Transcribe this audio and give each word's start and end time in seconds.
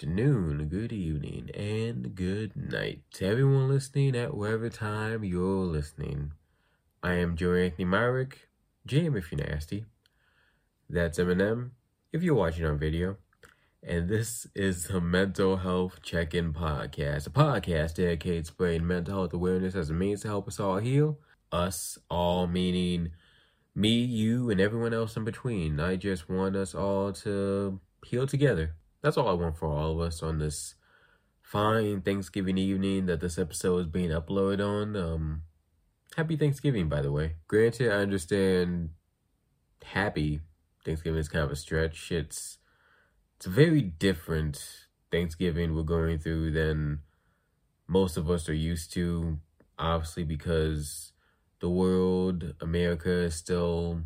afternoon, 0.00 0.66
good 0.68 0.92
evening, 0.92 1.50
and 1.54 2.14
good 2.14 2.56
night 2.56 3.02
to 3.12 3.26
everyone 3.26 3.68
listening 3.68 4.16
at 4.16 4.34
whatever 4.34 4.70
time 4.70 5.22
you're 5.22 5.66
listening. 5.66 6.32
I 7.02 7.14
am 7.14 7.36
Joe 7.36 7.54
Anthony 7.54 7.84
Myrick, 7.84 8.48
Jam 8.86 9.14
if 9.14 9.30
you're 9.30 9.46
nasty. 9.46 9.84
That's 10.92 11.20
Eminem 11.20 11.70
if 12.12 12.24
you're 12.24 12.34
watching 12.34 12.66
on 12.66 12.76
video. 12.76 13.16
And 13.80 14.08
this 14.08 14.48
is 14.56 14.88
the 14.88 15.00
Mental 15.00 15.58
Health 15.58 16.02
Check 16.02 16.34
In 16.34 16.52
Podcast, 16.52 17.28
a 17.28 17.30
podcast 17.30 17.94
dedicated 17.94 18.46
to 18.46 18.50
spreading 18.50 18.88
mental 18.88 19.14
health 19.14 19.32
awareness 19.32 19.76
as 19.76 19.90
a 19.90 19.94
means 19.94 20.22
to 20.22 20.28
help 20.28 20.48
us 20.48 20.58
all 20.58 20.78
heal. 20.78 21.18
Us 21.52 21.96
all 22.10 22.48
meaning 22.48 23.12
me, 23.72 24.00
you, 24.00 24.50
and 24.50 24.60
everyone 24.60 24.92
else 24.92 25.16
in 25.16 25.22
between. 25.22 25.78
I 25.78 25.94
just 25.94 26.28
want 26.28 26.56
us 26.56 26.74
all 26.74 27.12
to 27.12 27.78
heal 28.04 28.26
together. 28.26 28.74
That's 29.00 29.16
all 29.16 29.28
I 29.28 29.34
want 29.34 29.58
for 29.58 29.68
all 29.68 29.92
of 29.92 30.00
us 30.00 30.24
on 30.24 30.40
this 30.40 30.74
fine 31.40 32.00
Thanksgiving 32.00 32.58
evening 32.58 33.06
that 33.06 33.20
this 33.20 33.38
episode 33.38 33.78
is 33.78 33.86
being 33.86 34.10
uploaded 34.10 34.58
on. 34.58 34.96
Um, 34.96 35.42
happy 36.16 36.36
Thanksgiving, 36.36 36.88
by 36.88 37.00
the 37.00 37.12
way. 37.12 37.36
Granted, 37.46 37.92
I 37.92 37.98
understand 37.98 38.90
happy 39.84 40.40
Thanksgiving 40.84 41.20
is 41.20 41.28
kind 41.28 41.44
of 41.44 41.50
a 41.50 41.56
stretch. 41.56 42.10
It's 42.10 42.58
it's 43.36 43.46
a 43.46 43.50
very 43.50 43.80
different 43.80 44.86
Thanksgiving 45.10 45.74
we're 45.74 45.82
going 45.82 46.18
through 46.18 46.52
than 46.52 47.00
most 47.88 48.16
of 48.16 48.30
us 48.30 48.48
are 48.48 48.54
used 48.54 48.92
to. 48.94 49.38
Obviously, 49.78 50.24
because 50.24 51.12
the 51.60 51.70
world, 51.70 52.54
America, 52.60 53.10
is 53.10 53.34
still 53.34 54.02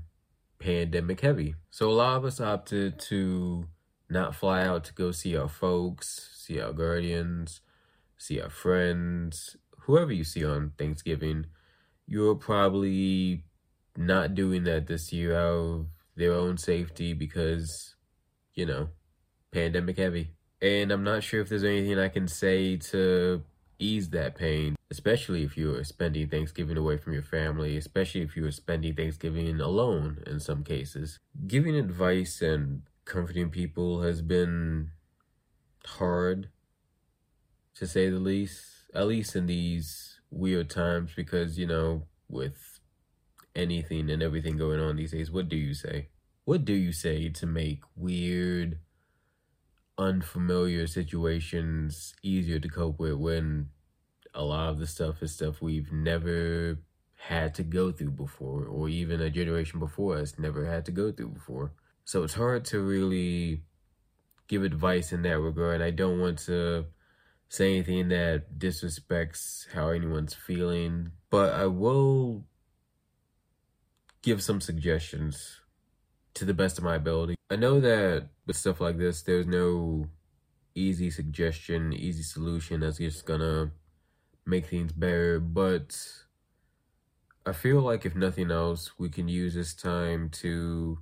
pandemic 0.58 1.20
heavy. 1.20 1.56
So 1.70 1.90
a 1.90 1.92
lot 1.92 2.16
of 2.16 2.24
us 2.24 2.40
opted 2.40 2.98
to 3.10 3.66
not 4.08 4.34
fly 4.34 4.62
out 4.62 4.84
to 4.84 4.94
go 4.94 5.10
see 5.10 5.36
our 5.36 5.48
folks, 5.48 6.30
see 6.36 6.60
our 6.60 6.72
guardians, 6.72 7.60
see 8.16 8.40
our 8.40 8.50
friends, 8.50 9.56
whoever 9.80 10.12
you 10.12 10.24
see 10.24 10.44
on 10.44 10.72
Thanksgiving. 10.78 11.46
You're 12.06 12.34
probably 12.34 13.44
not 13.96 14.34
doing 14.34 14.64
that 14.64 14.86
this 14.86 15.12
year 15.12 15.36
out 15.36 15.54
of 15.54 15.86
their 16.16 16.32
own 16.32 16.58
safety 16.58 17.12
because, 17.12 17.94
you 18.54 18.66
know, 18.66 18.88
pandemic 19.52 19.98
heavy. 19.98 20.30
And 20.60 20.90
I'm 20.90 21.04
not 21.04 21.22
sure 21.22 21.40
if 21.40 21.48
there's 21.48 21.64
anything 21.64 21.98
I 21.98 22.08
can 22.08 22.28
say 22.28 22.76
to 22.76 23.42
ease 23.78 24.10
that 24.10 24.36
pain, 24.36 24.76
especially 24.90 25.42
if 25.42 25.56
you're 25.56 25.84
spending 25.84 26.28
Thanksgiving 26.28 26.76
away 26.76 26.96
from 26.96 27.12
your 27.12 27.22
family, 27.22 27.76
especially 27.76 28.22
if 28.22 28.36
you're 28.36 28.50
spending 28.50 28.94
Thanksgiving 28.94 29.60
alone 29.60 30.22
in 30.26 30.40
some 30.40 30.62
cases. 30.64 31.18
Giving 31.46 31.76
advice 31.76 32.40
and 32.40 32.82
comforting 33.04 33.50
people 33.50 34.02
has 34.02 34.22
been 34.22 34.90
hard, 35.86 36.48
to 37.74 37.86
say 37.86 38.08
the 38.08 38.18
least, 38.18 38.64
at 38.94 39.06
least 39.08 39.36
in 39.36 39.46
these 39.46 40.20
weird 40.30 40.70
times, 40.70 41.12
because, 41.14 41.58
you 41.58 41.66
know, 41.66 42.04
with 42.28 42.73
anything 43.54 44.10
and 44.10 44.22
everything 44.22 44.56
going 44.56 44.80
on 44.80 44.96
these 44.96 45.12
days, 45.12 45.30
what 45.30 45.48
do 45.48 45.56
you 45.56 45.74
say? 45.74 46.08
What 46.44 46.64
do 46.64 46.74
you 46.74 46.92
say 46.92 47.28
to 47.30 47.46
make 47.46 47.80
weird, 47.96 48.78
unfamiliar 49.96 50.86
situations 50.86 52.14
easier 52.22 52.58
to 52.58 52.68
cope 52.68 52.98
with 52.98 53.14
when 53.14 53.68
a 54.34 54.44
lot 54.44 54.68
of 54.68 54.78
the 54.78 54.86
stuff 54.86 55.22
is 55.22 55.34
stuff 55.34 55.62
we've 55.62 55.92
never 55.92 56.78
had 57.16 57.54
to 57.54 57.62
go 57.62 57.92
through 57.92 58.10
before, 58.10 58.66
or 58.66 58.88
even 58.88 59.20
a 59.20 59.30
generation 59.30 59.78
before 59.78 60.16
us 60.16 60.38
never 60.38 60.66
had 60.66 60.84
to 60.84 60.92
go 60.92 61.12
through 61.12 61.28
before. 61.28 61.72
So 62.04 62.22
it's 62.22 62.34
hard 62.34 62.64
to 62.66 62.80
really 62.80 63.62
give 64.46 64.62
advice 64.62 65.12
in 65.12 65.22
that 65.22 65.38
regard. 65.38 65.80
I 65.80 65.90
don't 65.90 66.20
want 66.20 66.40
to 66.40 66.86
say 67.48 67.72
anything 67.72 68.08
that 68.08 68.58
disrespects 68.58 69.72
how 69.72 69.88
anyone's 69.88 70.34
feeling, 70.34 71.12
but 71.30 71.54
I 71.54 71.66
will 71.66 72.44
give 74.24 74.42
some 74.42 74.60
suggestions 74.60 75.60
to 76.32 76.46
the 76.46 76.54
best 76.54 76.78
of 76.78 76.84
my 76.84 76.96
ability. 76.96 77.36
I 77.50 77.56
know 77.56 77.78
that 77.80 78.28
with 78.46 78.56
stuff 78.56 78.80
like 78.80 78.96
this, 78.96 79.20
there's 79.20 79.46
no 79.46 80.06
easy 80.74 81.10
suggestion, 81.10 81.92
easy 81.92 82.22
solution 82.22 82.80
that's 82.80 82.96
just 82.96 83.26
gonna 83.26 83.70
make 84.46 84.66
things 84.66 84.92
better, 84.92 85.38
but 85.38 85.94
I 87.44 87.52
feel 87.52 87.82
like 87.82 88.06
if 88.06 88.16
nothing 88.16 88.50
else, 88.50 88.92
we 88.98 89.10
can 89.10 89.28
use 89.28 89.54
this 89.54 89.74
time 89.74 90.30
to 90.40 91.00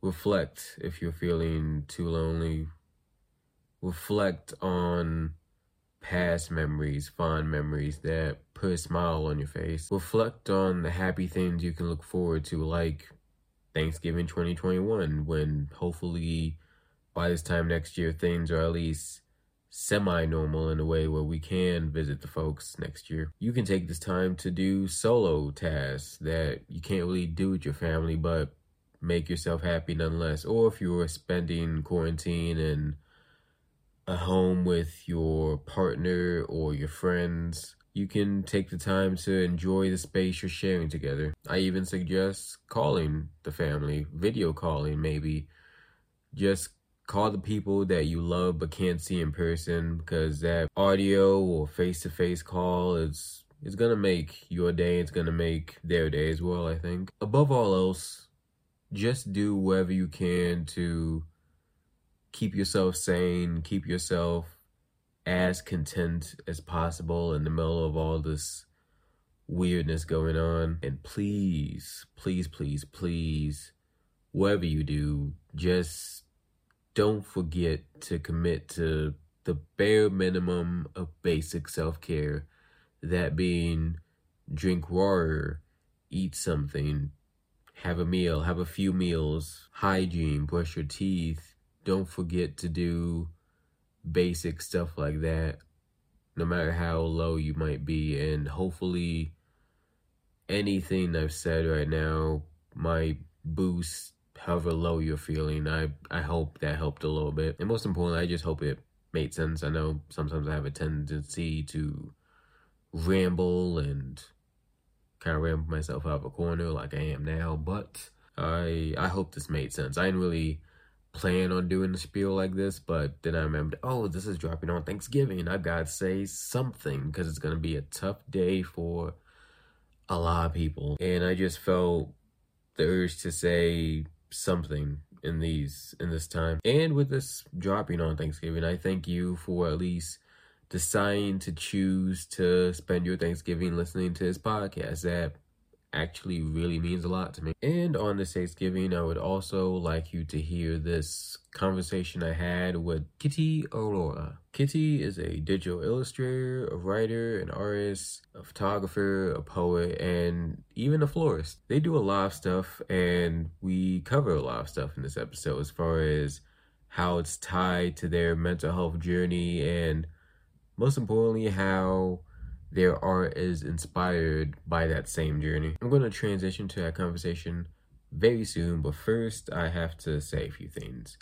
reflect 0.00 0.78
if 0.80 1.02
you're 1.02 1.12
feeling 1.12 1.86
too 1.88 2.08
lonely. 2.08 2.68
Reflect 3.82 4.54
on 4.62 5.34
past 6.00 6.50
memories, 6.50 7.08
fond 7.08 7.50
memories 7.50 7.98
that 7.98 8.38
put 8.54 8.72
a 8.72 8.78
smile 8.78 9.26
on 9.26 9.38
your 9.38 9.48
face. 9.48 9.90
Reflect 9.90 10.48
on 10.50 10.82
the 10.82 10.90
happy 10.90 11.26
things 11.26 11.62
you 11.62 11.72
can 11.72 11.88
look 11.88 12.02
forward 12.02 12.44
to, 12.46 12.64
like 12.64 13.08
Thanksgiving 13.74 14.26
2021, 14.26 15.26
when 15.26 15.70
hopefully 15.74 16.56
by 17.14 17.28
this 17.28 17.42
time 17.42 17.68
next 17.68 17.98
year, 17.98 18.12
things 18.12 18.50
are 18.50 18.60
at 18.60 18.72
least 18.72 19.22
semi 19.70 20.24
normal 20.24 20.70
in 20.70 20.80
a 20.80 20.84
way 20.84 21.06
where 21.08 21.22
we 21.22 21.38
can 21.38 21.90
visit 21.90 22.20
the 22.20 22.28
folks 22.28 22.78
next 22.78 23.10
year. 23.10 23.32
You 23.38 23.52
can 23.52 23.64
take 23.64 23.86
this 23.86 23.98
time 23.98 24.34
to 24.36 24.50
do 24.50 24.88
solo 24.88 25.50
tasks 25.50 26.18
that 26.18 26.62
you 26.68 26.80
can't 26.80 27.04
really 27.06 27.26
do 27.26 27.50
with 27.50 27.64
your 27.64 27.74
family, 27.74 28.16
but 28.16 28.54
make 29.00 29.28
yourself 29.28 29.62
happy 29.62 29.94
nonetheless. 29.94 30.44
Or 30.44 30.68
if 30.68 30.80
you're 30.80 31.08
spending 31.08 31.82
quarantine 31.82 32.58
in 32.58 32.96
a 34.08 34.16
home 34.16 34.64
with 34.64 35.06
your 35.06 35.58
partner 35.58 36.42
or 36.48 36.72
your 36.72 36.88
friends, 36.88 37.76
you 37.92 38.06
can 38.06 38.42
take 38.42 38.70
the 38.70 38.78
time 38.78 39.16
to 39.16 39.44
enjoy 39.44 39.90
the 39.90 39.98
space 39.98 40.40
you're 40.40 40.48
sharing 40.48 40.88
together. 40.88 41.34
I 41.46 41.58
even 41.58 41.84
suggest 41.84 42.56
calling 42.68 43.28
the 43.42 43.52
family, 43.52 44.06
video 44.14 44.54
calling 44.54 45.02
maybe. 45.02 45.46
Just 46.34 46.70
call 47.06 47.30
the 47.30 47.38
people 47.38 47.84
that 47.84 48.06
you 48.06 48.22
love 48.22 48.58
but 48.58 48.70
can't 48.70 49.02
see 49.02 49.20
in 49.20 49.30
person 49.30 49.98
because 49.98 50.40
that 50.40 50.68
audio 50.74 51.38
or 51.40 51.68
face-to-face 51.68 52.42
call 52.42 52.96
is 52.96 53.44
going 53.76 53.90
to 53.90 53.96
make 53.96 54.46
your 54.48 54.72
day, 54.72 55.00
it's 55.00 55.10
to 55.10 55.30
make 55.30 55.76
their 55.84 56.08
day 56.08 56.30
as 56.30 56.40
well, 56.40 56.66
I 56.66 56.78
think. 56.78 57.10
Above 57.20 57.52
all 57.52 57.74
else, 57.74 58.28
just 58.90 59.34
do 59.34 59.54
whatever 59.54 59.92
you 59.92 60.08
can 60.08 60.64
to 60.64 61.24
keep 62.32 62.54
yourself 62.54 62.96
sane, 62.96 63.62
keep 63.62 63.86
yourself 63.86 64.46
as 65.26 65.60
content 65.60 66.34
as 66.46 66.60
possible 66.60 67.34
in 67.34 67.44
the 67.44 67.50
middle 67.50 67.84
of 67.84 67.96
all 67.96 68.18
this 68.18 68.66
weirdness 69.46 70.04
going 70.04 70.36
on. 70.36 70.78
And 70.82 71.02
please, 71.02 72.06
please, 72.16 72.48
please, 72.48 72.84
please, 72.84 73.72
whatever 74.32 74.66
you 74.66 74.84
do, 74.84 75.32
just 75.54 76.24
don't 76.94 77.24
forget 77.24 77.80
to 78.02 78.18
commit 78.18 78.68
to 78.70 79.14
the 79.44 79.54
bare 79.54 80.10
minimum 80.10 80.88
of 80.94 81.08
basic 81.22 81.68
self 81.68 82.00
care. 82.00 82.46
That 83.02 83.36
being 83.36 83.98
drink 84.52 84.90
water, 84.90 85.60
eat 86.10 86.34
something, 86.34 87.12
have 87.82 87.98
a 87.98 88.04
meal, 88.04 88.42
have 88.42 88.58
a 88.58 88.66
few 88.66 88.92
meals, 88.92 89.68
hygiene, 89.72 90.46
brush 90.46 90.76
your 90.76 90.84
teeth. 90.84 91.54
Don't 91.88 92.06
forget 92.06 92.58
to 92.58 92.68
do 92.68 93.30
basic 94.04 94.60
stuff 94.60 94.98
like 94.98 95.22
that, 95.22 95.56
no 96.36 96.44
matter 96.44 96.72
how 96.72 96.98
low 96.98 97.36
you 97.36 97.54
might 97.54 97.86
be. 97.86 98.20
And 98.20 98.46
hopefully, 98.46 99.32
anything 100.50 101.16
I've 101.16 101.32
said 101.32 101.64
right 101.64 101.88
now 101.88 102.42
might 102.74 103.20
boost 103.42 104.12
however 104.36 104.74
low 104.74 104.98
you're 104.98 105.16
feeling. 105.16 105.66
I, 105.66 105.88
I 106.10 106.20
hope 106.20 106.58
that 106.58 106.76
helped 106.76 107.04
a 107.04 107.08
little 107.08 107.32
bit. 107.32 107.56
And 107.58 107.68
most 107.68 107.86
importantly, 107.86 108.20
I 108.22 108.26
just 108.26 108.44
hope 108.44 108.60
it 108.60 108.80
made 109.14 109.32
sense. 109.32 109.62
I 109.62 109.70
know 109.70 110.02
sometimes 110.10 110.46
I 110.46 110.52
have 110.52 110.66
a 110.66 110.70
tendency 110.70 111.62
to 111.62 112.12
ramble 112.92 113.78
and 113.78 114.22
kind 115.20 115.38
of 115.38 115.42
ramble 115.42 115.70
myself 115.70 116.04
out 116.04 116.16
of 116.16 116.26
a 116.26 116.30
corner 116.30 116.68
like 116.68 116.92
I 116.92 117.14
am 117.14 117.24
now, 117.24 117.56
but 117.56 118.10
I 118.36 118.92
I 118.98 119.08
hope 119.08 119.34
this 119.34 119.48
made 119.48 119.72
sense. 119.72 119.96
I 119.96 120.04
didn't 120.04 120.20
really 120.20 120.60
plan 121.12 121.52
on 121.52 121.68
doing 121.68 121.94
a 121.94 121.98
spiel 121.98 122.34
like 122.34 122.54
this, 122.54 122.78
but 122.78 123.22
then 123.22 123.34
I 123.34 123.40
remembered, 123.40 123.80
oh, 123.82 124.08
this 124.08 124.26
is 124.26 124.38
dropping 124.38 124.70
on 124.70 124.84
Thanksgiving. 124.84 125.48
I 125.48 125.56
gotta 125.56 125.86
say 125.86 126.24
something 126.24 127.06
because 127.06 127.28
it's 127.28 127.38
gonna 127.38 127.56
be 127.56 127.76
a 127.76 127.82
tough 127.82 128.18
day 128.30 128.62
for 128.62 129.14
a 130.08 130.18
lot 130.18 130.46
of 130.46 130.54
people. 130.54 130.96
And 131.00 131.24
I 131.24 131.34
just 131.34 131.58
felt 131.58 132.12
the 132.76 132.84
urge 132.84 133.20
to 133.22 133.32
say 133.32 134.06
something 134.30 134.98
in 135.22 135.40
these 135.40 135.94
in 136.00 136.10
this 136.10 136.28
time. 136.28 136.60
And 136.64 136.94
with 136.94 137.10
this 137.10 137.44
dropping 137.56 138.00
on 138.00 138.16
Thanksgiving, 138.16 138.64
I 138.64 138.76
thank 138.76 139.08
you 139.08 139.36
for 139.36 139.68
at 139.68 139.78
least 139.78 140.18
deciding 140.68 141.38
to 141.40 141.52
choose 141.52 142.26
to 142.26 142.72
spend 142.74 143.06
your 143.06 143.16
Thanksgiving 143.16 143.76
listening 143.76 144.14
to 144.14 144.24
this 144.24 144.38
podcast. 144.38 145.02
That 145.02 145.32
actually 145.92 146.42
really 146.42 146.78
means 146.78 147.04
a 147.04 147.08
lot 147.08 147.34
to 147.34 147.44
me. 147.44 147.52
And 147.62 147.96
on 147.96 148.16
this 148.16 148.34
Thanksgiving, 148.34 148.94
I 148.94 149.02
would 149.02 149.18
also 149.18 149.70
like 149.70 150.12
you 150.12 150.24
to 150.24 150.40
hear 150.40 150.78
this 150.78 151.38
conversation 151.52 152.22
I 152.22 152.32
had 152.32 152.76
with 152.76 153.06
Kitty 153.18 153.64
Aurora. 153.72 154.38
Kitty 154.52 155.02
is 155.02 155.18
a 155.18 155.36
digital 155.38 155.82
illustrator, 155.82 156.66
a 156.68 156.76
writer, 156.76 157.40
an 157.40 157.50
artist, 157.50 158.26
a 158.34 158.42
photographer, 158.42 159.32
a 159.32 159.42
poet, 159.42 160.00
and 160.00 160.62
even 160.74 161.02
a 161.02 161.06
florist. 161.06 161.58
They 161.68 161.80
do 161.80 161.96
a 161.96 162.00
lot 162.00 162.26
of 162.26 162.34
stuff, 162.34 162.82
and 162.88 163.50
we 163.60 164.00
cover 164.00 164.34
a 164.34 164.42
lot 164.42 164.60
of 164.60 164.68
stuff 164.68 164.96
in 164.96 165.02
this 165.02 165.16
episode 165.16 165.60
as 165.60 165.70
far 165.70 166.00
as 166.00 166.40
how 166.88 167.18
it's 167.18 167.36
tied 167.36 167.96
to 167.98 168.08
their 168.08 168.34
mental 168.34 168.72
health 168.72 168.98
journey 168.98 169.68
and 169.68 170.06
most 170.78 170.96
importantly, 170.96 171.48
how 171.48 172.20
their 172.70 173.02
art 173.02 173.36
is 173.36 173.62
inspired 173.62 174.56
by 174.66 174.86
that 174.86 175.08
same 175.08 175.40
journey. 175.40 175.76
I'm 175.80 175.90
going 175.90 176.02
to 176.02 176.10
transition 176.10 176.68
to 176.68 176.82
that 176.82 176.94
conversation 176.94 177.68
very 178.12 178.44
soon, 178.44 178.82
but 178.82 178.94
first 178.94 179.50
I 179.52 179.68
have 179.68 179.96
to 179.98 180.20
say 180.20 180.48
a 180.48 180.52
few 180.52 180.68
things. 180.68 181.18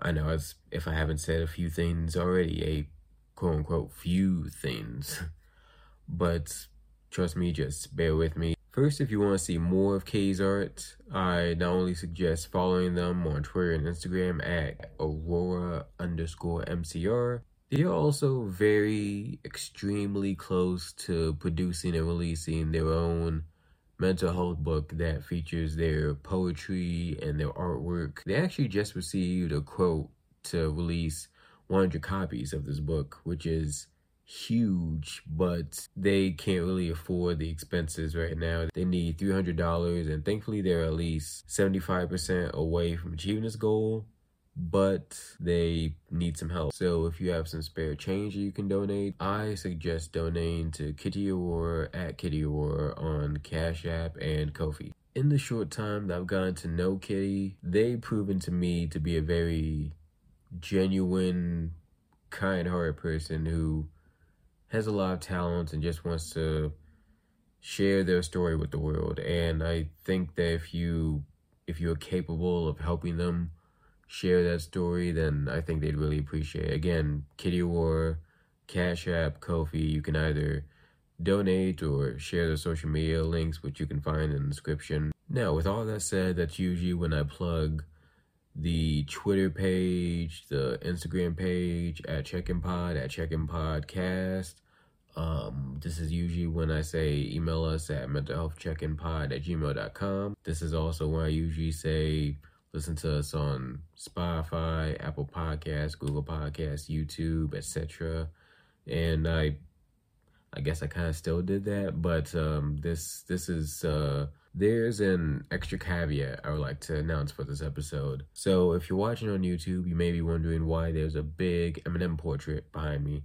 I 0.00 0.12
know 0.12 0.28
as 0.28 0.56
if 0.70 0.88
I 0.88 0.94
haven't 0.94 1.18
said 1.18 1.42
a 1.42 1.46
few 1.46 1.70
things 1.70 2.16
already, 2.16 2.64
a 2.64 2.88
quote 3.36 3.56
unquote 3.56 3.92
few 3.92 4.48
things. 4.48 5.22
but 6.08 6.66
trust 7.10 7.36
me, 7.36 7.52
just 7.52 7.94
bear 7.94 8.16
with 8.16 8.36
me. 8.36 8.54
First, 8.72 9.02
if 9.02 9.10
you 9.10 9.20
want 9.20 9.34
to 9.34 9.44
see 9.44 9.58
more 9.58 9.94
of 9.94 10.06
Kay's 10.06 10.40
art, 10.40 10.96
I 11.12 11.54
not 11.58 11.68
only 11.68 11.94
suggest 11.94 12.50
following 12.50 12.94
them 12.94 13.26
on 13.26 13.42
Twitter 13.42 13.74
and 13.74 13.86
Instagram 13.86 14.42
at 14.42 14.92
Aurora 14.98 15.84
underscore 16.00 16.64
MCR, 16.64 17.42
they 17.72 17.84
are 17.84 17.92
also 17.92 18.42
very 18.42 19.38
extremely 19.46 20.34
close 20.34 20.92
to 20.92 21.34
producing 21.40 21.96
and 21.96 22.06
releasing 22.06 22.70
their 22.70 22.88
own 22.88 23.44
mental 23.98 24.30
health 24.30 24.58
book 24.58 24.92
that 24.98 25.24
features 25.24 25.74
their 25.74 26.14
poetry 26.14 27.18
and 27.22 27.40
their 27.40 27.52
artwork. 27.52 28.18
They 28.26 28.36
actually 28.36 28.68
just 28.68 28.94
received 28.94 29.52
a 29.52 29.62
quote 29.62 30.10
to 30.44 30.70
release 30.70 31.28
100 31.68 32.02
copies 32.02 32.52
of 32.52 32.66
this 32.66 32.78
book, 32.78 33.20
which 33.24 33.46
is 33.46 33.86
huge, 34.26 35.22
but 35.26 35.88
they 35.96 36.30
can't 36.30 36.66
really 36.66 36.90
afford 36.90 37.38
the 37.38 37.48
expenses 37.48 38.14
right 38.14 38.36
now. 38.36 38.68
They 38.74 38.84
need 38.84 39.16
$300, 39.16 40.12
and 40.12 40.22
thankfully, 40.24 40.60
they're 40.60 40.84
at 40.84 40.92
least 40.92 41.48
75% 41.48 42.52
away 42.52 42.96
from 42.96 43.14
achieving 43.14 43.44
this 43.44 43.56
goal 43.56 44.04
but 44.56 45.18
they 45.40 45.94
need 46.10 46.36
some 46.36 46.50
help. 46.50 46.74
So 46.74 47.06
if 47.06 47.20
you 47.20 47.30
have 47.30 47.48
some 47.48 47.62
spare 47.62 47.94
change 47.94 48.36
you 48.36 48.52
can 48.52 48.68
donate, 48.68 49.14
I 49.18 49.54
suggest 49.54 50.12
donating 50.12 50.70
to 50.72 50.92
Kitty 50.92 51.30
Aurora 51.30 51.88
at 51.94 52.18
Kitty 52.18 52.44
Aurora 52.44 52.94
on 52.96 53.38
Cash 53.38 53.86
App 53.86 54.16
and 54.18 54.52
Ko-fi. 54.52 54.92
In 55.14 55.28
the 55.28 55.38
short 55.38 55.70
time 55.70 56.06
that 56.08 56.16
I've 56.16 56.26
gotten 56.26 56.54
to 56.56 56.68
know 56.68 56.96
Kitty, 56.96 57.56
they've 57.62 58.00
proven 58.00 58.38
to 58.40 58.50
me 58.50 58.86
to 58.88 59.00
be 59.00 59.16
a 59.16 59.22
very 59.22 59.92
genuine, 60.60 61.72
kind-hearted 62.30 62.96
person 62.96 63.46
who 63.46 63.88
has 64.68 64.86
a 64.86 64.92
lot 64.92 65.12
of 65.12 65.20
talent 65.20 65.72
and 65.72 65.82
just 65.82 66.04
wants 66.04 66.30
to 66.30 66.72
share 67.60 68.02
their 68.02 68.22
story 68.22 68.56
with 68.56 68.70
the 68.70 68.78
world. 68.78 69.18
And 69.18 69.62
I 69.62 69.88
think 70.04 70.34
that 70.34 70.52
if 70.52 70.74
you 70.74 71.24
if 71.66 71.80
you're 71.80 71.94
capable 71.94 72.68
of 72.68 72.80
helping 72.80 73.16
them 73.16 73.52
share 74.12 74.44
that 74.44 74.60
story, 74.60 75.10
then 75.10 75.48
I 75.50 75.62
think 75.62 75.80
they'd 75.80 75.96
really 75.96 76.18
appreciate 76.18 76.66
it. 76.66 76.74
Again, 76.74 77.24
Kitty 77.38 77.62
Aurora, 77.62 78.18
Cash 78.66 79.08
App, 79.08 79.40
Ko-fi, 79.40 79.78
you 79.78 80.02
can 80.02 80.16
either 80.16 80.66
donate 81.22 81.82
or 81.82 82.18
share 82.18 82.50
the 82.50 82.58
social 82.58 82.90
media 82.90 83.24
links, 83.24 83.62
which 83.62 83.80
you 83.80 83.86
can 83.86 84.02
find 84.02 84.30
in 84.30 84.42
the 84.42 84.48
description. 84.50 85.12
Now, 85.30 85.54
with 85.54 85.66
all 85.66 85.86
that 85.86 86.02
said, 86.02 86.36
that's 86.36 86.58
usually 86.58 86.92
when 86.92 87.14
I 87.14 87.22
plug 87.22 87.84
the 88.54 89.04
Twitter 89.04 89.48
page, 89.48 90.44
the 90.50 90.78
Instagram 90.84 91.34
page 91.34 92.02
at 92.06 92.26
Check-in 92.26 92.60
Pod, 92.60 92.98
at 92.98 93.08
Check-in 93.08 93.48
Podcast. 93.48 94.56
Um, 95.16 95.80
this 95.82 95.98
is 95.98 96.12
usually 96.12 96.48
when 96.48 96.70
I 96.70 96.82
say 96.82 97.30
email 97.32 97.64
us 97.64 97.88
at 97.88 98.08
mentalhealthcheckinpod 98.08 99.34
at 99.34 99.42
gmail.com. 99.42 100.36
This 100.44 100.60
is 100.60 100.74
also 100.74 101.08
when 101.08 101.24
I 101.24 101.28
usually 101.28 101.72
say 101.72 102.36
Listen 102.72 102.96
to 102.96 103.18
us 103.18 103.34
on 103.34 103.80
Spotify, 103.98 104.96
Apple 105.04 105.28
Podcasts, 105.32 105.98
Google 105.98 106.22
Podcasts, 106.22 106.88
YouTube, 106.88 107.54
etc. 107.54 108.28
And 108.86 109.28
I 109.28 109.56
I 110.54 110.60
guess 110.60 110.82
I 110.82 110.86
kind 110.86 111.06
of 111.06 111.16
still 111.16 111.40
did 111.42 111.64
that, 111.64 112.00
but 112.02 112.34
um, 112.34 112.78
this 112.82 113.22
this 113.28 113.48
is 113.48 113.84
uh, 113.84 114.26
there's 114.54 115.00
an 115.00 115.44
extra 115.50 115.78
caveat 115.78 116.40
I 116.44 116.50
would 116.50 116.60
like 116.60 116.80
to 116.80 116.96
announce 116.96 117.32
for 117.32 117.44
this 117.44 117.62
episode. 117.62 118.24
So 118.34 118.72
if 118.72 118.88
you're 118.90 118.98
watching 118.98 119.30
on 119.30 119.40
YouTube, 119.40 119.88
you 119.88 119.94
may 119.94 120.12
be 120.12 120.20
wondering 120.20 120.66
why 120.66 120.92
there's 120.92 121.16
a 121.16 121.22
big 121.22 121.82
Eminem 121.84 122.18
portrait 122.18 122.70
behind 122.70 123.04
me. 123.04 123.22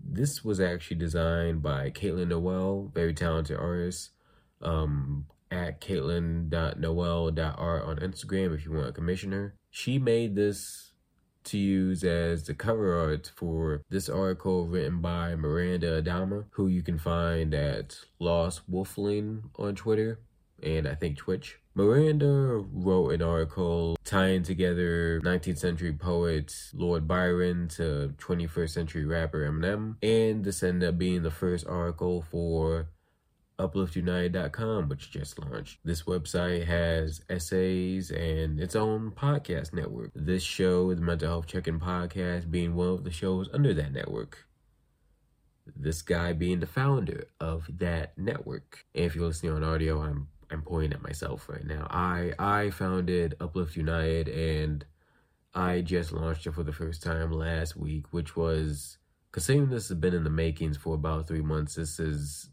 This 0.00 0.44
was 0.44 0.60
actually 0.60 0.96
designed 0.96 1.62
by 1.62 1.90
Caitlin 1.90 2.28
Noel, 2.28 2.90
very 2.92 3.14
talented 3.14 3.56
artist. 3.56 4.10
Um, 4.60 5.26
at 5.50 5.80
caitlin.noel.art 5.80 7.84
on 7.84 7.96
Instagram 7.98 8.54
if 8.54 8.64
you 8.64 8.72
want 8.72 8.88
a 8.88 8.92
commissioner. 8.92 9.54
She 9.70 9.98
made 9.98 10.34
this 10.34 10.92
to 11.44 11.58
use 11.58 12.02
as 12.04 12.44
the 12.44 12.54
cover 12.54 12.98
art 12.98 13.30
for 13.36 13.82
this 13.90 14.08
article 14.08 14.66
written 14.66 15.00
by 15.00 15.34
Miranda 15.34 16.02
Adama, 16.02 16.46
who 16.52 16.68
you 16.68 16.82
can 16.82 16.98
find 16.98 17.54
at 17.54 17.98
Lost 18.18 18.70
Wolfling 18.70 19.50
on 19.58 19.74
Twitter 19.74 20.20
and 20.62 20.88
I 20.88 20.94
think 20.94 21.18
Twitch. 21.18 21.58
Miranda 21.74 22.64
wrote 22.72 23.10
an 23.10 23.22
article 23.22 23.96
tying 24.04 24.44
together 24.44 25.20
19th 25.22 25.58
century 25.58 25.92
poet 25.92 26.54
Lord 26.72 27.08
Byron 27.08 27.68
to 27.68 28.14
21st 28.18 28.70
century 28.70 29.04
rapper 29.04 29.50
Eminem, 29.50 29.96
and 30.02 30.44
this 30.44 30.62
ended 30.62 30.88
up 30.88 30.98
being 30.98 31.22
the 31.22 31.32
first 31.32 31.66
article 31.66 32.24
for 32.30 32.88
upliftunited.com, 33.58 34.88
which 34.88 35.10
just 35.10 35.38
launched. 35.38 35.78
This 35.84 36.02
website 36.02 36.66
has 36.66 37.22
essays 37.28 38.10
and 38.10 38.58
its 38.58 38.74
own 38.74 39.12
podcast 39.12 39.72
network. 39.72 40.10
This 40.14 40.42
show, 40.42 40.92
the 40.94 41.00
Mental 41.00 41.28
Health 41.28 41.46
Check-in 41.46 41.78
Podcast, 41.78 42.50
being 42.50 42.74
one 42.74 42.88
of 42.88 43.04
the 43.04 43.10
shows 43.10 43.48
under 43.52 43.72
that 43.74 43.92
network. 43.92 44.46
This 45.76 46.02
guy 46.02 46.32
being 46.32 46.60
the 46.60 46.66
founder 46.66 47.28
of 47.40 47.68
that 47.78 48.18
network. 48.18 48.84
And 48.94 49.04
if 49.04 49.14
you're 49.14 49.26
listening 49.26 49.52
on 49.52 49.64
audio, 49.64 50.02
I'm 50.02 50.28
I'm 50.50 50.62
pointing 50.62 50.92
at 50.92 51.02
myself 51.02 51.48
right 51.48 51.64
now. 51.64 51.86
I 51.90 52.32
I 52.38 52.70
founded 52.70 53.34
Uplift 53.40 53.76
United 53.76 54.28
and 54.28 54.84
I 55.54 55.80
just 55.80 56.12
launched 56.12 56.46
it 56.46 56.54
for 56.54 56.64
the 56.64 56.72
first 56.72 57.02
time 57.02 57.32
last 57.32 57.76
week, 57.76 58.12
which 58.12 58.36
was 58.36 58.98
considering 59.32 59.70
this 59.70 59.88
has 59.88 59.98
been 59.98 60.14
in 60.14 60.24
the 60.24 60.30
makings 60.30 60.76
for 60.76 60.94
about 60.94 61.26
three 61.26 61.42
months. 61.42 61.76
This 61.76 61.98
is 61.98 62.50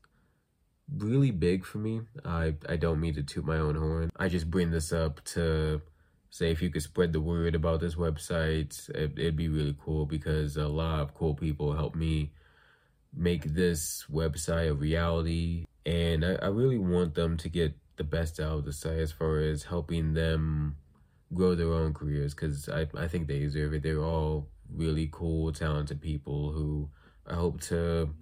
really 0.97 1.31
big 1.31 1.65
for 1.65 1.77
me. 1.77 2.01
I 2.25 2.55
I 2.67 2.75
don't 2.75 2.99
mean 2.99 3.15
to 3.15 3.23
toot 3.23 3.45
my 3.45 3.57
own 3.57 3.75
horn. 3.75 4.11
I 4.17 4.27
just 4.27 4.49
bring 4.49 4.71
this 4.71 4.91
up 4.91 5.23
to 5.25 5.81
say 6.29 6.49
if 6.49 6.61
you 6.61 6.69
could 6.69 6.81
spread 6.81 7.13
the 7.13 7.21
word 7.21 7.55
about 7.55 7.81
this 7.81 7.95
website, 7.95 8.89
it, 8.95 9.17
would 9.17 9.35
be 9.35 9.49
really 9.49 9.75
cool 9.83 10.05
because 10.05 10.55
a 10.55 10.67
lot 10.67 11.01
of 11.01 11.13
cool 11.13 11.35
people 11.35 11.73
helped 11.73 11.95
me 11.95 12.31
make 13.13 13.43
this 13.43 14.05
website 14.11 14.69
a 14.69 14.73
reality. 14.73 15.65
And 15.85 16.23
I, 16.23 16.35
I 16.35 16.47
really 16.47 16.77
want 16.77 17.15
them 17.15 17.35
to 17.37 17.49
get 17.49 17.75
the 17.97 18.03
best 18.05 18.39
out 18.39 18.59
of 18.59 18.65
the 18.65 18.73
site 18.73 18.99
as 18.99 19.11
far 19.11 19.39
as 19.39 19.63
helping 19.63 20.13
them 20.13 20.77
grow 21.33 21.53
their 21.53 21.73
own 21.73 21.93
careers 21.93 22.33
because 22.33 22.69
I, 22.69 22.87
I 22.97 23.07
think 23.07 23.27
they 23.27 23.39
deserve 23.39 23.73
it. 23.73 23.83
They're 23.83 24.03
all 24.03 24.47
really 24.73 25.09
cool, 25.11 25.51
talented 25.51 26.01
people 26.01 26.51
who 26.51 26.89
I 27.27 27.35
hope 27.35 27.61
to 27.63 28.13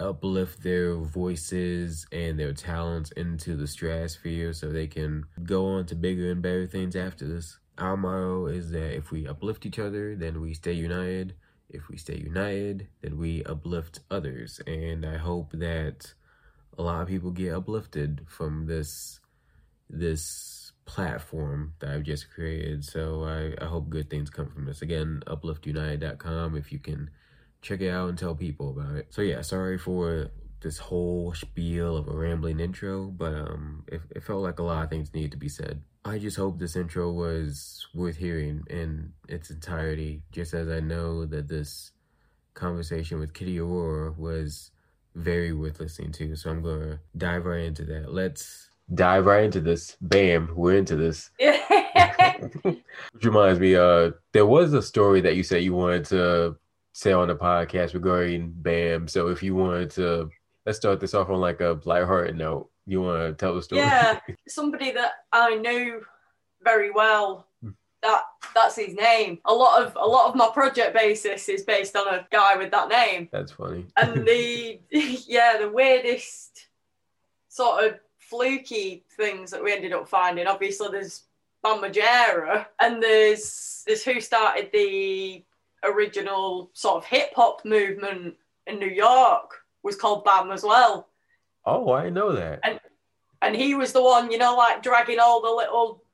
uplift 0.00 0.62
their 0.62 0.96
voices 0.96 2.06
and 2.10 2.38
their 2.38 2.52
talents 2.52 3.12
into 3.12 3.56
the 3.56 3.66
stratosphere 3.66 4.52
so 4.52 4.70
they 4.70 4.86
can 4.86 5.24
go 5.44 5.66
on 5.66 5.86
to 5.86 5.94
bigger 5.94 6.30
and 6.30 6.42
better 6.42 6.66
things 6.66 6.96
after 6.96 7.28
this. 7.28 7.58
Our 7.78 7.96
motto 7.96 8.46
is 8.46 8.70
that 8.72 8.96
if 8.96 9.10
we 9.10 9.26
uplift 9.26 9.66
each 9.66 9.78
other, 9.78 10.16
then 10.16 10.40
we 10.40 10.54
stay 10.54 10.72
united. 10.72 11.34
If 11.68 11.88
we 11.88 11.96
stay 11.96 12.16
united, 12.16 12.88
then 13.00 13.16
we 13.16 13.44
uplift 13.44 14.00
others. 14.10 14.60
And 14.66 15.06
I 15.06 15.18
hope 15.18 15.52
that 15.52 16.14
a 16.76 16.82
lot 16.82 17.02
of 17.02 17.08
people 17.08 17.30
get 17.30 17.54
uplifted 17.54 18.26
from 18.26 18.66
this 18.66 19.20
this 19.88 20.72
platform 20.84 21.74
that 21.80 21.90
I've 21.90 22.02
just 22.02 22.30
created. 22.30 22.84
So 22.84 23.24
I, 23.24 23.62
I 23.62 23.66
hope 23.68 23.88
good 23.88 24.10
things 24.10 24.30
come 24.30 24.48
from 24.48 24.64
this. 24.64 24.82
Again, 24.82 25.22
upliftunited.com 25.26 26.56
if 26.56 26.72
you 26.72 26.78
can 26.78 27.10
check 27.62 27.80
it 27.80 27.90
out 27.90 28.08
and 28.08 28.18
tell 28.18 28.34
people 28.34 28.70
about 28.70 28.96
it. 28.96 29.06
So 29.10 29.22
yeah, 29.22 29.42
sorry 29.42 29.78
for 29.78 30.30
this 30.60 30.78
whole 30.78 31.32
spiel 31.34 31.96
of 31.96 32.08
a 32.08 32.12
rambling 32.12 32.60
intro, 32.60 33.06
but 33.06 33.34
um, 33.34 33.84
it, 33.88 34.00
it 34.14 34.22
felt 34.22 34.42
like 34.42 34.58
a 34.58 34.62
lot 34.62 34.84
of 34.84 34.90
things 34.90 35.14
needed 35.14 35.30
to 35.32 35.36
be 35.36 35.48
said. 35.48 35.82
I 36.04 36.18
just 36.18 36.36
hope 36.36 36.58
this 36.58 36.76
intro 36.76 37.10
was 37.10 37.86
worth 37.94 38.16
hearing 38.16 38.64
in 38.68 39.12
its 39.28 39.50
entirety, 39.50 40.22
just 40.32 40.54
as 40.54 40.68
I 40.68 40.80
know 40.80 41.26
that 41.26 41.48
this 41.48 41.92
conversation 42.54 43.18
with 43.18 43.34
Kitty 43.34 43.58
Aurora 43.58 44.12
was 44.12 44.70
very 45.14 45.52
worth 45.52 45.80
listening 45.80 46.12
to. 46.12 46.36
So 46.36 46.50
I'm 46.50 46.62
going 46.62 46.80
to 46.80 47.00
dive 47.16 47.44
right 47.44 47.64
into 47.64 47.84
that. 47.84 48.12
Let's 48.12 48.70
dive 48.94 49.26
right 49.26 49.44
into 49.44 49.60
this. 49.60 49.96
Bam, 50.00 50.52
we're 50.54 50.76
into 50.76 50.96
this. 50.96 51.30
Which 52.62 53.24
reminds 53.24 53.60
me, 53.60 53.76
uh, 53.76 54.12
there 54.32 54.46
was 54.46 54.72
a 54.72 54.82
story 54.82 55.20
that 55.20 55.36
you 55.36 55.42
said 55.42 55.62
you 55.62 55.74
wanted 55.74 56.04
to 56.06 56.56
say 56.92 57.12
on 57.12 57.28
the 57.28 57.36
podcast 57.36 57.94
regarding 57.94 58.52
Bam. 58.56 59.08
So 59.08 59.28
if 59.28 59.42
you 59.42 59.54
wanted 59.54 59.90
to, 59.92 60.30
let's 60.66 60.78
start 60.78 61.00
this 61.00 61.14
off 61.14 61.30
on 61.30 61.40
like 61.40 61.60
a 61.60 61.80
lighthearted 61.84 62.36
note. 62.36 62.70
You 62.86 63.02
want 63.02 63.20
to 63.20 63.32
tell 63.34 63.54
the 63.54 63.62
story? 63.62 63.82
Yeah, 63.82 64.20
somebody 64.48 64.90
that 64.92 65.12
I 65.32 65.56
knew 65.56 66.02
very 66.62 66.90
well. 66.90 67.46
Hmm. 67.62 67.70
That 68.02 68.22
that's 68.54 68.76
his 68.76 68.94
name. 68.94 69.38
A 69.44 69.52
lot 69.52 69.82
of 69.82 69.96
a 70.00 70.06
lot 70.06 70.28
of 70.28 70.34
my 70.34 70.48
project 70.48 70.94
basis 70.94 71.48
is 71.48 71.62
based 71.62 71.94
on 71.96 72.08
a 72.08 72.26
guy 72.32 72.56
with 72.56 72.70
that 72.70 72.88
name. 72.88 73.28
That's 73.30 73.52
funny. 73.52 73.86
And 73.96 74.26
the 74.26 74.80
yeah, 74.90 75.58
the 75.58 75.68
weirdest 75.68 76.68
sort 77.48 77.84
of 77.84 78.00
fluky 78.18 79.04
things 79.16 79.50
that 79.50 79.62
we 79.62 79.72
ended 79.72 79.92
up 79.92 80.08
finding. 80.08 80.46
Obviously, 80.46 80.88
there's 80.90 81.24
Bam 81.62 81.82
Margera, 81.82 82.66
and 82.80 83.02
there's 83.02 83.82
there's 83.86 84.02
who 84.02 84.20
started 84.20 84.70
the 84.72 85.44
original 85.84 86.70
sort 86.74 86.96
of 86.96 87.04
hip 87.04 87.30
hop 87.34 87.64
movement 87.64 88.34
in 88.66 88.78
New 88.78 88.88
York 88.88 89.50
was 89.82 89.96
called 89.96 90.24
Bam 90.24 90.50
as 90.50 90.62
well. 90.62 91.08
Oh, 91.64 91.92
I 91.92 92.10
know 92.10 92.32
that. 92.32 92.60
And 92.62 92.80
and 93.42 93.56
he 93.56 93.74
was 93.74 93.92
the 93.92 94.02
one, 94.02 94.30
you 94.30 94.38
know, 94.38 94.56
like 94.56 94.82
dragging 94.82 95.18
all 95.18 95.40
the 95.40 95.50
little 95.50 96.04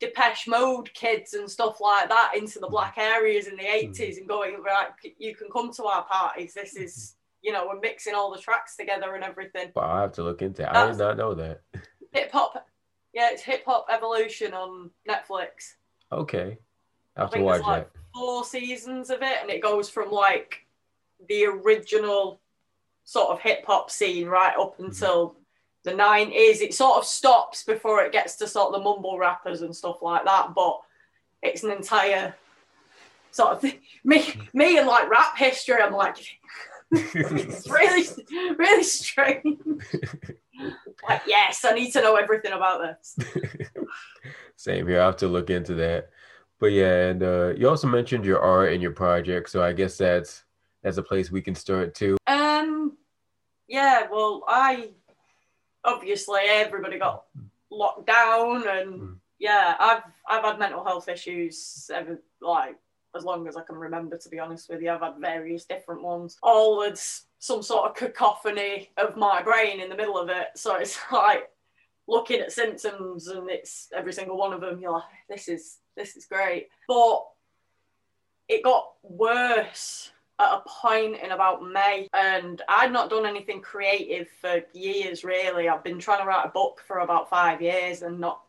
Depeche 0.00 0.48
Mode 0.48 0.92
kids 0.94 1.34
and 1.34 1.48
stuff 1.48 1.80
like 1.80 2.08
that 2.08 2.32
into 2.36 2.58
the 2.58 2.66
black 2.66 2.96
areas 2.98 3.46
in 3.46 3.56
the 3.56 3.62
hmm. 3.62 3.92
80s 3.92 4.16
and 4.18 4.28
going, 4.28 4.62
right, 4.62 4.88
you 5.18 5.34
can 5.34 5.48
come 5.52 5.72
to 5.74 5.84
our 5.84 6.04
parties. 6.04 6.54
This 6.54 6.74
is, 6.74 7.14
hmm. 7.40 7.46
you 7.46 7.52
know, 7.52 7.66
we're 7.68 7.80
mixing 7.80 8.14
all 8.14 8.32
the 8.32 8.40
tracks 8.40 8.76
together 8.76 9.14
and 9.14 9.22
everything. 9.22 9.70
But 9.74 9.84
I 9.84 10.00
have 10.00 10.12
to 10.12 10.22
look 10.22 10.42
into 10.42 10.62
it. 10.62 10.68
I 10.68 10.86
did 10.86 10.98
not 10.98 11.16
know 11.16 11.34
that. 11.34 11.60
Hip 12.12 12.32
hop, 12.32 12.66
yeah, 13.12 13.28
it's 13.30 13.42
Hip 13.42 13.64
Hop 13.66 13.86
Evolution 13.90 14.54
on 14.54 14.90
Netflix. 15.08 15.74
Okay. 16.10 16.58
I 17.16 17.20
I 17.20 17.24
have 17.24 17.30
to 17.32 17.40
watch 17.40 17.62
like 17.62 17.92
that. 17.92 18.01
Four 18.14 18.44
seasons 18.44 19.10
of 19.10 19.22
it, 19.22 19.38
and 19.42 19.50
it 19.50 19.62
goes 19.62 19.88
from 19.88 20.10
like 20.10 20.66
the 21.28 21.46
original 21.46 22.40
sort 23.04 23.30
of 23.30 23.40
hip 23.40 23.64
hop 23.66 23.90
scene 23.90 24.28
right 24.28 24.56
up 24.58 24.74
Mm-hmm. 24.74 24.86
until 24.86 25.36
the 25.84 25.90
90s. 25.92 26.60
It 26.60 26.74
sort 26.74 26.98
of 26.98 27.04
stops 27.04 27.64
before 27.64 28.02
it 28.02 28.12
gets 28.12 28.36
to 28.36 28.46
sort 28.46 28.68
of 28.68 28.74
the 28.74 28.84
mumble 28.84 29.18
rappers 29.18 29.62
and 29.62 29.74
stuff 29.74 30.00
like 30.02 30.24
that, 30.24 30.54
but 30.54 30.80
it's 31.42 31.64
an 31.64 31.72
entire 31.72 32.34
sort 33.32 33.52
of 33.52 33.60
thing. 33.62 33.80
Me, 34.04 34.32
me 34.52 34.78
and 34.78 34.86
like 34.86 35.08
rap 35.08 35.36
history, 35.36 35.80
I'm 35.80 35.92
like, 35.92 36.16
it's 36.92 37.68
really, 37.70 38.04
really 38.56 38.82
strange. 38.82 39.58
like, 41.08 41.22
yes, 41.26 41.64
I 41.64 41.72
need 41.72 41.92
to 41.92 42.02
know 42.02 42.16
everything 42.16 42.52
about 42.52 42.80
this. 42.80 43.16
Same 44.56 44.86
here. 44.86 45.00
I 45.00 45.06
have 45.06 45.16
to 45.18 45.28
look 45.28 45.50
into 45.50 45.74
that. 45.74 46.10
But 46.62 46.70
yeah, 46.70 47.08
and 47.08 47.24
uh, 47.24 47.54
you 47.56 47.68
also 47.68 47.88
mentioned 47.88 48.24
your 48.24 48.38
art 48.38 48.72
and 48.72 48.80
your 48.80 48.92
project, 48.92 49.50
so 49.50 49.64
I 49.64 49.72
guess 49.72 49.98
that's 49.98 50.44
that's 50.84 50.96
a 50.96 51.02
place 51.02 51.28
we 51.28 51.42
can 51.42 51.56
start 51.56 51.92
too. 51.92 52.16
Um, 52.28 52.96
yeah, 53.66 54.06
well, 54.08 54.44
I 54.46 54.90
obviously 55.84 56.42
everybody 56.46 57.00
got 57.00 57.24
locked 57.68 58.06
down, 58.06 58.68
and 58.68 59.00
Mm. 59.00 59.16
yeah, 59.40 59.74
I've 59.80 60.02
I've 60.28 60.44
had 60.44 60.60
mental 60.60 60.84
health 60.84 61.08
issues 61.08 61.90
ever 61.92 62.22
like 62.40 62.76
as 63.16 63.24
long 63.24 63.48
as 63.48 63.56
I 63.56 63.62
can 63.62 63.74
remember. 63.74 64.16
To 64.16 64.28
be 64.28 64.38
honest 64.38 64.70
with 64.70 64.82
you, 64.82 64.92
I've 64.92 65.00
had 65.00 65.18
various 65.18 65.64
different 65.64 66.04
ones, 66.04 66.38
all 66.44 66.78
with 66.78 67.24
some 67.40 67.64
sort 67.64 67.90
of 67.90 67.96
cacophony 67.96 68.90
of 68.98 69.16
my 69.16 69.42
brain 69.42 69.80
in 69.80 69.88
the 69.88 69.96
middle 69.96 70.16
of 70.16 70.28
it. 70.28 70.50
So 70.54 70.76
it's 70.76 70.96
like 71.12 71.50
looking 72.06 72.38
at 72.38 72.52
symptoms, 72.52 73.26
and 73.26 73.50
it's 73.50 73.88
every 73.92 74.12
single 74.12 74.36
one 74.36 74.52
of 74.52 74.60
them. 74.60 74.78
You're 74.80 74.92
like, 74.92 75.02
this 75.28 75.48
is 75.48 75.78
this 75.96 76.16
is 76.16 76.26
great, 76.26 76.68
but 76.88 77.26
it 78.48 78.62
got 78.62 78.92
worse 79.02 80.10
at 80.38 80.54
a 80.54 80.62
point 80.66 81.16
in 81.22 81.30
about 81.30 81.62
May, 81.62 82.08
and 82.12 82.60
I'd 82.68 82.92
not 82.92 83.10
done 83.10 83.26
anything 83.26 83.60
creative 83.60 84.28
for 84.40 84.62
years. 84.72 85.24
Really, 85.24 85.68
I've 85.68 85.84
been 85.84 85.98
trying 85.98 86.20
to 86.20 86.26
write 86.26 86.46
a 86.46 86.50
book 86.50 86.82
for 86.86 86.98
about 86.98 87.30
five 87.30 87.62
years 87.62 88.02
and 88.02 88.18
not 88.18 88.40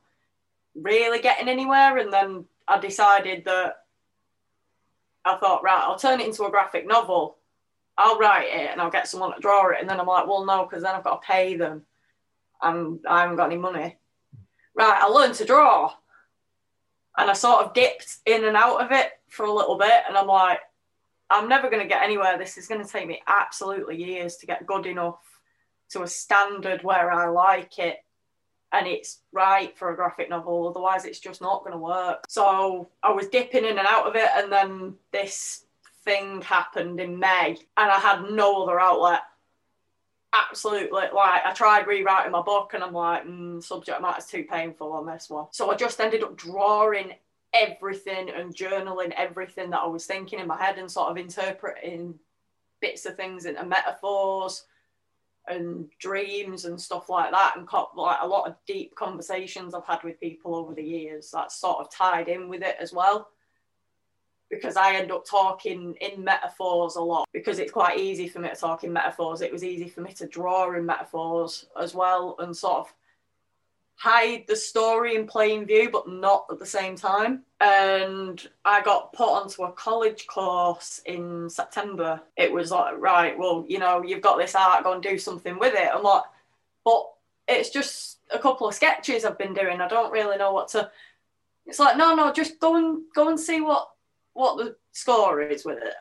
really 0.76 1.20
getting 1.20 1.50
anywhere. 1.50 1.98
And 1.98 2.12
then 2.12 2.46
I 2.68 2.80
decided 2.80 3.46
that 3.46 3.84
I 5.24 5.38
thought, 5.38 5.64
right, 5.64 5.84
I'll 5.84 6.00
turn 6.00 6.20
it 6.20 6.28
into 6.28 6.46
a 6.46 6.52
graphic 6.52 6.88
novel. 6.88 7.38
I'll 7.98 8.18
write 8.18 8.48
it 8.48 8.72
and 8.72 8.82
I'll 8.82 8.90
get 8.90 9.08
someone 9.08 9.36
to 9.36 9.40
draw 9.40 9.70
it. 9.70 9.78
And 9.80 9.88
then 9.88 10.00
I'm 10.00 10.08
like, 10.08 10.26
well, 10.26 10.46
no, 10.46 10.66
because 10.66 10.82
then 10.82 10.96
I've 10.96 11.04
got 11.04 11.22
to 11.22 11.28
pay 11.28 11.56
them, 11.56 11.84
and 12.62 13.00
I 13.08 13.22
haven't 13.22 13.36
got 13.36 13.52
any 13.52 13.58
money. 13.58 13.98
Right, 14.74 15.00
I 15.00 15.06
learned 15.06 15.36
to 15.36 15.46
draw, 15.46 15.94
and 17.18 17.30
I 17.30 17.34
sort 17.34 17.66
of 17.66 17.74
dipped 17.74 18.18
in 18.26 18.46
and 18.46 18.58
out 18.58 18.82
of 18.82 18.92
it 18.92 19.12
for 19.30 19.46
a 19.46 19.54
little 19.54 19.78
bit, 19.78 20.04
and 20.08 20.18
I'm 20.18 20.28
like. 20.28 20.60
I'm 21.30 21.50
never 21.50 21.68
going 21.68 21.82
to 21.82 21.90
get 21.90 22.04
anywhere. 22.04 22.38
This 22.38 22.60
is 22.60 22.68
going 22.68 22.86
to 22.86 22.92
take 22.92 23.08
me 23.08 23.20
absolutely 23.26 23.96
years 23.98 24.36
to 24.38 24.46
get 24.46 24.68
good 24.68 24.86
enough 24.86 25.24
to 25.90 26.04
a 26.04 26.08
standard 26.08 26.84
where 26.84 27.12
I 27.12 27.28
like 27.28 27.80
it 27.80 28.04
and 28.74 28.88
it's 28.88 29.20
right 29.32 29.78
for 29.78 29.92
a 29.92 29.96
graphic 29.96 30.30
novel. 30.30 30.68
Otherwise, 30.68 31.06
it's 31.06 31.20
just 31.20 31.42
not 31.42 31.62
going 31.64 31.72
to 31.72 31.78
work. 31.78 32.26
So 32.28 32.90
I 33.04 33.12
was 33.12 33.28
dipping 33.28 33.64
in 33.64 33.78
and 33.78 33.88
out 33.88 34.08
of 34.08 34.16
it, 34.16 34.28
and 34.36 34.52
then 34.52 34.96
this 35.12 35.66
thing 36.04 36.42
happened 36.42 37.00
in 37.00 37.20
May, 37.20 37.56
and 37.78 37.92
I 37.92 38.00
had 38.00 38.24
no 38.32 38.64
other 38.64 38.80
outlet. 38.80 39.22
Absolutely, 40.34 40.90
like 41.14 41.46
I 41.46 41.54
tried 41.54 41.86
rewriting 41.86 42.32
my 42.32 42.42
book, 42.42 42.74
and 42.74 42.84
I'm 42.84 42.94
like, 42.94 43.24
mm, 43.26 43.64
subject 43.64 44.02
matter's 44.02 44.26
too 44.26 44.46
painful 44.50 44.92
on 44.92 45.06
this 45.06 45.30
one. 45.30 45.46
So 45.52 45.70
I 45.70 45.76
just 45.76 46.00
ended 46.00 46.24
up 46.24 46.36
drawing 46.36 47.14
everything 47.54 48.32
and 48.32 48.56
journaling 48.56 49.14
everything 49.16 49.70
that 49.70 49.82
I 49.82 49.86
was 49.86 50.08
thinking 50.08 50.40
in 50.40 50.48
my 50.48 50.58
head 50.58 50.80
and 50.80 50.90
sort 50.90 51.12
of 51.12 51.18
interpreting 51.18 52.16
bits 52.82 53.06
of 53.06 53.16
things 53.16 53.46
into 53.46 53.64
metaphors 53.64 54.66
and 55.48 55.90
dreams 56.00 56.66
and 56.66 56.80
stuff 56.82 57.10
like 57.10 57.32
that 57.32 57.56
and 57.58 57.68
co- 57.68 57.90
like 57.96 58.18
a 58.22 58.28
lot 58.28 58.48
of 58.48 58.56
deep 58.66 58.96
conversations 58.96 59.74
I've 59.74 59.86
had 59.86 60.04
with 60.04 60.20
people 60.20 60.56
over 60.56 60.74
the 60.74 60.84
years 60.84 61.30
that's 61.32 61.56
sort 61.58 61.80
of 61.80 61.92
tied 61.92 62.30
in 62.30 62.50
with 62.50 62.64
it 62.64 62.78
as 62.80 62.94
well 62.94 63.28
because 64.50 64.76
I 64.76 64.96
end 64.96 65.12
up 65.12 65.26
talking 65.26 65.96
in 66.02 66.24
metaphors 66.24 66.96
a 66.96 67.02
lot 67.02 67.28
because 67.34 67.60
it's 67.60 67.72
quite 67.72 68.00
easy 68.00 68.28
for 68.28 68.40
me 68.40 68.50
to 68.50 68.56
talk 68.56 68.84
in 68.84 68.94
metaphors 68.94 69.42
it 69.42 69.52
was 69.52 69.64
easy 69.64 69.88
for 69.88 70.02
me 70.02 70.14
to 70.14 70.28
draw 70.28 70.76
in 70.76 70.86
metaphors 70.86 71.66
as 71.80 71.96
well 71.96 72.36
and 72.40 72.56
sort 72.56 72.80
of 72.80 72.94
hide 73.96 74.44
the 74.48 74.56
story 74.56 75.16
in 75.16 75.28
plain 75.28 75.66
view, 75.66 75.90
but 75.90 76.10
not 76.10 76.46
at 76.52 76.60
the 76.60 76.66
same 76.66 76.96
time. 76.96 77.44
And 77.60 78.46
I 78.66 78.82
got 78.82 79.14
put 79.14 79.30
onto 79.30 79.64
a 79.64 79.72
college 79.72 80.28
course 80.28 81.02
in 81.06 81.50
September. 81.50 82.22
It 82.36 82.52
was 82.52 82.72
like, 82.72 82.96
right, 82.98 83.38
well, 83.38 83.66
you 83.68 83.80
know, 83.80 84.04
you've 84.04 84.22
got 84.22 84.38
this 84.38 84.56
art, 84.56 84.84
go 84.84 84.94
and 84.94 85.04
do 85.04 85.18
something 85.18 85.58
with 85.58 85.74
it. 85.76 85.90
I'm 85.94 86.04
like, 86.04 86.24
but 86.84 87.10
it's 87.48 87.70
just 87.70 88.20
a 88.32 88.40
couple 88.40 88.68
of 88.68 88.76
sketches 88.76 89.26
I've 89.26 89.38
been 89.38 89.54
doing. 89.54 89.80
I 89.80 89.88
don't 89.88 90.12
really 90.12 90.38
know 90.38 90.52
what 90.52 90.70
to. 90.70 90.92
It's 91.66 91.80
like, 91.80 91.96
no, 91.96 92.14
no, 92.14 92.34
just 92.34 92.60
go 92.60 92.76
and 92.76 93.04
go 93.16 93.30
and 93.30 93.40
see 93.40 93.62
what 93.62 93.90
what 94.34 94.58
the 94.58 94.76
score 94.92 95.42
is 95.42 95.66
with 95.66 95.78
it. 95.78 95.94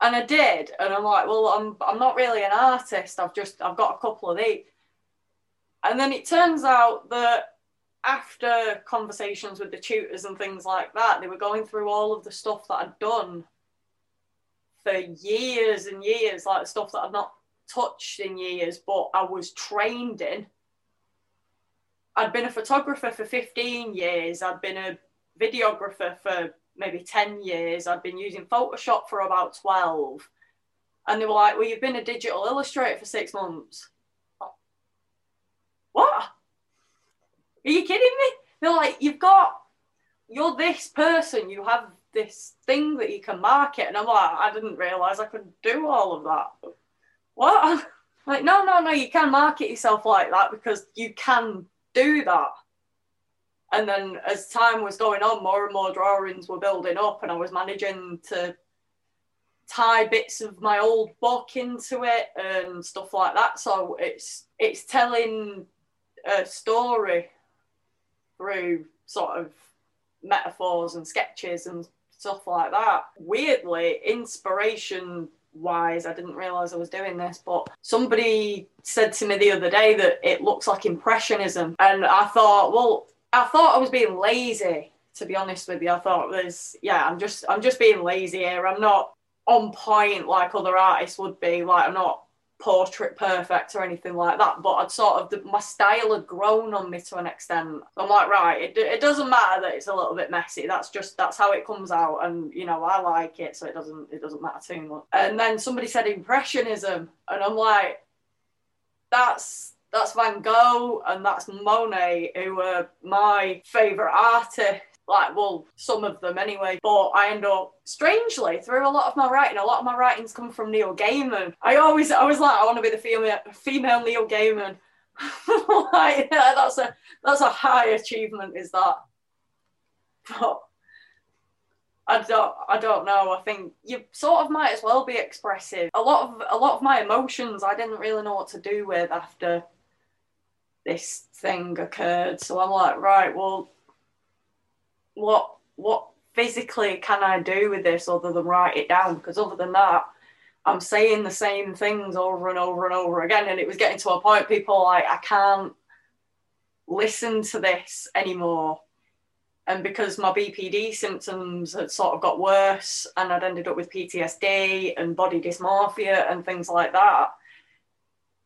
And 0.00 0.16
I 0.16 0.24
did, 0.24 0.72
and 0.80 0.92
I'm 0.92 1.04
like, 1.04 1.26
well, 1.26 1.46
I'm 1.48 1.76
I'm 1.80 1.98
not 1.98 2.16
really 2.16 2.42
an 2.44 2.50
artist. 2.52 3.20
I've 3.20 3.34
just 3.34 3.62
I've 3.62 3.76
got 3.76 3.94
a 3.94 3.98
couple 3.98 4.30
of 4.30 4.38
these. 4.38 4.64
And 5.84 5.98
then 5.98 6.12
it 6.12 6.24
turns 6.24 6.64
out 6.64 7.08
that 7.10 7.56
after 8.04 8.82
conversations 8.84 9.60
with 9.60 9.70
the 9.70 9.78
tutors 9.78 10.24
and 10.24 10.36
things 10.36 10.64
like 10.64 10.92
that, 10.94 11.20
they 11.20 11.28
were 11.28 11.36
going 11.36 11.64
through 11.64 11.88
all 11.88 12.12
of 12.12 12.24
the 12.24 12.32
stuff 12.32 12.66
that 12.68 12.74
I'd 12.74 12.98
done 12.98 13.44
for 14.82 14.94
years 14.94 15.86
and 15.86 16.02
years, 16.02 16.46
like 16.46 16.66
stuff 16.66 16.92
that 16.92 17.00
I'd 17.00 17.12
not 17.12 17.32
touched 17.72 18.20
in 18.20 18.36
years, 18.38 18.78
but 18.78 19.10
I 19.14 19.22
was 19.22 19.52
trained 19.52 20.20
in. 20.20 20.46
I'd 22.16 22.32
been 22.32 22.46
a 22.46 22.50
photographer 22.50 23.10
for 23.10 23.24
15 23.24 23.94
years, 23.94 24.42
I'd 24.42 24.60
been 24.60 24.76
a 24.76 24.98
videographer 25.40 26.18
for 26.18 26.54
maybe 26.76 27.00
10 27.00 27.42
years, 27.42 27.86
I'd 27.86 28.02
been 28.02 28.18
using 28.18 28.46
Photoshop 28.46 29.08
for 29.08 29.20
about 29.20 29.58
12. 29.60 30.28
And 31.08 31.20
they 31.20 31.26
were 31.26 31.32
like, 31.32 31.56
Well, 31.56 31.68
you've 31.68 31.80
been 31.80 31.96
a 31.96 32.04
digital 32.04 32.44
illustrator 32.46 32.98
for 32.98 33.04
six 33.04 33.34
months. 33.34 33.88
What? 35.92 36.12
Are 37.64 37.70
you 37.70 37.82
kidding 37.82 38.00
me? 38.18 38.26
They're 38.60 38.70
like, 38.70 38.96
you've 39.00 39.18
got, 39.18 39.52
you're 40.28 40.56
this 40.56 40.88
person, 40.88 41.50
you 41.50 41.64
have 41.64 41.88
this 42.12 42.54
thing 42.66 42.96
that 42.98 43.10
you 43.10 43.20
can 43.20 43.40
market. 43.40 43.88
And 43.88 43.96
I'm 43.96 44.06
like, 44.06 44.30
I 44.32 44.50
didn't 44.52 44.76
realize 44.76 45.20
I 45.20 45.26
could 45.26 45.48
do 45.62 45.88
all 45.88 46.14
of 46.14 46.24
that. 46.24 46.72
What? 47.34 47.86
Like, 48.24 48.44
no, 48.44 48.62
no, 48.62 48.78
no, 48.78 48.92
you 48.92 49.10
can 49.10 49.32
market 49.32 49.68
yourself 49.68 50.06
like 50.06 50.30
that 50.30 50.52
because 50.52 50.86
you 50.94 51.12
can 51.14 51.66
do 51.92 52.22
that. 52.22 52.50
And 53.72 53.88
then 53.88 54.18
as 54.26 54.48
time 54.48 54.82
was 54.82 54.96
going 54.96 55.22
on, 55.22 55.42
more 55.42 55.64
and 55.64 55.72
more 55.72 55.92
drawings 55.92 56.48
were 56.48 56.58
building 56.58 56.98
up, 56.98 57.22
and 57.22 57.32
I 57.32 57.36
was 57.36 57.52
managing 57.52 58.20
to 58.28 58.54
tie 59.68 60.06
bits 60.06 60.42
of 60.42 60.60
my 60.60 60.78
old 60.78 61.18
book 61.20 61.56
into 61.56 62.04
it 62.04 62.26
and 62.36 62.84
stuff 62.84 63.14
like 63.14 63.34
that. 63.34 63.58
So 63.58 63.96
it's 63.98 64.44
it's 64.58 64.84
telling 64.84 65.66
a 66.26 66.44
story 66.44 67.30
through 68.36 68.84
sort 69.06 69.38
of 69.38 69.52
metaphors 70.22 70.94
and 70.94 71.06
sketches 71.06 71.66
and 71.66 71.88
stuff 72.10 72.46
like 72.46 72.70
that. 72.70 73.04
Weirdly, 73.18 74.00
inspiration 74.04 75.28
wise, 75.54 76.06
I 76.06 76.12
didn't 76.12 76.34
realize 76.34 76.72
I 76.72 76.76
was 76.76 76.88
doing 76.88 77.16
this, 77.16 77.40
but 77.44 77.68
somebody 77.82 78.68
said 78.82 79.12
to 79.14 79.26
me 79.26 79.36
the 79.36 79.52
other 79.52 79.70
day 79.70 79.94
that 79.94 80.20
it 80.22 80.42
looks 80.42 80.66
like 80.66 80.86
impressionism, 80.86 81.76
and 81.78 82.04
I 82.04 82.26
thought, 82.26 82.72
well, 82.72 83.06
I 83.32 83.44
thought 83.46 83.74
I 83.74 83.78
was 83.78 83.90
being 83.90 84.18
lazy. 84.18 84.92
To 85.16 85.26
be 85.26 85.36
honest 85.36 85.68
with 85.68 85.82
you, 85.82 85.90
I 85.90 85.98
thought 85.98 86.30
there's 86.30 86.74
yeah, 86.82 87.04
I'm 87.06 87.18
just 87.18 87.44
I'm 87.48 87.60
just 87.60 87.78
being 87.78 88.02
lazy 88.02 88.38
here. 88.38 88.66
I'm 88.66 88.80
not 88.80 89.12
on 89.46 89.72
point 89.72 90.26
like 90.26 90.54
other 90.54 90.76
artists 90.76 91.18
would 91.18 91.38
be. 91.38 91.62
Like 91.64 91.86
I'm 91.86 91.94
not 91.94 92.22
portrait 92.62 93.16
perfect 93.16 93.74
or 93.74 93.82
anything 93.82 94.14
like 94.14 94.38
that, 94.38 94.62
but 94.62 94.74
I'd 94.74 94.90
sort 94.90 95.32
of 95.32 95.44
my 95.44 95.58
style 95.58 96.14
had 96.14 96.26
grown 96.26 96.72
on 96.74 96.90
me 96.90 97.00
to 97.00 97.16
an 97.16 97.26
extent. 97.26 97.82
I'm 97.96 98.08
like, 98.08 98.28
right, 98.28 98.62
it, 98.62 98.78
it 98.78 99.00
doesn't 99.00 99.28
matter 99.28 99.60
that 99.62 99.74
it's 99.74 99.88
a 99.88 99.94
little 99.94 100.14
bit 100.14 100.30
messy. 100.30 100.66
That's 100.66 100.88
just 100.90 101.16
that's 101.16 101.36
how 101.36 101.52
it 101.52 101.66
comes 101.66 101.90
out, 101.90 102.20
and 102.22 102.54
you 102.54 102.64
know 102.64 102.84
I 102.84 103.00
like 103.00 103.40
it, 103.40 103.56
so 103.56 103.66
it 103.66 103.74
doesn't 103.74 104.12
it 104.12 104.22
doesn't 104.22 104.40
matter 104.40 104.60
too 104.64 104.82
much. 104.82 105.04
And 105.12 105.38
then 105.38 105.58
somebody 105.58 105.88
said 105.88 106.06
impressionism, 106.06 107.10
and 107.28 107.42
I'm 107.42 107.56
like, 107.56 108.00
that's 109.10 109.71
that's 109.92 110.14
Van 110.14 110.40
Gogh 110.40 111.02
and 111.06 111.24
that's 111.24 111.48
Monet, 111.48 112.32
who 112.34 112.60
are 112.60 112.90
my 113.02 113.62
favourite 113.66 114.12
artists. 114.12 114.86
Like 115.08 115.36
well 115.36 115.66
some 115.74 116.04
of 116.04 116.20
them 116.20 116.38
anyway. 116.38 116.78
But 116.80 117.08
i 117.08 117.30
end 117.30 117.44
up 117.44 117.72
strangely 117.84 118.60
through 118.60 118.88
a 118.88 118.90
lot 118.90 119.08
of 119.08 119.16
my 119.16 119.28
writing 119.28 119.58
a 119.58 119.64
lot 119.64 119.80
of 119.80 119.84
my 119.84 119.96
writings 119.96 120.32
come 120.32 120.52
from 120.52 120.70
neil 120.70 120.94
gaiman. 120.94 121.52
I 121.60 121.76
always 121.76 122.12
i 122.12 122.24
was 122.24 122.38
like 122.38 122.56
i 122.56 122.64
want 122.64 122.76
to 122.76 122.82
be 122.82 122.90
the 122.90 122.98
female 122.98 123.38
female 123.52 124.02
neil 124.02 124.26
gaiman. 124.26 124.76
Like 125.92 126.28
yeah, 126.32 126.52
that's 126.54 126.78
a 126.78 126.96
that's 127.22 127.40
a 127.40 127.50
high 127.50 127.90
achievement 127.90 128.56
is 128.56 128.70
that. 128.70 128.96
But 130.28 130.60
I 132.06 132.22
don't 132.22 132.54
I 132.68 132.78
don't 132.78 133.04
know. 133.04 133.32
I 133.32 133.42
think 133.42 133.72
you 133.84 134.04
sort 134.12 134.44
of 134.44 134.50
might 134.50 134.72
as 134.72 134.82
well 134.82 135.04
be 135.04 135.16
expressive. 135.16 135.90
A 135.94 136.00
lot 136.00 136.30
of 136.30 136.42
a 136.48 136.56
lot 136.56 136.76
of 136.76 136.82
my 136.82 137.02
emotions 137.02 137.62
I 137.62 137.74
didn't 137.74 137.98
really 137.98 138.22
know 138.22 138.34
what 138.34 138.48
to 138.48 138.60
do 138.60 138.86
with 138.86 139.10
after 139.10 139.64
this 140.84 141.26
thing 141.34 141.78
occurred. 141.78 142.40
So 142.40 142.60
I'm 142.60 142.70
like, 142.70 142.98
right, 142.98 143.34
well, 143.34 143.70
what 145.14 145.54
what 145.76 146.08
physically 146.34 146.96
can 146.96 147.22
I 147.22 147.40
do 147.40 147.70
with 147.70 147.82
this 147.82 148.08
other 148.08 148.32
than 148.32 148.44
write 148.44 148.76
it 148.76 148.88
down? 148.88 149.16
Because 149.16 149.38
other 149.38 149.56
than 149.56 149.72
that, 149.72 150.04
I'm 150.64 150.80
saying 150.80 151.22
the 151.22 151.30
same 151.30 151.74
things 151.74 152.16
over 152.16 152.48
and 152.48 152.58
over 152.58 152.86
and 152.86 152.94
over 152.94 153.22
again. 153.22 153.48
And 153.48 153.58
it 153.58 153.66
was 153.66 153.76
getting 153.76 153.98
to 153.98 154.10
a 154.10 154.20
point 154.20 154.48
people 154.48 154.82
like, 154.82 155.04
I 155.04 155.18
can't 155.18 155.72
listen 156.86 157.42
to 157.42 157.60
this 157.60 158.08
anymore. 158.14 158.80
And 159.66 159.82
because 159.82 160.18
my 160.18 160.32
BPD 160.32 160.94
symptoms 160.94 161.72
had 161.74 161.90
sort 161.90 162.14
of 162.14 162.20
got 162.20 162.40
worse 162.40 163.06
and 163.16 163.32
I'd 163.32 163.44
ended 163.44 163.68
up 163.68 163.76
with 163.76 163.92
PTSD 163.92 164.94
and 164.96 165.14
body 165.14 165.40
dysmorphia 165.40 166.30
and 166.30 166.44
things 166.44 166.68
like 166.68 166.92
that, 166.92 167.30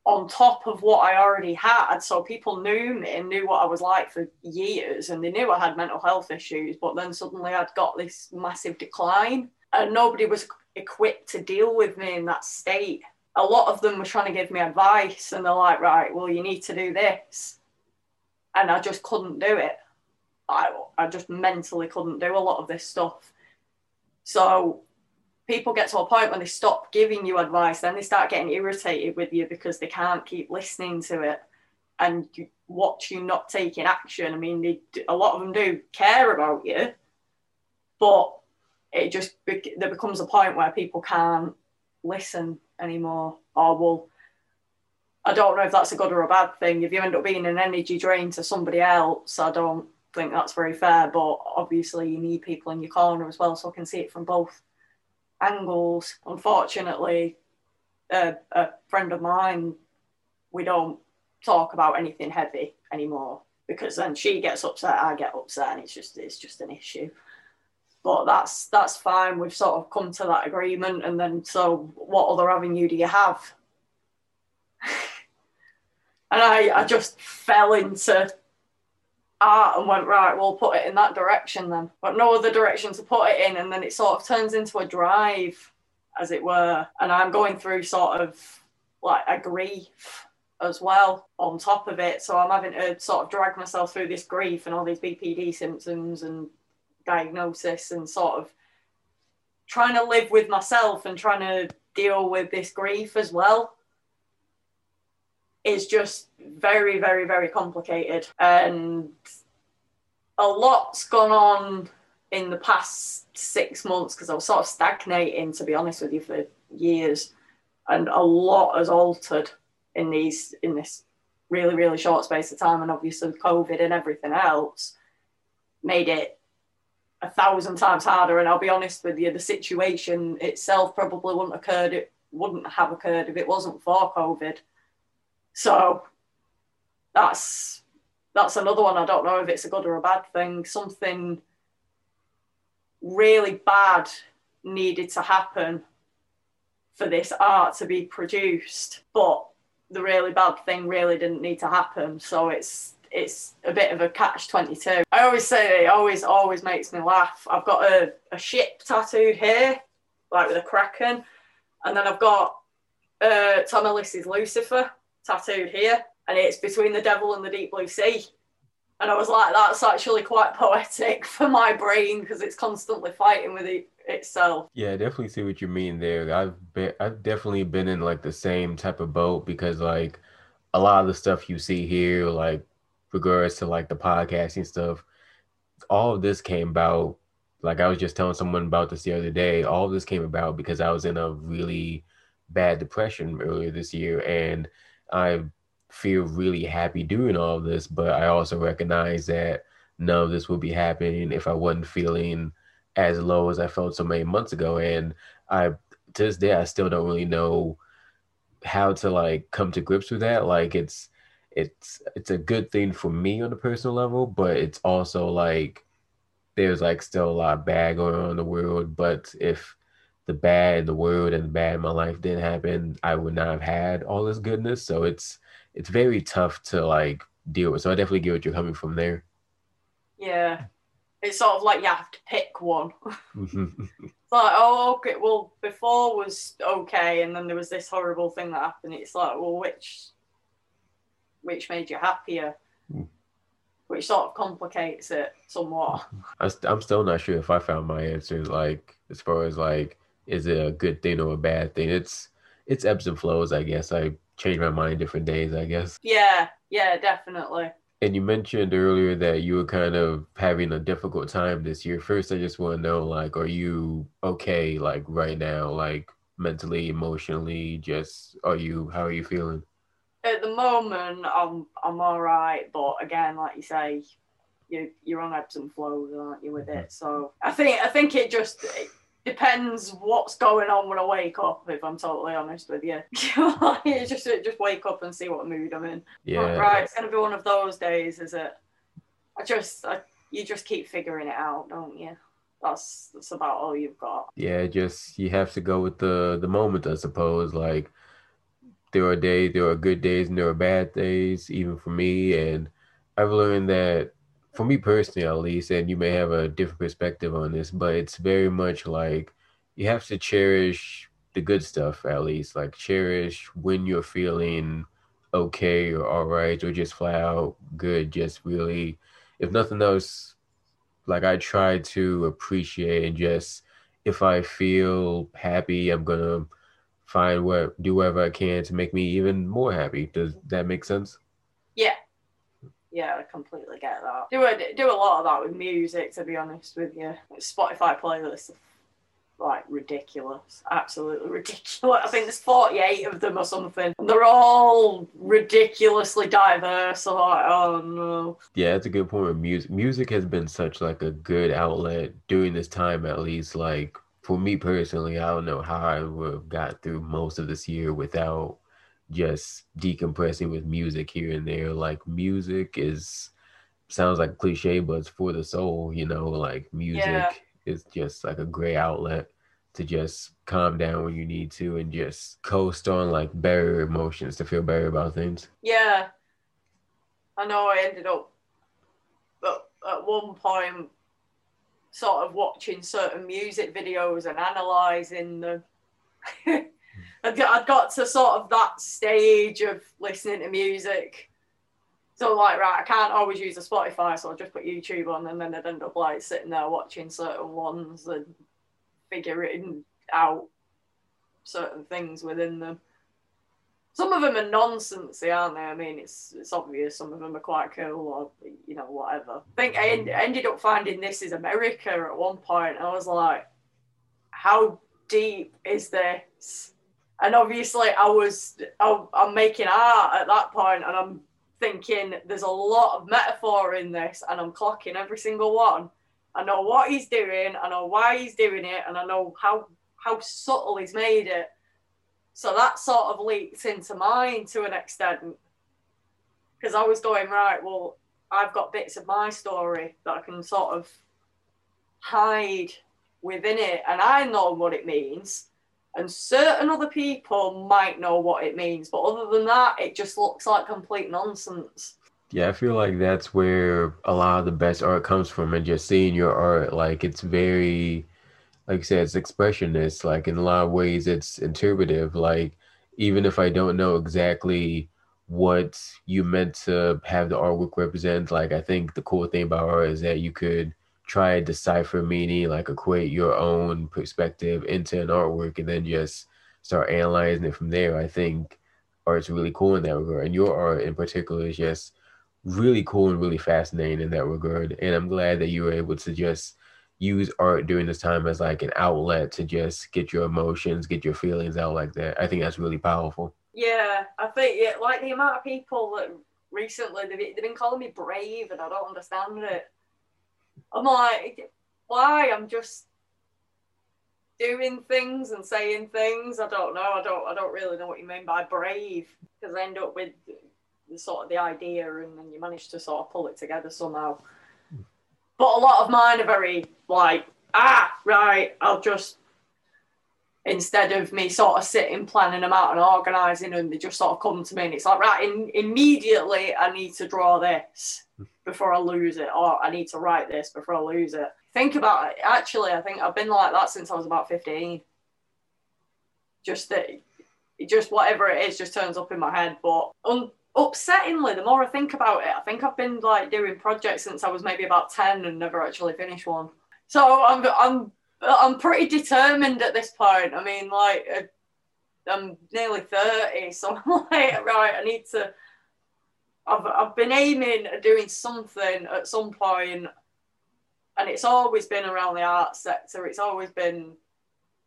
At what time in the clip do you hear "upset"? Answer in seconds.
64.64-64.94, 65.34-65.72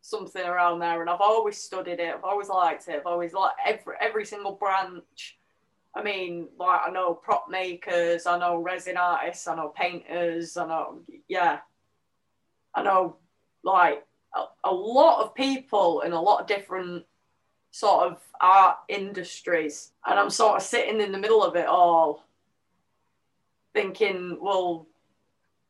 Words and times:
something 0.02 0.44
around 0.44 0.80
there, 0.80 1.02
and 1.02 1.10
I've 1.10 1.22
always 1.22 1.58
studied 1.58 2.00
it. 2.00 2.13
I've 2.15 2.24
always 2.24 2.50
liked 2.50 2.88
it. 2.88 2.98
I've 3.00 3.06
always 3.06 3.34
liked 3.34 3.60
every 3.65 3.96
every 4.02 4.26
single 4.26 4.54
branch. 4.54 5.38
I 5.96 6.04
mean, 6.04 6.50
like 6.60 6.82
I 6.86 6.92
know 6.92 7.13
prop 7.13 7.48
makers, 7.50 8.26
I 8.26 8.38
know 8.38 8.58
resin 8.58 8.98
artists, 8.98 9.48
I 9.48 9.56
know 9.56 9.70
painters, 9.70 10.56
I 10.58 10.68
know 10.68 11.00
yeah, 11.28 11.60
I 12.76 12.84
know 12.84 13.18
like 13.63 14.06
a, 14.36 14.44
a 14.65 14.74
lot 14.74 15.24
of 15.24 15.34
people 15.34 16.02
in 16.02 16.12
a 16.12 16.22
lot 16.22 16.42
of 16.42 16.48
different 16.48 17.06
sort 17.72 18.12
of 18.12 18.20
art 18.42 18.78
industries 18.88 19.92
and 20.06 20.18
i'm 20.18 20.30
sort 20.30 20.58
of 20.58 20.64
sitting 20.64 21.02
in 21.02 21.12
the 21.12 21.18
middle 21.18 21.44
of 21.44 21.56
it 21.56 21.68
all 21.68 22.26
thinking 23.74 24.38
well 24.42 24.88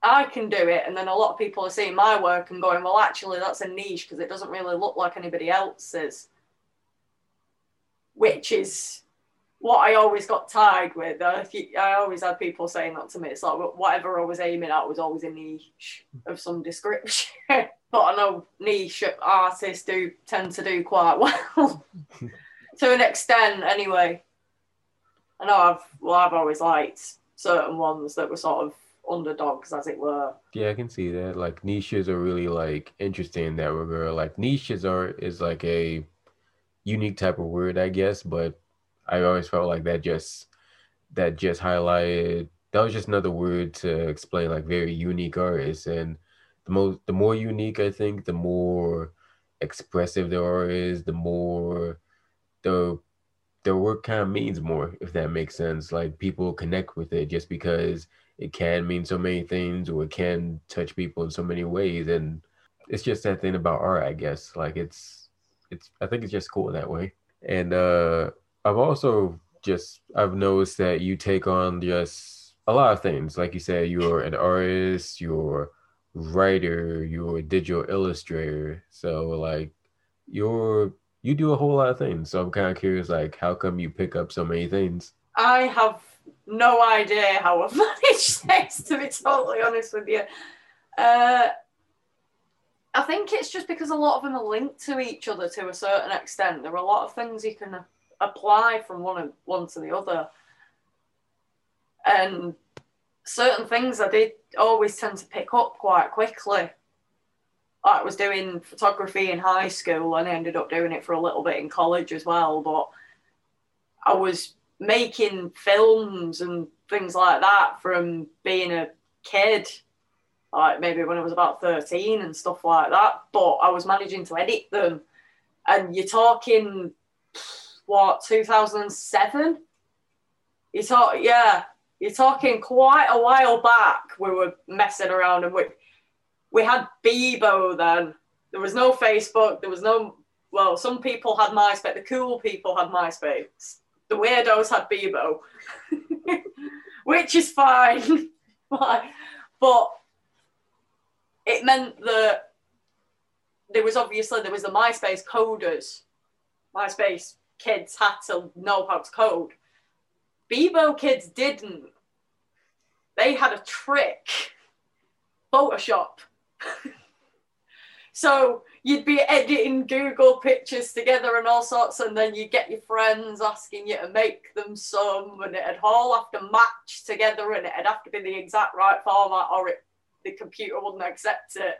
i 0.02 0.24
can 0.24 0.50
do 0.50 0.68
it 0.70 0.84
and 0.88 0.96
then 0.96 1.08
a 1.08 1.16
lot 1.16 1.32
of 1.32 1.38
people 1.38 1.66
are 1.66 1.70
seeing 1.70 1.96
my 1.96 2.22
work 2.22 2.52
and 2.52 2.62
going 2.62 2.84
well 2.84 3.00
actually 3.00 3.40
that's 3.40 3.62
a 3.62 3.68
niche 3.68 4.08
because 4.08 4.20
it 4.24 4.30
doesn't 4.30 4.50
really 4.50 4.76
look 4.76 4.96
like 4.96 5.18
anybody 5.18 5.50
else's 5.50 6.30
which 8.14 8.52
is 8.52 9.02
what 9.60 9.80
I 9.80 9.96
always 9.96 10.26
got 10.26 10.50
tied 10.50 10.96
with. 10.96 11.22
I, 11.22 11.46
always 11.96 12.24
had 12.24 12.40
people 12.40 12.68
saying 12.68 12.96
that 12.96 13.10
to 13.10 13.20
me. 13.20 13.30
It's 13.30 13.44
like 13.44 13.78
whatever 13.78 14.20
I 14.20 14.26
was 14.26 14.40
aiming 14.40 14.72
at 14.72 14.88
was 14.88 15.00
always 15.00 15.24
a 15.24 15.30
niche 15.30 16.06
of 16.26 16.40
some 16.40 16.64
description. 16.64 17.32
but 17.92 18.02
I 18.02 18.16
know 18.16 18.46
niche 18.60 19.04
artists 19.22 19.86
do 19.86 20.12
tend 20.26 20.52
to 20.54 20.64
do 20.64 20.84
quite 20.84 21.20
well 21.58 21.86
to 22.80 22.94
an 22.94 23.02
extent, 23.02 23.64
anyway. 23.64 24.24
I 25.40 25.46
know 25.46 25.56
I've 25.56 25.82
well, 26.02 26.16
I've 26.16 26.34
always 26.34 26.62
liked 26.62 27.02
certain 27.36 27.78
ones 27.78 28.16
that 28.16 28.30
were 28.30 28.38
sort 28.38 28.66
of 28.66 28.74
underdogs, 29.10 29.72
as 29.74 29.88
it 29.88 29.98
were. 29.98 30.34
Yeah, 30.54 30.70
I 30.70 30.74
can 30.74 30.90
see 30.90 31.12
that. 31.12 31.38
Like 31.38 31.64
niches 31.64 32.10
are 32.10 32.20
really 32.20 32.48
like 32.48 32.94
interesting 33.00 33.46
in 33.46 33.56
that 33.58 33.72
regard. 33.72 34.14
Like 34.14 34.38
niches 34.38 34.86
are 34.86 35.10
is 35.10 35.42
like 35.42 35.64
a 35.64 36.04
unique 36.84 37.18
type 37.18 37.40
of 37.40 37.46
word, 37.46 37.78
I 37.78 37.90
guess, 37.90 38.24
but 38.24 38.60
I 39.08 39.22
always 39.22 39.48
felt 39.48 39.68
like 39.68 39.84
that 39.84 40.02
just 40.02 40.48
that 41.14 41.38
just 41.38 41.62
highlighted 41.62 42.48
that 42.72 42.82
was 42.82 42.94
just 42.94 43.08
another 43.08 43.32
word 43.32 43.74
to 43.74 44.08
explain 44.10 44.52
like 44.52 44.66
very 44.66 44.94
unique 44.94 45.38
artists 45.38 45.88
and 45.88 46.18
the 46.70 46.74
most 46.76 47.00
the 47.08 47.14
more 47.14 47.36
unique 47.36 47.80
I 47.80 47.92
think 47.92 48.26
the 48.26 48.34
more 48.34 49.14
expressive 49.62 50.30
their 50.30 50.44
art 50.46 50.72
is 50.72 51.04
the 51.04 51.14
more 51.14 52.00
the 52.64 53.00
their 53.64 53.76
work 53.76 54.04
kind 54.04 54.22
of 54.22 54.30
means 54.30 54.62
more 54.62 54.96
if 55.02 55.12
that 55.14 55.32
makes 55.32 55.56
sense. 55.56 55.92
Like 55.92 56.18
people 56.20 56.54
connect 56.54 56.96
with 56.96 57.12
it 57.14 57.26
just 57.26 57.50
because 57.50 58.08
it 58.38 58.54
can 58.54 58.88
mean 58.88 59.04
so 59.04 59.18
many 59.18 59.44
things 59.44 59.90
or 59.90 60.04
it 60.04 60.12
can 60.12 60.62
touch 60.70 60.96
people 60.96 61.24
in 61.24 61.32
so 61.32 61.44
many 61.44 61.64
ways. 61.64 62.08
And 62.08 62.42
it's 62.88 63.04
just 63.04 63.24
that 63.24 63.42
thing 63.42 63.56
about 63.56 63.82
art 63.82 64.04
I 64.04 64.14
guess. 64.14 64.56
Like 64.56 64.78
it's 64.78 65.30
it's 65.72 65.90
I 66.02 66.08
think 66.08 66.24
it's 66.24 66.32
just 66.32 66.52
cool 66.52 66.72
that 66.72 66.90
way. 66.90 67.14
And 67.48 67.74
uh 67.74 68.32
I've 68.64 68.78
also 68.78 69.40
just 69.64 70.02
I've 70.16 70.36
noticed 70.36 70.78
that 70.78 71.02
you 71.02 71.18
take 71.18 71.48
on 71.48 71.82
just 71.82 72.54
a 72.68 72.74
lot 72.74 72.94
of 72.94 73.02
things. 73.02 73.38
Like 73.38 73.56
you 73.56 73.60
said, 73.60 73.90
you're 73.90 74.22
an 74.22 74.36
artist, 74.36 75.20
you're 75.20 75.72
writer, 76.20 77.04
you're 77.04 77.38
a 77.38 77.42
digital 77.42 77.86
illustrator. 77.90 78.84
So 78.90 79.30
like 79.30 79.72
you're 80.28 80.94
you 81.22 81.36
do 81.36 81.52
a 81.52 81.56
whole 81.56 81.76
lot 81.76 81.90
of 81.90 81.98
things. 81.98 82.30
So 82.30 82.42
I'm 82.42 82.52
kind 82.52 82.68
of 82.68 82.78
curious, 82.78 83.10
like 83.10 83.38
how 83.38 83.54
come 83.56 83.80
you 83.80 83.90
pick 83.90 84.16
up 84.16 84.32
so 84.32 84.46
many 84.46 84.68
things? 84.68 85.14
I 85.36 85.64
have 85.64 86.02
no 86.48 86.82
idea 86.84 87.40
how 87.42 87.64
I've 87.64 87.76
managed 87.76 88.48
this. 88.48 88.84
To 88.84 88.98
be 88.98 89.10
totally 89.10 89.62
honest 89.62 89.94
with 89.94 90.08
you, 90.08 90.22
uh, 90.98 91.50
I 92.94 93.02
think 93.04 93.34
it's 93.34 93.52
just 93.52 93.68
because 93.68 93.90
a 93.90 93.96
lot 93.96 94.18
of 94.18 94.24
them 94.24 94.36
are 94.36 94.44
linked 94.44 94.84
to 94.86 95.00
each 95.00 95.28
other 95.28 95.48
to 95.50 95.70
a 95.70 95.74
certain 95.74 96.12
extent. 96.12 96.64
There 96.64 96.72
are 96.72 96.78
a 96.78 96.84
lot 96.84 97.06
of 97.06 97.14
things 97.14 97.44
you 97.44 97.56
can 97.56 97.80
apply 98.20 98.82
from 98.86 99.02
one 99.02 99.34
one 99.46 99.68
to 99.68 99.80
the 99.80 99.96
other. 99.96 100.28
And 102.06 102.56
certain 103.30 103.68
things 103.68 104.00
I 104.00 104.10
did 104.10 104.32
always 104.58 104.96
tend 104.96 105.20
to 105.20 105.26
pick 105.28 105.54
up 105.54 105.78
quite 105.78 106.10
quickly. 106.12 106.68
I 107.84 108.02
was 108.02 108.16
doing 108.16 108.60
photography 108.60 109.32
in 109.32 109.38
high 109.38 109.68
school 109.68 110.16
and 110.16 110.28
I 110.28 110.32
ended 110.32 110.56
up 110.56 110.70
doing 110.70 110.92
it 110.92 111.06
for 111.06 111.14
a 111.14 111.22
little 111.22 111.44
bit 111.44 111.58
in 111.58 111.70
college 111.70 112.12
as 112.12 112.26
well. 112.26 112.62
But 112.62 112.90
I 114.04 114.16
was 114.16 114.56
making 114.80 115.52
films 115.52 116.42
and 116.42 116.68
things 116.90 117.14
like 117.14 117.42
that 117.42 117.76
from 117.84 118.28
being 118.44 118.72
a 118.72 118.90
kid, 119.24 119.68
like 120.52 120.80
maybe 120.80 121.04
when 121.04 121.18
I 121.18 121.24
was 121.24 121.32
about 121.32 121.62
13 121.62 122.22
and 122.22 122.36
stuff 122.36 122.66
like 122.66 122.90
that. 122.90 123.22
But 123.32 123.58
I 123.58 123.70
was 123.70 123.86
managing 123.86 124.26
to 124.26 124.38
edit 124.38 124.72
them. 124.72 125.02
And 125.68 125.96
you're 125.96 126.08
talking 126.08 126.94
what 127.86 128.24
2007 128.28 129.58
you 130.74 130.84
talk 130.84 131.16
yeah 131.20 131.64
you're 132.00 132.12
talking 132.12 132.62
quite 132.62 133.08
a 133.10 133.22
while 133.22 133.62
back 133.62 134.04
we 134.20 134.30
were 134.30 134.54
messing 134.68 135.10
around 135.10 135.44
and 135.44 135.54
we 135.54 135.66
we 136.52 136.64
had 136.64 136.88
bebo 137.04 137.78
then. 137.78 138.16
There 138.52 138.62
was 138.62 138.74
no 138.74 138.92
facebook 138.94 139.62
there 139.62 139.70
was 139.70 139.82
no 139.82 140.16
well 140.52 140.78
some 140.78 141.02
people 141.02 141.38
had 141.38 141.52
myspace 141.52 141.94
the 141.94 142.02
cool 142.02 142.40
people 142.40 142.76
had 142.76 142.90
myspace. 142.90 143.78
The 144.08 144.16
weirdos 144.16 144.70
had 144.70 144.90
bebo. 144.90 145.40
Which 147.04 147.36
is 147.36 147.52
fine. 147.52 148.30
But 149.60 149.90
it 151.46 151.66
meant 151.66 152.00
that 152.02 152.52
there 153.70 153.84
was 153.84 153.96
obviously 153.96 154.42
there 154.42 154.52
was 154.52 154.64
the 154.64 154.70
myspace 154.70 155.22
coders. 155.26 156.02
Myspace 156.76 157.36
kids 157.58 157.98
had 157.98 158.16
to 158.28 158.52
know 158.56 158.88
how 158.88 159.00
to 159.00 159.12
code. 159.12 159.52
Bebo 160.52 160.98
kids 160.98 161.28
didn't. 161.28 161.90
They 163.18 163.36
had 163.36 163.54
a 163.54 163.64
trick 163.66 164.28
Photoshop. 165.54 166.20
So 168.20 168.64
you'd 168.84 169.06
be 169.06 169.22
editing 169.22 169.88
Google 169.88 170.40
pictures 170.40 170.92
together 170.92 171.38
and 171.38 171.48
all 171.48 171.64
sorts, 171.64 172.02
and 172.02 172.18
then 172.18 172.36
you'd 172.36 172.52
get 172.52 172.70
your 172.70 172.82
friends 172.82 173.40
asking 173.40 173.88
you 173.88 173.96
to 173.96 174.10
make 174.10 174.54
them 174.56 174.76
some, 174.76 175.40
and 175.42 175.56
it'd 175.56 175.80
all 175.82 176.14
have 176.14 176.30
to 176.32 176.52
match 176.52 177.06
together, 177.06 177.54
and 177.54 177.66
it'd 177.66 177.86
have 177.86 178.04
to 178.04 178.10
be 178.10 178.22
the 178.22 178.38
exact 178.38 178.76
right 178.76 178.98
format, 179.06 179.48
or 179.54 179.70
it, 179.70 179.86
the 180.26 180.34
computer 180.34 180.82
wouldn't 180.82 181.02
accept 181.02 181.56
it. 181.56 181.76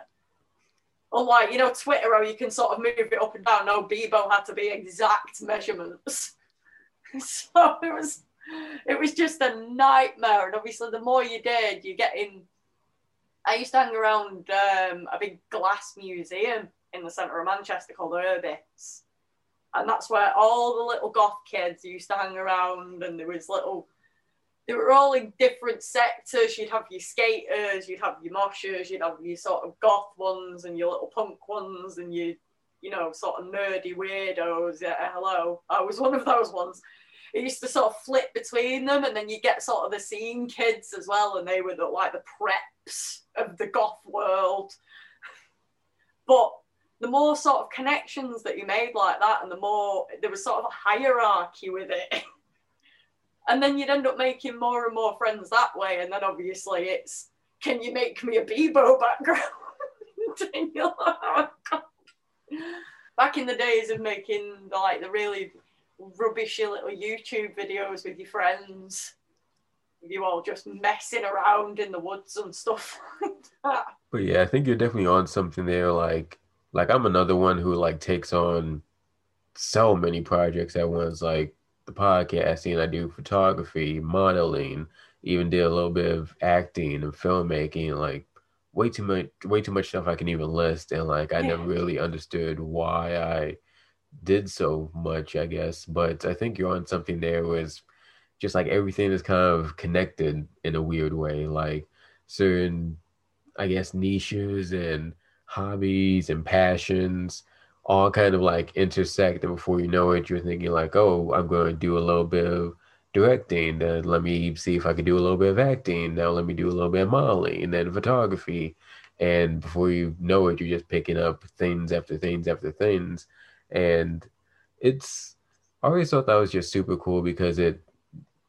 Unlike, 1.12 1.52
you 1.52 1.58
know, 1.58 1.74
Twitter, 1.74 2.14
how 2.14 2.22
you 2.22 2.36
can 2.36 2.52
sort 2.52 2.72
of 2.72 2.78
move 2.78 2.94
it 2.98 3.22
up 3.22 3.36
and 3.36 3.44
down. 3.44 3.66
No, 3.66 3.84
Bebo 3.84 4.32
had 4.32 4.46
to 4.46 4.54
be 4.54 4.70
exact 4.70 5.42
measurements. 5.42 6.36
so 7.20 7.80
it 7.84 7.94
was, 7.94 8.24
it 8.88 9.00
was 9.00 9.14
just 9.14 9.42
a 9.42 9.56
nightmare. 9.72 10.48
And 10.48 10.56
obviously, 10.56 10.90
the 10.92 11.00
more 11.00 11.24
you 11.24 11.42
did, 11.42 11.84
you 11.84 11.96
get 11.96 12.18
in. 12.18 12.42
I 13.46 13.56
used 13.56 13.72
to 13.72 13.80
hang 13.80 13.96
around 13.96 14.50
um, 14.50 15.08
a 15.12 15.18
big 15.20 15.40
glass 15.50 15.94
museum 15.98 16.68
in 16.94 17.04
the 17.04 17.10
centre 17.10 17.40
of 17.40 17.46
Manchester 17.46 17.94
called 17.94 18.14
Urbis. 18.14 19.02
And 19.74 19.88
that's 19.88 20.10
where 20.10 20.34
all 20.36 20.78
the 20.78 20.84
little 20.84 21.10
goth 21.10 21.38
kids 21.50 21.86
used 21.86 22.10
to 22.10 22.16
hang 22.16 22.36
around, 22.36 23.04
and 23.04 23.20
there 23.20 23.28
was 23.28 23.50
little 23.50 23.88
they 24.70 24.76
were 24.76 24.92
all 24.92 25.14
in 25.14 25.34
different 25.40 25.82
sectors. 25.82 26.56
You'd 26.56 26.70
have 26.70 26.86
your 26.92 27.00
skaters, 27.00 27.90
you'd 27.90 28.02
have 28.02 28.18
your 28.22 28.36
moshers, 28.36 28.92
you'd 28.92 29.02
have 29.02 29.18
your 29.20 29.36
sort 29.36 29.64
of 29.64 29.74
goth 29.80 30.12
ones 30.16 30.66
and 30.66 30.78
your 30.78 30.92
little 30.92 31.10
punk 31.12 31.50
ones 31.50 31.98
and 31.98 32.14
your, 32.14 32.36
you 32.82 32.92
know, 32.92 33.12
sort 33.12 33.40
of 33.42 33.52
nerdy 33.52 33.96
weirdos. 33.96 34.80
Yeah, 34.80 34.94
hello. 35.12 35.64
I 35.72 35.82
was 35.82 36.00
one 36.00 36.14
of 36.14 36.24
those 36.24 36.54
ones. 36.54 36.84
It 37.34 37.44
used 37.44 37.62
to 37.62 37.68
sort 37.68 37.88
of 37.88 38.02
flip 38.02 38.34
between 38.34 38.86
them, 38.86 39.04
and 39.04 39.16
then 39.16 39.30
you 39.30 39.40
get 39.40 39.64
sort 39.64 39.86
of 39.86 39.92
the 39.92 40.00
scene 40.00 40.48
kids 40.48 40.94
as 40.98 41.08
well, 41.08 41.38
and 41.38 41.48
they 41.48 41.62
were 41.62 41.76
the, 41.76 41.86
like 41.86 42.14
the 42.14 42.24
preps 42.42 43.20
of 43.38 43.58
the 43.58 43.68
goth 43.68 44.00
world. 44.06 44.72
But 46.28 46.52
the 47.02 47.08
more 47.08 47.36
sort 47.36 47.60
of 47.60 47.70
connections 47.70 48.44
that 48.44 48.58
you 48.58 48.66
made 48.66 48.92
like 48.94 49.20
that, 49.20 49.40
and 49.42 49.52
the 49.52 49.58
more 49.58 50.08
there 50.22 50.30
was 50.30 50.44
sort 50.44 50.60
of 50.60 50.66
a 50.66 50.90
hierarchy 50.90 51.70
with 51.70 51.90
it. 51.92 52.24
and 53.50 53.62
then 53.62 53.78
you'd 53.78 53.90
end 53.90 54.06
up 54.06 54.18
making 54.18 54.60
more 54.60 54.86
and 54.86 54.94
more 54.94 55.18
friends 55.18 55.50
that 55.50 55.72
way. 55.76 56.00
And 56.02 56.12
then 56.14 56.24
obviously 56.24 56.84
it's, 56.84 57.30
can 57.62 57.82
you 57.82 57.92
make 57.92 58.24
me 58.24 58.38
a 58.38 58.46
Bebo 58.46 59.00
background? 59.00 59.42
Oh, 60.78 61.50
Back 63.18 63.38
in 63.38 63.46
the 63.46 63.56
days 63.56 63.90
of 63.90 64.00
making 64.00 64.56
like 64.72 65.02
the 65.02 65.10
really 65.10 65.52
rubbishy 66.18 66.66
little 66.66 66.90
YouTube 66.90 67.58
videos 67.58 68.06
with 68.06 68.18
your 68.18 68.28
friends, 68.28 69.16
you 70.02 70.24
all 70.24 70.42
just 70.42 70.68
messing 70.68 71.26
around 71.26 71.80
in 71.80 71.92
the 71.92 72.00
woods 72.00 72.38
and 72.38 72.56
stuff 72.56 73.00
like 73.22 73.32
that. 73.64 73.86
But 74.12 74.24
yeah, 74.24 74.42
I 74.42 74.46
think 74.46 74.66
you're 74.66 74.76
definitely 74.76 75.08
on 75.08 75.28
something 75.28 75.66
there. 75.66 75.92
Like, 75.92 76.40
like 76.72 76.90
I'm 76.90 77.06
another 77.06 77.36
one 77.36 77.58
who 77.58 77.76
like 77.76 78.00
takes 78.00 78.34
on 78.34 78.82
so 79.56 79.96
many 79.96 80.22
projects 80.22 80.76
at 80.76 80.90
once. 80.90 81.22
Like 81.22 81.56
the 81.86 81.92
podcasting, 81.92 82.80
I 82.80 82.86
do 82.86 83.10
photography, 83.10 84.00
modeling, 84.00 84.88
even 85.24 85.50
did 85.50 85.62
a 85.62 85.70
little 85.70 85.90
bit 85.90 86.12
of 86.12 86.34
acting 86.42 87.04
and 87.04 87.14
filmmaking, 87.14 87.98
like 87.98 88.26
way 88.74 88.90
too 88.90 89.04
much 89.04 89.28
way 89.46 89.62
too 89.62 89.72
much 89.72 89.90
stuff 89.90 90.08
I 90.08 90.16
can 90.16 90.28
even 90.30 90.48
list 90.48 90.92
and 90.92 91.08
like 91.08 91.34
I 91.34 91.42
never 91.42 91.64
really 91.64 91.98
understood 91.98 92.60
why 92.60 93.18
I 93.18 93.58
did 94.24 94.50
so 94.50 94.92
much, 94.96 95.36
I 95.36 95.46
guess. 95.46 95.86
But 95.86 96.26
I 96.26 96.34
think 96.34 96.58
you're 96.58 96.76
on 96.76 96.86
something 96.88 97.20
there 97.20 97.46
was 97.46 97.82
just 98.40 98.56
like 98.56 98.68
everything 98.68 99.12
is 99.12 99.22
kind 99.22 99.40
of 99.40 99.78
connected 99.78 100.48
in 100.64 100.76
a 100.76 100.82
weird 100.82 101.14
way. 101.14 101.48
Like 101.48 101.88
certain 102.28 102.98
I 103.58 103.68
guess 103.68 103.94
niches 103.94 104.72
and 104.74 105.14
hobbies 105.46 106.30
and 106.30 106.46
passions 106.46 107.44
all 107.86 108.12
kind 108.12 108.36
of 108.36 108.42
like 108.42 108.76
intersect 108.76 109.44
and 109.44 109.56
before 109.56 109.80
you 109.80 109.88
know 109.88 110.12
it 110.12 110.30
you're 110.30 110.40
thinking 110.40 110.72
like 110.72 110.96
oh 110.96 111.34
i'm 111.34 111.48
going 111.48 111.66
to 111.68 111.74
do 111.74 111.98
a 111.98 112.00
little 112.00 112.24
bit 112.24 112.46
of 112.46 112.76
directing 113.14 113.80
then 113.80 114.04
let 114.04 114.22
me 114.22 114.54
see 114.56 114.76
if 114.76 114.86
i 114.86 114.94
can 114.94 115.04
do 115.04 115.18
a 115.18 115.20
little 115.20 115.38
bit 115.38 115.50
of 115.50 115.58
acting 115.58 116.14
now 116.14 116.30
let 116.30 116.46
me 116.46 116.54
do 116.54 116.68
a 116.68 116.72
little 116.72 116.90
bit 116.92 117.02
of 117.02 117.10
modeling 117.10 117.64
and 117.64 117.74
then 117.74 117.92
photography 117.92 118.76
and 119.20 119.62
before 119.62 119.90
you 119.90 120.16
know 120.20 120.48
it 120.48 120.60
you're 120.60 120.78
just 120.78 120.88
picking 120.88 121.18
up 121.18 121.44
things 121.58 121.92
after 121.92 122.16
things 122.16 122.48
after 122.48 122.72
things 122.72 123.26
and 123.72 124.26
it's 124.80 125.36
i 125.84 125.88
always 125.88 126.10
thought 126.10 126.26
that 126.26 126.36
was 126.36 126.52
just 126.52 126.72
super 126.72 126.98
cool 126.98 127.22
because 127.22 127.60
it 127.60 127.82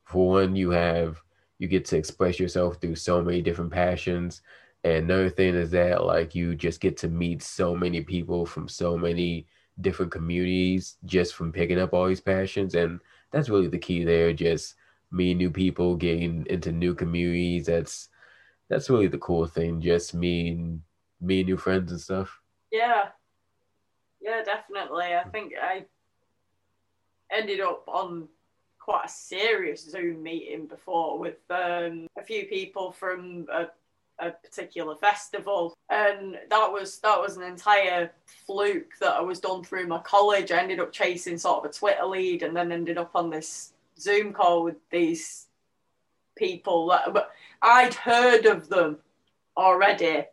for 0.04 0.30
one 0.30 0.56
you 0.56 0.70
have 0.70 1.22
you 1.58 1.68
get 1.68 1.84
to 1.84 1.96
express 1.96 2.40
yourself 2.40 2.76
through 2.80 2.94
so 2.94 3.22
many 3.22 3.42
different 3.42 3.70
passions 3.70 4.42
and 4.82 4.94
another 4.94 5.28
thing 5.28 5.54
is 5.54 5.70
that 5.72 6.04
like 6.04 6.34
you 6.34 6.54
just 6.54 6.80
get 6.80 6.96
to 6.98 7.08
meet 7.08 7.42
so 7.42 7.76
many 7.76 8.00
people 8.00 8.46
from 8.46 8.68
so 8.68 8.96
many 8.96 9.46
different 9.80 10.12
communities 10.12 10.96
just 11.04 11.34
from 11.34 11.52
picking 11.52 11.78
up 11.78 11.92
all 11.92 12.08
these 12.08 12.20
passions. 12.20 12.74
And 12.74 13.00
that's 13.30 13.48
really 13.48 13.68
the 13.68 13.78
key 13.78 14.04
there, 14.04 14.32
just 14.32 14.76
meeting 15.10 15.38
new 15.38 15.50
people, 15.50 15.96
getting 15.96 16.46
into 16.48 16.72
new 16.72 16.94
communities. 16.94 17.66
That's 17.66 18.08
that's 18.68 18.88
really 18.88 19.08
the 19.08 19.18
cool 19.18 19.46
thing, 19.46 19.80
just 19.80 20.14
meeting 20.14 20.82
meeting 21.20 21.46
new 21.46 21.56
friends 21.58 21.92
and 21.92 22.00
stuff. 22.00 22.40
Yeah. 22.72 23.08
Yeah, 24.20 24.42
definitely. 24.44 25.14
I 25.14 25.24
think 25.30 25.54
I 25.60 25.84
ended 27.30 27.60
up 27.60 27.84
on 27.88 28.28
quite 28.78 29.06
a 29.06 29.08
serious 29.08 29.88
Zoom 29.88 30.22
meeting 30.22 30.66
before 30.66 31.18
with 31.18 31.38
um, 31.50 32.06
a 32.18 32.22
few 32.22 32.46
people 32.46 32.92
from 32.92 33.46
a 33.52 33.68
a 34.20 34.30
particular 34.30 34.94
festival 34.96 35.74
and 35.88 36.36
that 36.50 36.70
was 36.70 36.98
that 36.98 37.20
was 37.20 37.36
an 37.36 37.42
entire 37.42 38.10
fluke 38.46 38.92
that 39.00 39.12
I 39.12 39.20
was 39.20 39.40
done 39.40 39.64
through 39.64 39.86
my 39.86 39.98
college. 40.00 40.52
I 40.52 40.58
ended 40.58 40.78
up 40.78 40.92
chasing 40.92 41.38
sort 41.38 41.64
of 41.64 41.70
a 41.70 41.72
Twitter 41.72 42.04
lead 42.04 42.42
and 42.42 42.54
then 42.54 42.70
ended 42.70 42.98
up 42.98 43.12
on 43.14 43.30
this 43.30 43.72
Zoom 43.98 44.32
call 44.32 44.62
with 44.62 44.76
these 44.90 45.46
people 46.36 46.88
that 46.88 47.12
but 47.12 47.30
I'd 47.62 47.94
heard 47.94 48.46
of 48.46 48.68
them 48.68 48.98
already. 49.56 50.24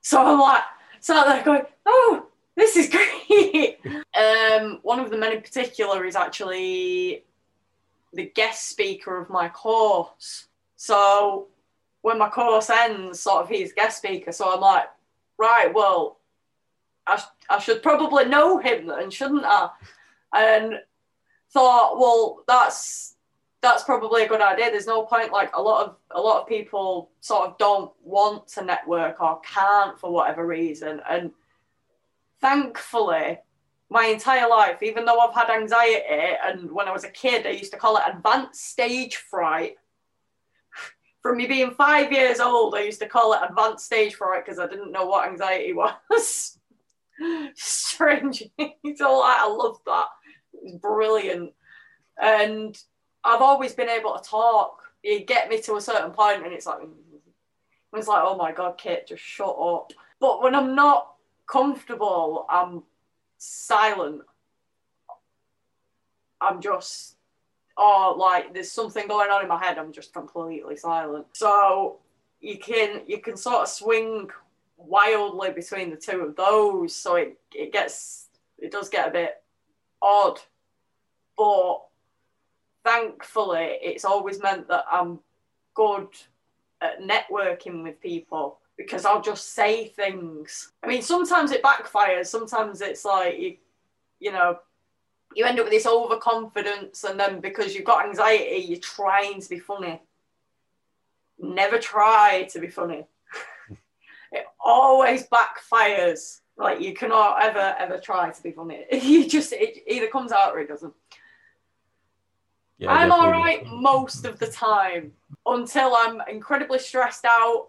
So 0.00 0.24
I'm 0.24 0.40
like 0.40 0.62
sat 1.00 1.26
there 1.26 1.44
going, 1.44 1.66
Oh, 1.86 2.26
this 2.56 2.76
is 2.76 2.88
great. 2.88 3.78
um 4.14 4.78
one 4.82 5.00
of 5.00 5.10
the 5.10 5.16
men 5.16 5.32
in 5.32 5.42
particular 5.42 6.04
is 6.04 6.16
actually 6.16 7.24
the 8.12 8.30
guest 8.34 8.68
speaker 8.68 9.18
of 9.18 9.30
my 9.30 9.48
course. 9.48 10.48
So 10.76 11.48
when 12.02 12.18
my 12.18 12.28
course 12.28 12.68
ends, 12.68 13.20
sort 13.20 13.42
of 13.42 13.48
he's 13.48 13.72
guest 13.72 13.98
speaker. 13.98 14.32
So 14.32 14.52
I'm 14.52 14.60
like, 14.60 14.86
right, 15.38 15.72
well, 15.72 16.18
I, 17.06 17.16
sh- 17.16 17.46
I 17.48 17.58
should 17.58 17.82
probably 17.82 18.26
know 18.26 18.58
him 18.58 18.86
then, 18.86 19.10
shouldn't 19.10 19.44
I? 19.44 19.70
And 20.34 20.80
thought, 21.52 21.98
well, 21.98 22.44
that's 22.46 23.16
that's 23.60 23.84
probably 23.84 24.24
a 24.24 24.28
good 24.28 24.40
idea. 24.40 24.70
There's 24.70 24.88
no 24.88 25.04
point 25.04 25.32
like 25.32 25.54
a 25.54 25.62
lot 25.62 25.86
of 25.86 25.96
a 26.10 26.20
lot 26.20 26.42
of 26.42 26.48
people 26.48 27.10
sort 27.20 27.48
of 27.48 27.58
don't 27.58 27.92
want 28.02 28.48
to 28.48 28.64
network 28.64 29.20
or 29.20 29.40
can't 29.40 29.98
for 29.98 30.10
whatever 30.12 30.46
reason. 30.46 31.00
And 31.08 31.30
thankfully, 32.42 33.38
my 33.88 34.06
entire 34.06 34.48
life, 34.48 34.82
even 34.82 35.04
though 35.04 35.20
I've 35.20 35.34
had 35.34 35.50
anxiety, 35.50 36.02
and 36.44 36.70
when 36.70 36.88
I 36.88 36.92
was 36.92 37.04
a 37.04 37.10
kid, 37.10 37.46
I 37.46 37.50
used 37.50 37.72
to 37.72 37.78
call 37.78 37.96
it 37.96 38.02
advanced 38.06 38.70
stage 38.70 39.16
fright 39.16 39.76
from 41.22 41.36
me 41.36 41.46
being 41.46 41.70
five 41.70 42.12
years 42.12 42.40
old, 42.40 42.74
I 42.74 42.82
used 42.82 43.00
to 43.00 43.08
call 43.08 43.32
it 43.32 43.40
advanced 43.48 43.86
stage 43.86 44.14
fright 44.14 44.44
because 44.44 44.58
I 44.58 44.66
didn't 44.66 44.92
know 44.92 45.06
what 45.06 45.28
anxiety 45.28 45.72
was. 46.10 46.58
Strange. 47.54 48.42
so 48.58 49.18
like, 49.18 49.40
I 49.40 49.48
love 49.48 49.78
that. 49.86 50.06
It's 50.54 50.76
brilliant. 50.76 51.52
And 52.20 52.76
I've 53.24 53.42
always 53.42 53.72
been 53.72 53.88
able 53.88 54.18
to 54.18 54.28
talk. 54.28 54.82
You 55.02 55.24
get 55.24 55.48
me 55.48 55.60
to 55.62 55.76
a 55.76 55.80
certain 55.80 56.10
point 56.10 56.44
and 56.44 56.52
it's 56.52 56.66
like, 56.66 56.80
mm-hmm. 56.80 57.96
it's 57.98 58.08
like, 58.08 58.22
oh 58.24 58.36
my 58.36 58.52
God, 58.52 58.78
Kit, 58.78 59.06
just 59.08 59.22
shut 59.22 59.56
up. 59.58 59.92
But 60.20 60.42
when 60.42 60.54
I'm 60.54 60.74
not 60.74 61.11
comfortable, 61.52 62.46
I'm 62.48 62.82
silent. 63.36 64.22
I'm 66.40 66.60
just 66.60 67.16
or 67.76 68.16
like 68.16 68.52
there's 68.52 68.70
something 68.70 69.06
going 69.06 69.30
on 69.30 69.42
in 69.42 69.48
my 69.48 69.62
head, 69.62 69.78
I'm 69.78 69.92
just 69.92 70.12
completely 70.12 70.76
silent. 70.76 71.26
So 71.34 71.98
you 72.40 72.58
can 72.58 73.02
you 73.06 73.18
can 73.18 73.36
sort 73.36 73.62
of 73.62 73.68
swing 73.68 74.30
wildly 74.76 75.50
between 75.52 75.90
the 75.90 75.96
two 75.96 76.20
of 76.20 76.36
those. 76.36 76.94
So 76.94 77.16
it, 77.16 77.38
it 77.54 77.72
gets 77.72 78.28
it 78.58 78.72
does 78.72 78.88
get 78.88 79.08
a 79.08 79.12
bit 79.12 79.42
odd. 80.00 80.40
But 81.36 81.82
thankfully 82.82 83.78
it's 83.82 84.04
always 84.04 84.42
meant 84.42 84.68
that 84.68 84.84
I'm 84.90 85.20
good 85.74 86.08
at 86.80 87.00
networking 87.00 87.82
with 87.82 88.00
people 88.00 88.58
because 88.82 89.04
I'll 89.04 89.22
just 89.22 89.54
say 89.54 89.88
things. 89.88 90.72
I 90.82 90.86
mean, 90.86 91.02
sometimes 91.02 91.50
it 91.50 91.62
backfires. 91.62 92.26
Sometimes 92.26 92.80
it's 92.80 93.04
like 93.04 93.38
you, 93.38 93.56
you 94.20 94.32
know, 94.32 94.58
you 95.34 95.44
end 95.44 95.58
up 95.58 95.66
with 95.66 95.72
this 95.72 95.86
overconfidence, 95.86 97.04
and 97.04 97.18
then 97.18 97.40
because 97.40 97.74
you've 97.74 97.84
got 97.84 98.06
anxiety, 98.06 98.64
you're 98.66 98.78
trying 98.78 99.40
to 99.40 99.48
be 99.48 99.58
funny. 99.58 100.00
Never 101.38 101.78
try 101.78 102.48
to 102.52 102.58
be 102.58 102.68
funny. 102.68 103.06
it 104.32 104.44
always 104.60 105.26
backfires. 105.28 106.40
Like 106.56 106.80
you 106.80 106.94
cannot 106.94 107.42
ever 107.42 107.74
ever 107.78 107.98
try 107.98 108.30
to 108.30 108.42
be 108.42 108.52
funny. 108.52 108.84
You 108.92 109.28
just 109.28 109.52
it 109.52 109.82
either 109.86 110.08
comes 110.08 110.32
out 110.32 110.54
or 110.54 110.60
it 110.60 110.68
doesn't. 110.68 110.94
Yeah, 112.78 112.92
I'm 112.92 113.12
all 113.12 113.30
right 113.30 113.64
most 113.66 114.24
of 114.24 114.38
the 114.38 114.48
time 114.48 115.12
until 115.46 115.94
I'm 115.96 116.20
incredibly 116.28 116.78
stressed 116.78 117.24
out 117.24 117.68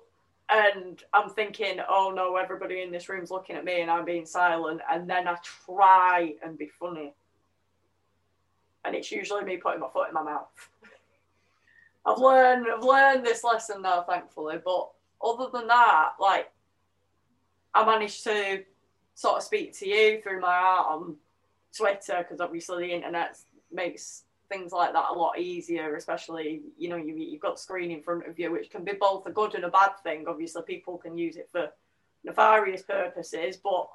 and 0.50 1.02
I'm 1.14 1.30
thinking, 1.30 1.80
oh 1.88 2.12
no, 2.16 2.36
everybody 2.36 2.82
in 2.82 2.91
this 2.91 3.10
room's 3.10 3.32
looking 3.32 3.56
at 3.56 3.66
me 3.66 3.82
and 3.82 3.89
I'm 3.89 4.06
being 4.06 4.26
silent. 4.26 4.82
And 4.91 5.10
then 5.10 5.28
I 5.28 5.38
try 5.66 6.34
and 6.44 6.58
be 6.58 6.68
funny. 6.80 7.14
And 8.86 8.96
it's 8.96 9.12
usually 9.12 9.44
me 9.44 9.58
putting 9.58 9.80
my 9.80 9.89
foot 9.89 10.10
in 10.10 10.14
my 10.14 10.24
mouth. 10.24 10.48
I've 12.06 12.20
learned 12.20 12.68
I've 12.74 12.84
learned 12.84 13.26
this 13.26 13.44
lesson 13.44 13.82
now, 13.82 14.04
thankfully. 14.04 14.58
But 14.64 14.89
other 15.24 15.48
than 15.52 15.68
that, 15.68 16.10
like 16.20 16.52
I 17.74 17.86
managed 17.86 18.24
to 18.26 18.64
sort 19.16 19.38
of 19.38 19.44
speak 19.44 19.78
to 19.80 19.88
you 19.88 20.22
through 20.22 20.41
my 20.41 20.54
art 20.54 20.88
on 20.89 21.16
Twitter 21.76 22.18
because 22.20 22.41
obviously 22.41 22.88
the 22.88 22.94
internet 22.94 23.38
makes 23.72 24.24
things 24.54 24.72
like 24.72 24.93
that 24.93 25.10
a 25.10 25.14
lot 25.14 25.39
easier, 25.39 25.95
especially, 25.95 26.62
you 26.78 26.89
know, 26.89 26.95
you, 26.95 27.16
you've 27.16 27.41
got 27.41 27.56
the 27.56 27.62
screen 27.62 27.91
in 27.91 28.04
front 28.04 28.28
of 28.28 28.38
you, 28.38 28.51
which 28.51 28.70
can 28.70 28.84
be 28.84 28.93
both 28.93 29.26
a 29.26 29.32
good 29.32 29.56
and 29.56 29.64
a 29.64 29.70
bad 29.70 29.91
thing. 30.04 30.26
Obviously, 30.28 30.62
people 30.64 30.97
can 30.97 31.18
use 31.18 31.36
it 31.38 31.49
for 31.51 31.70
nefarious 32.24 32.84
purposes, 32.84 33.58
but 33.58 33.88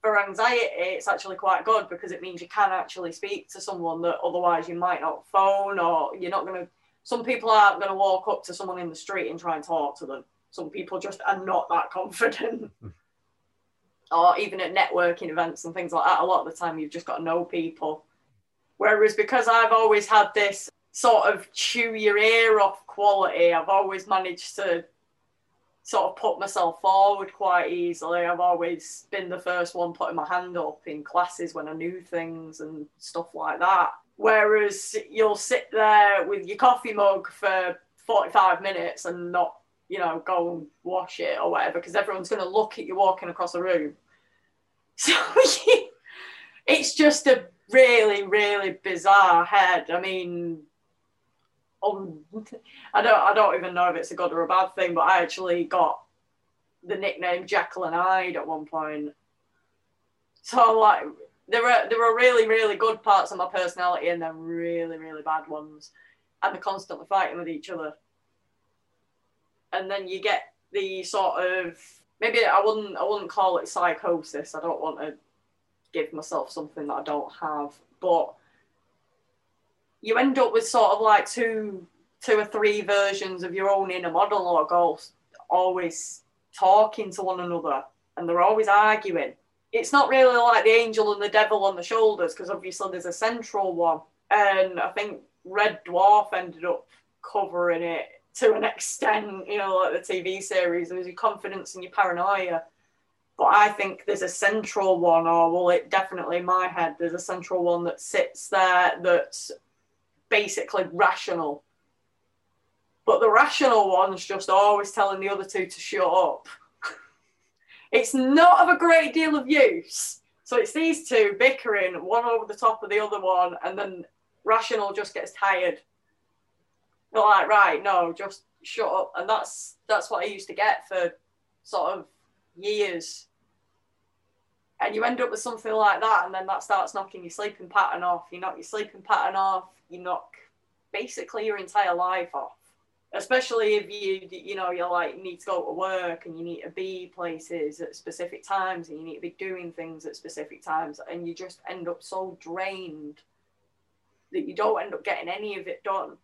for 0.00 0.22
anxiety, 0.22 0.66
it's 0.76 1.08
actually 1.08 1.36
quite 1.36 1.64
good 1.64 1.88
because 1.88 2.12
it 2.12 2.22
means 2.22 2.40
you 2.40 2.48
can 2.48 2.70
actually 2.70 3.12
speak 3.12 3.48
to 3.50 3.60
someone 3.60 4.02
that 4.02 4.18
otherwise 4.22 4.68
you 4.68 4.74
might 4.74 5.00
not 5.00 5.26
phone 5.32 5.78
or 5.78 6.14
you're 6.16 6.30
not 6.30 6.46
going 6.46 6.66
to. 6.66 6.70
Some 7.02 7.24
people 7.24 7.50
aren't 7.50 7.80
going 7.80 7.90
to 7.90 7.96
walk 7.96 8.28
up 8.28 8.44
to 8.44 8.54
someone 8.54 8.78
in 8.78 8.90
the 8.90 8.94
street 8.94 9.30
and 9.30 9.40
try 9.40 9.56
and 9.56 9.64
talk 9.64 9.98
to 9.98 10.06
them. 10.06 10.24
Some 10.50 10.68
people 10.68 10.98
just 11.00 11.20
are 11.26 11.44
not 11.44 11.68
that 11.70 11.90
confident. 11.92 12.70
Hmm. 12.80 12.88
or 14.12 14.38
even 14.38 14.60
at 14.60 14.74
networking 14.74 15.30
events 15.30 15.64
and 15.64 15.74
things 15.74 15.92
like 15.92 16.04
that, 16.04 16.20
a 16.20 16.24
lot 16.24 16.46
of 16.46 16.52
the 16.52 16.58
time 16.58 16.78
you've 16.78 16.90
just 16.90 17.06
got 17.06 17.16
to 17.16 17.22
know 17.22 17.44
people. 17.44 18.04
Whereas 18.78 19.14
because 19.14 19.48
I've 19.48 19.72
always 19.72 20.06
had 20.06 20.28
this 20.34 20.70
sort 20.92 21.32
of 21.32 21.52
chew 21.52 21.94
your 21.94 22.16
ear 22.16 22.60
off 22.60 22.86
quality, 22.86 23.52
I've 23.52 23.68
always 23.68 24.06
managed 24.06 24.56
to 24.56 24.84
sort 25.82 26.04
of 26.04 26.16
put 26.16 26.38
myself 26.38 26.80
forward 26.80 27.32
quite 27.32 27.72
easily. 27.72 28.20
I've 28.20 28.40
always 28.40 29.06
been 29.10 29.28
the 29.28 29.38
first 29.38 29.74
one 29.74 29.92
putting 29.92 30.16
my 30.16 30.28
hand 30.28 30.56
up 30.58 30.80
in 30.86 31.02
classes 31.02 31.54
when 31.54 31.66
I 31.66 31.72
knew 31.72 32.00
things 32.00 32.60
and 32.60 32.86
stuff 32.98 33.34
like 33.34 33.58
that. 33.60 33.90
Whereas 34.16 34.94
you'll 35.10 35.36
sit 35.36 35.68
there 35.72 36.26
with 36.26 36.46
your 36.46 36.56
coffee 36.56 36.92
mug 36.92 37.28
for 37.28 37.78
45 37.96 38.60
minutes 38.60 39.06
and 39.06 39.32
not, 39.32 39.54
you 39.88 39.98
know, 39.98 40.22
go 40.26 40.52
and 40.52 40.66
wash 40.82 41.20
it 41.20 41.38
or 41.40 41.50
whatever, 41.50 41.78
because 41.78 41.94
everyone's 41.94 42.28
going 42.28 42.42
to 42.42 42.48
look 42.48 42.78
at 42.78 42.84
you 42.84 42.96
walking 42.96 43.30
across 43.30 43.52
the 43.52 43.62
room. 43.62 43.94
So 45.00 45.14
it's 46.66 46.96
just 46.96 47.28
a 47.28 47.44
really, 47.70 48.22
really 48.26 48.78
bizarre 48.82 49.44
head. 49.44 49.90
I 49.90 50.00
mean, 50.00 50.62
um, 51.82 52.20
I 52.94 53.02
don't, 53.02 53.20
I 53.20 53.34
don't 53.34 53.54
even 53.54 53.74
know 53.74 53.88
if 53.90 53.96
it's 53.96 54.10
a 54.10 54.16
good 54.16 54.32
or 54.32 54.42
a 54.42 54.48
bad 54.48 54.74
thing, 54.74 54.94
but 54.94 55.02
I 55.02 55.22
actually 55.22 55.64
got 55.64 56.00
the 56.86 56.96
nickname 56.96 57.46
and 57.50 57.94
Hyde 57.94 58.36
at 58.36 58.46
one 58.46 58.66
point. 58.66 59.10
So 60.42 60.78
like, 60.78 61.04
there 61.48 61.66
are 61.66 61.88
there 61.88 62.04
are 62.04 62.16
really, 62.16 62.46
really 62.46 62.76
good 62.76 63.02
parts 63.02 63.32
of 63.32 63.38
my 63.38 63.48
personality, 63.48 64.08
and 64.08 64.20
then 64.20 64.38
really, 64.38 64.98
really 64.98 65.22
bad 65.22 65.48
ones, 65.48 65.92
and 66.42 66.54
they're 66.54 66.60
constantly 66.60 67.06
fighting 67.08 67.38
with 67.38 67.48
each 67.48 67.70
other. 67.70 67.94
And 69.72 69.90
then 69.90 70.08
you 70.08 70.20
get 70.20 70.42
the 70.72 71.02
sort 71.02 71.44
of 71.44 71.78
maybe 72.20 72.44
I 72.44 72.60
wouldn't 72.64 72.96
I 72.96 73.04
wouldn't 73.04 73.30
call 73.30 73.58
it 73.58 73.68
psychosis. 73.68 74.54
I 74.54 74.60
don't 74.60 74.80
want 74.80 75.00
to 75.00 75.14
give 75.92 76.12
myself 76.12 76.50
something 76.50 76.86
that 76.86 76.94
I 76.94 77.02
don't 77.02 77.32
have, 77.40 77.74
but 78.00 78.34
you 80.00 80.16
end 80.16 80.38
up 80.38 80.52
with 80.52 80.66
sort 80.66 80.92
of 80.92 81.00
like 81.00 81.28
two 81.28 81.86
two 82.20 82.38
or 82.38 82.44
three 82.44 82.80
versions 82.80 83.42
of 83.42 83.54
your 83.54 83.70
own 83.70 83.90
inner 83.90 84.10
model 84.10 84.40
monologue 84.40 84.72
all 84.72 85.00
always 85.48 86.22
talking 86.52 87.10
to 87.12 87.22
one 87.22 87.40
another 87.40 87.82
and 88.16 88.28
they're 88.28 88.42
always 88.42 88.68
arguing. 88.68 89.32
It's 89.72 89.92
not 89.92 90.08
really 90.08 90.36
like 90.36 90.64
the 90.64 90.70
angel 90.70 91.12
and 91.12 91.22
the 91.22 91.28
devil 91.28 91.64
on 91.64 91.76
the 91.76 91.82
shoulders 91.82 92.34
because 92.34 92.50
obviously 92.50 92.90
there's 92.90 93.06
a 93.06 93.12
central 93.12 93.74
one. 93.74 94.00
And 94.30 94.80
I 94.80 94.88
think 94.90 95.20
Red 95.44 95.80
Dwarf 95.86 96.32
ended 96.32 96.64
up 96.64 96.86
covering 97.22 97.82
it 97.82 98.06
to 98.36 98.54
an 98.54 98.64
extent, 98.64 99.46
you 99.46 99.58
know, 99.58 99.76
like 99.76 100.06
the 100.06 100.12
TV 100.12 100.42
series. 100.42 100.88
There's 100.88 101.06
your 101.06 101.14
confidence 101.14 101.74
and 101.74 101.84
your 101.84 101.92
paranoia. 101.92 102.62
But 103.38 103.54
I 103.54 103.68
think 103.68 104.02
there's 104.04 104.22
a 104.22 104.28
central 104.28 104.98
one, 104.98 105.28
or 105.28 105.52
well, 105.52 105.70
it 105.70 105.90
definitely 105.90 106.38
in 106.38 106.44
my 106.44 106.66
head, 106.66 106.96
there's 106.98 107.14
a 107.14 107.20
central 107.20 107.62
one 107.62 107.84
that 107.84 108.00
sits 108.00 108.48
there 108.48 108.94
that's 109.00 109.52
basically 110.28 110.86
rational. 110.92 111.62
But 113.06 113.20
the 113.20 113.30
rational 113.30 113.90
one's 113.90 114.24
just 114.24 114.50
always 114.50 114.90
telling 114.90 115.20
the 115.20 115.28
other 115.28 115.44
two 115.44 115.66
to 115.66 115.80
shut 115.80 116.04
up. 116.04 116.48
it's 117.92 118.12
not 118.12 118.60
of 118.60 118.74
a 118.74 118.78
great 118.78 119.14
deal 119.14 119.36
of 119.36 119.48
use. 119.48 120.20
So 120.42 120.56
it's 120.56 120.72
these 120.72 121.08
two 121.08 121.36
bickering, 121.38 121.94
one 122.04 122.24
over 122.24 122.44
the 122.44 122.54
top 122.54 122.82
of 122.82 122.90
the 122.90 122.98
other 122.98 123.20
one, 123.20 123.54
and 123.64 123.78
then 123.78 124.04
rational 124.44 124.92
just 124.92 125.14
gets 125.14 125.32
tired. 125.32 125.78
They're 127.12 127.22
like, 127.22 127.46
right, 127.46 127.82
no, 127.82 128.12
just 128.12 128.42
shut 128.62 128.92
up. 128.92 129.12
And 129.16 129.28
that's 129.28 129.76
that's 129.88 130.10
what 130.10 130.24
I 130.24 130.26
used 130.26 130.48
to 130.48 130.54
get 130.54 130.88
for 130.88 131.12
sort 131.62 131.92
of 131.92 132.06
years. 132.56 133.27
And 134.80 134.94
you 134.94 135.02
end 135.04 135.20
up 135.20 135.30
with 135.30 135.40
something 135.40 135.72
like 135.72 136.00
that, 136.00 136.22
and 136.24 136.34
then 136.34 136.46
that 136.46 136.62
starts 136.62 136.94
knocking 136.94 137.22
your 137.22 137.30
sleeping 137.30 137.68
pattern 137.68 138.04
off. 138.04 138.26
You 138.30 138.40
knock 138.40 138.54
your 138.56 138.62
sleeping 138.62 139.02
pattern 139.02 139.34
off, 139.34 139.64
you 139.90 139.98
knock 139.98 140.36
basically 140.92 141.46
your 141.46 141.58
entire 141.58 141.94
life 141.94 142.34
off. 142.34 142.52
Especially 143.14 143.74
if 143.76 143.90
you, 143.90 144.28
you 144.30 144.54
know, 144.54 144.70
you're 144.70 144.90
like 144.90 145.20
need 145.20 145.40
to 145.40 145.46
go 145.46 145.64
to 145.64 145.72
work 145.72 146.26
and 146.26 146.38
you 146.38 146.44
need 146.44 146.60
to 146.60 146.68
be 146.68 147.10
places 147.14 147.80
at 147.80 147.96
specific 147.96 148.46
times 148.46 148.90
and 148.90 148.98
you 148.98 149.04
need 149.04 149.14
to 149.14 149.20
be 149.20 149.34
doing 149.38 149.72
things 149.72 150.04
at 150.04 150.14
specific 150.14 150.62
times, 150.62 151.00
and 151.10 151.26
you 151.26 151.34
just 151.34 151.60
end 151.68 151.88
up 151.88 152.02
so 152.02 152.36
drained 152.40 153.18
that 154.30 154.46
you 154.46 154.54
don't 154.54 154.82
end 154.82 154.94
up 154.94 155.02
getting 155.04 155.28
any 155.28 155.58
of 155.58 155.66
it 155.66 155.82
done. 155.82 156.18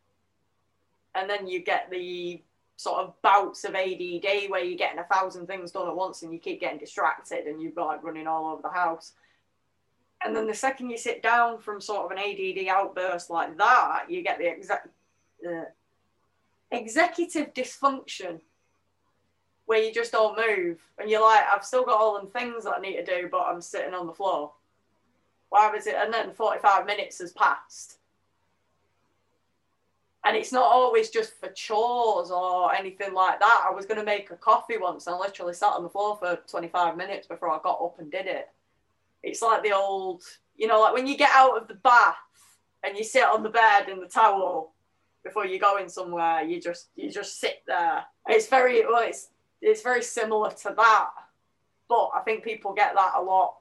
And 1.15 1.29
then 1.29 1.47
you 1.49 1.61
get 1.61 1.91
the 1.91 2.43
sort 2.85 3.01
of 3.01 3.23
bouts 3.23 3.65
of 3.65 3.75
ADD 3.75 4.51
where 4.51 4.63
you're 4.63 4.77
getting 4.77 4.99
a 4.99 5.05
thousand 5.05 5.47
things 5.47 5.73
done 5.73 5.89
at 5.89 5.97
once 5.97 6.23
and 6.23 6.33
you 6.33 6.39
keep 6.39 6.61
getting 6.61 6.79
distracted 6.79 7.47
and 7.47 7.61
you're 7.61 7.73
like 7.75 8.05
running 8.05 8.27
all 8.27 8.53
over 8.53 8.61
the 8.61 8.69
house. 8.69 9.13
And 10.23 10.37
then 10.37 10.47
the 10.47 10.55
second 10.55 10.91
you 10.91 10.99
sit 10.99 11.23
down 11.23 11.59
from 11.59 11.81
sort 11.81 12.05
of 12.05 12.17
an 12.17 12.19
ADD 12.19 12.69
outburst 12.69 13.31
like 13.31 13.57
that, 13.57 14.05
you 14.11 14.23
get 14.23 14.39
the 14.39 14.49
exact 14.49 14.89
uh, 15.49 15.65
executive 16.71 17.55
dysfunction 17.55 18.41
where 19.65 19.83
you 19.83 19.91
just 19.93 20.13
don't 20.13 20.37
move 20.37 20.79
and 20.99 21.09
you're 21.09 21.25
like, 21.25 21.43
I've 21.51 21.65
still 21.65 21.87
got 21.87 21.99
all 21.99 22.19
them 22.19 22.29
things 22.29 22.65
that 22.65 22.75
I 22.77 22.81
need 22.81 22.97
to 22.97 23.05
do, 23.05 23.29
but 23.33 23.47
I'm 23.49 23.63
sitting 23.63 23.95
on 23.95 24.07
the 24.07 24.13
floor. 24.13 24.53
Why 25.49 25.71
was 25.71 25.87
it? 25.87 25.95
And 25.97 26.13
then 26.13 26.35
45 26.35 26.85
minutes 26.85 27.19
has 27.21 27.33
passed 27.33 27.97
and 30.25 30.37
it's 30.37 30.53
not 30.53 30.65
always 30.65 31.11
just 31.11 31.39
for 31.39 31.51
chores 31.51 32.31
or 32.31 32.75
anything 32.75 33.13
like 33.13 33.41
that. 33.41 33.67
I 33.69 33.75
was 33.75 33.85
going 33.85 33.99
to 34.01 34.07
make 34.07 34.31
a 34.31 34.37
coffee 34.37 34.79
once 34.79 35.07
and 35.07 35.17
I 35.17 35.19
literally 35.19 35.53
sat 35.53 35.73
on 35.73 35.83
the 35.83 35.91
floor 35.91 36.17
for 36.17 36.39
25 36.49 36.97
minutes 36.97 37.27
before 37.27 37.51
I 37.51 37.59
got 37.63 37.83
up 37.83 37.99
and 37.99 38.11
did 38.11 38.27
it. 38.27 38.49
It's 39.23 39.43
like 39.43 39.63
the 39.63 39.73
old, 39.73 40.23
you 40.57 40.67
know, 40.67 40.81
like 40.81 40.95
when 40.95 41.07
you 41.07 41.17
get 41.17 41.31
out 41.35 41.61
of 41.61 41.69
the 41.69 41.75
bath 41.75 42.17
and 42.83 42.97
you 42.97 43.05
sit 43.05 43.25
on 43.25 43.43
the 43.43 43.51
bed 43.51 43.89
in 43.89 44.01
the 44.01 44.07
towel 44.07 44.73
before 45.23 45.47
you 45.47 45.59
go 45.59 45.77
in 45.77 45.89
somewhere, 45.89 46.43
you 46.43 46.61
just 46.61 46.89
you 46.97 47.11
just 47.11 47.41
sit 47.41 47.63
there. 47.67 48.05
It's 48.29 48.47
very 48.47 48.85
well, 48.87 49.03
it's 49.03 49.29
it's 49.61 49.83
very 49.83 50.03
similar 50.03 50.51
to 50.51 50.75
that, 50.77 51.09
but 51.89 52.11
I 52.15 52.21
think 52.25 52.45
people 52.45 52.75
get 52.75 52.95
that 52.95 53.13
a 53.17 53.23
lot 53.23 53.57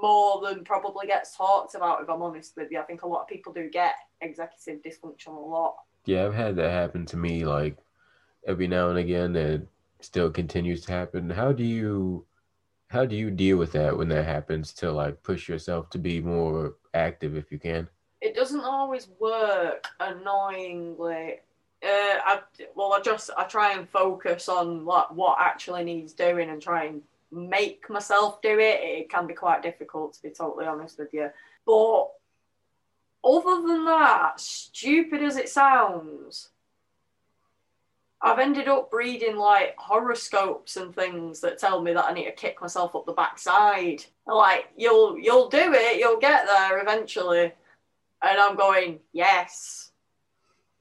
more 0.00 0.40
than 0.40 0.64
probably 0.64 1.06
gets 1.06 1.36
talked 1.36 1.74
about. 1.74 2.02
If 2.02 2.08
I'm 2.08 2.22
honest 2.22 2.56
with 2.56 2.70
you, 2.70 2.78
I 2.78 2.82
think 2.82 3.02
a 3.02 3.08
lot 3.08 3.22
of 3.22 3.28
people 3.28 3.52
do 3.52 3.68
get 3.68 3.94
executive 4.20 4.82
dysfunction 4.82 5.28
a 5.28 5.40
lot. 5.40 5.76
Yeah, 6.04 6.26
I've 6.26 6.34
had 6.34 6.56
that 6.56 6.70
happen 6.70 7.06
to 7.06 7.16
me 7.16 7.44
like 7.44 7.76
every 8.46 8.66
now 8.66 8.88
and 8.88 8.98
again 8.98 9.36
and 9.36 9.66
still 10.00 10.30
continues 10.30 10.84
to 10.86 10.92
happen. 10.92 11.30
How 11.30 11.52
do 11.52 11.64
you 11.64 12.26
how 12.88 13.06
do 13.06 13.16
you 13.16 13.30
deal 13.30 13.56
with 13.56 13.72
that 13.72 13.96
when 13.96 14.08
that 14.08 14.26
happens 14.26 14.72
to 14.74 14.92
like 14.92 15.22
push 15.22 15.48
yourself 15.48 15.88
to 15.90 15.98
be 15.98 16.20
more 16.20 16.74
active 16.92 17.36
if 17.36 17.50
you 17.50 17.58
can? 17.58 17.88
It 18.20 18.34
doesn't 18.34 18.60
always 18.60 19.08
work 19.18 19.86
annoyingly. 19.98 21.40
Uh, 21.82 21.88
I 22.24 22.40
well, 22.76 22.92
I 22.92 23.00
just 23.00 23.30
I 23.36 23.44
try 23.44 23.72
and 23.72 23.88
focus 23.88 24.48
on 24.48 24.84
what 24.84 25.14
what 25.14 25.38
actually 25.40 25.84
needs 25.84 26.12
doing 26.12 26.50
and 26.50 26.60
try 26.60 26.84
and 26.84 27.02
make 27.32 27.88
myself 27.88 28.42
do 28.42 28.58
it. 28.58 28.80
It 28.82 29.10
can 29.10 29.26
be 29.26 29.34
quite 29.34 29.62
difficult 29.62 30.14
to 30.14 30.22
be 30.22 30.30
totally 30.30 30.66
honest 30.66 30.98
with 30.98 31.12
you, 31.12 31.30
but 31.66 32.10
other 33.24 33.62
than 33.66 33.84
that, 33.84 34.40
stupid 34.40 35.22
as 35.22 35.36
it 35.36 35.48
sounds, 35.48 36.50
I've 38.20 38.38
ended 38.38 38.68
up 38.68 38.92
reading 38.92 39.36
like 39.36 39.74
horoscopes 39.78 40.76
and 40.76 40.94
things 40.94 41.40
that 41.40 41.58
tell 41.58 41.82
me 41.82 41.92
that 41.92 42.04
I 42.04 42.12
need 42.12 42.26
to 42.26 42.32
kick 42.32 42.60
myself 42.60 42.94
up 42.94 43.04
the 43.04 43.12
backside. 43.12 44.04
Like 44.26 44.68
you'll 44.76 45.18
you'll 45.18 45.48
do 45.48 45.72
it, 45.72 45.98
you'll 45.98 46.20
get 46.20 46.46
there 46.46 46.80
eventually. 46.80 47.52
And 48.24 48.38
I'm 48.38 48.56
going, 48.56 49.00
yes, 49.12 49.90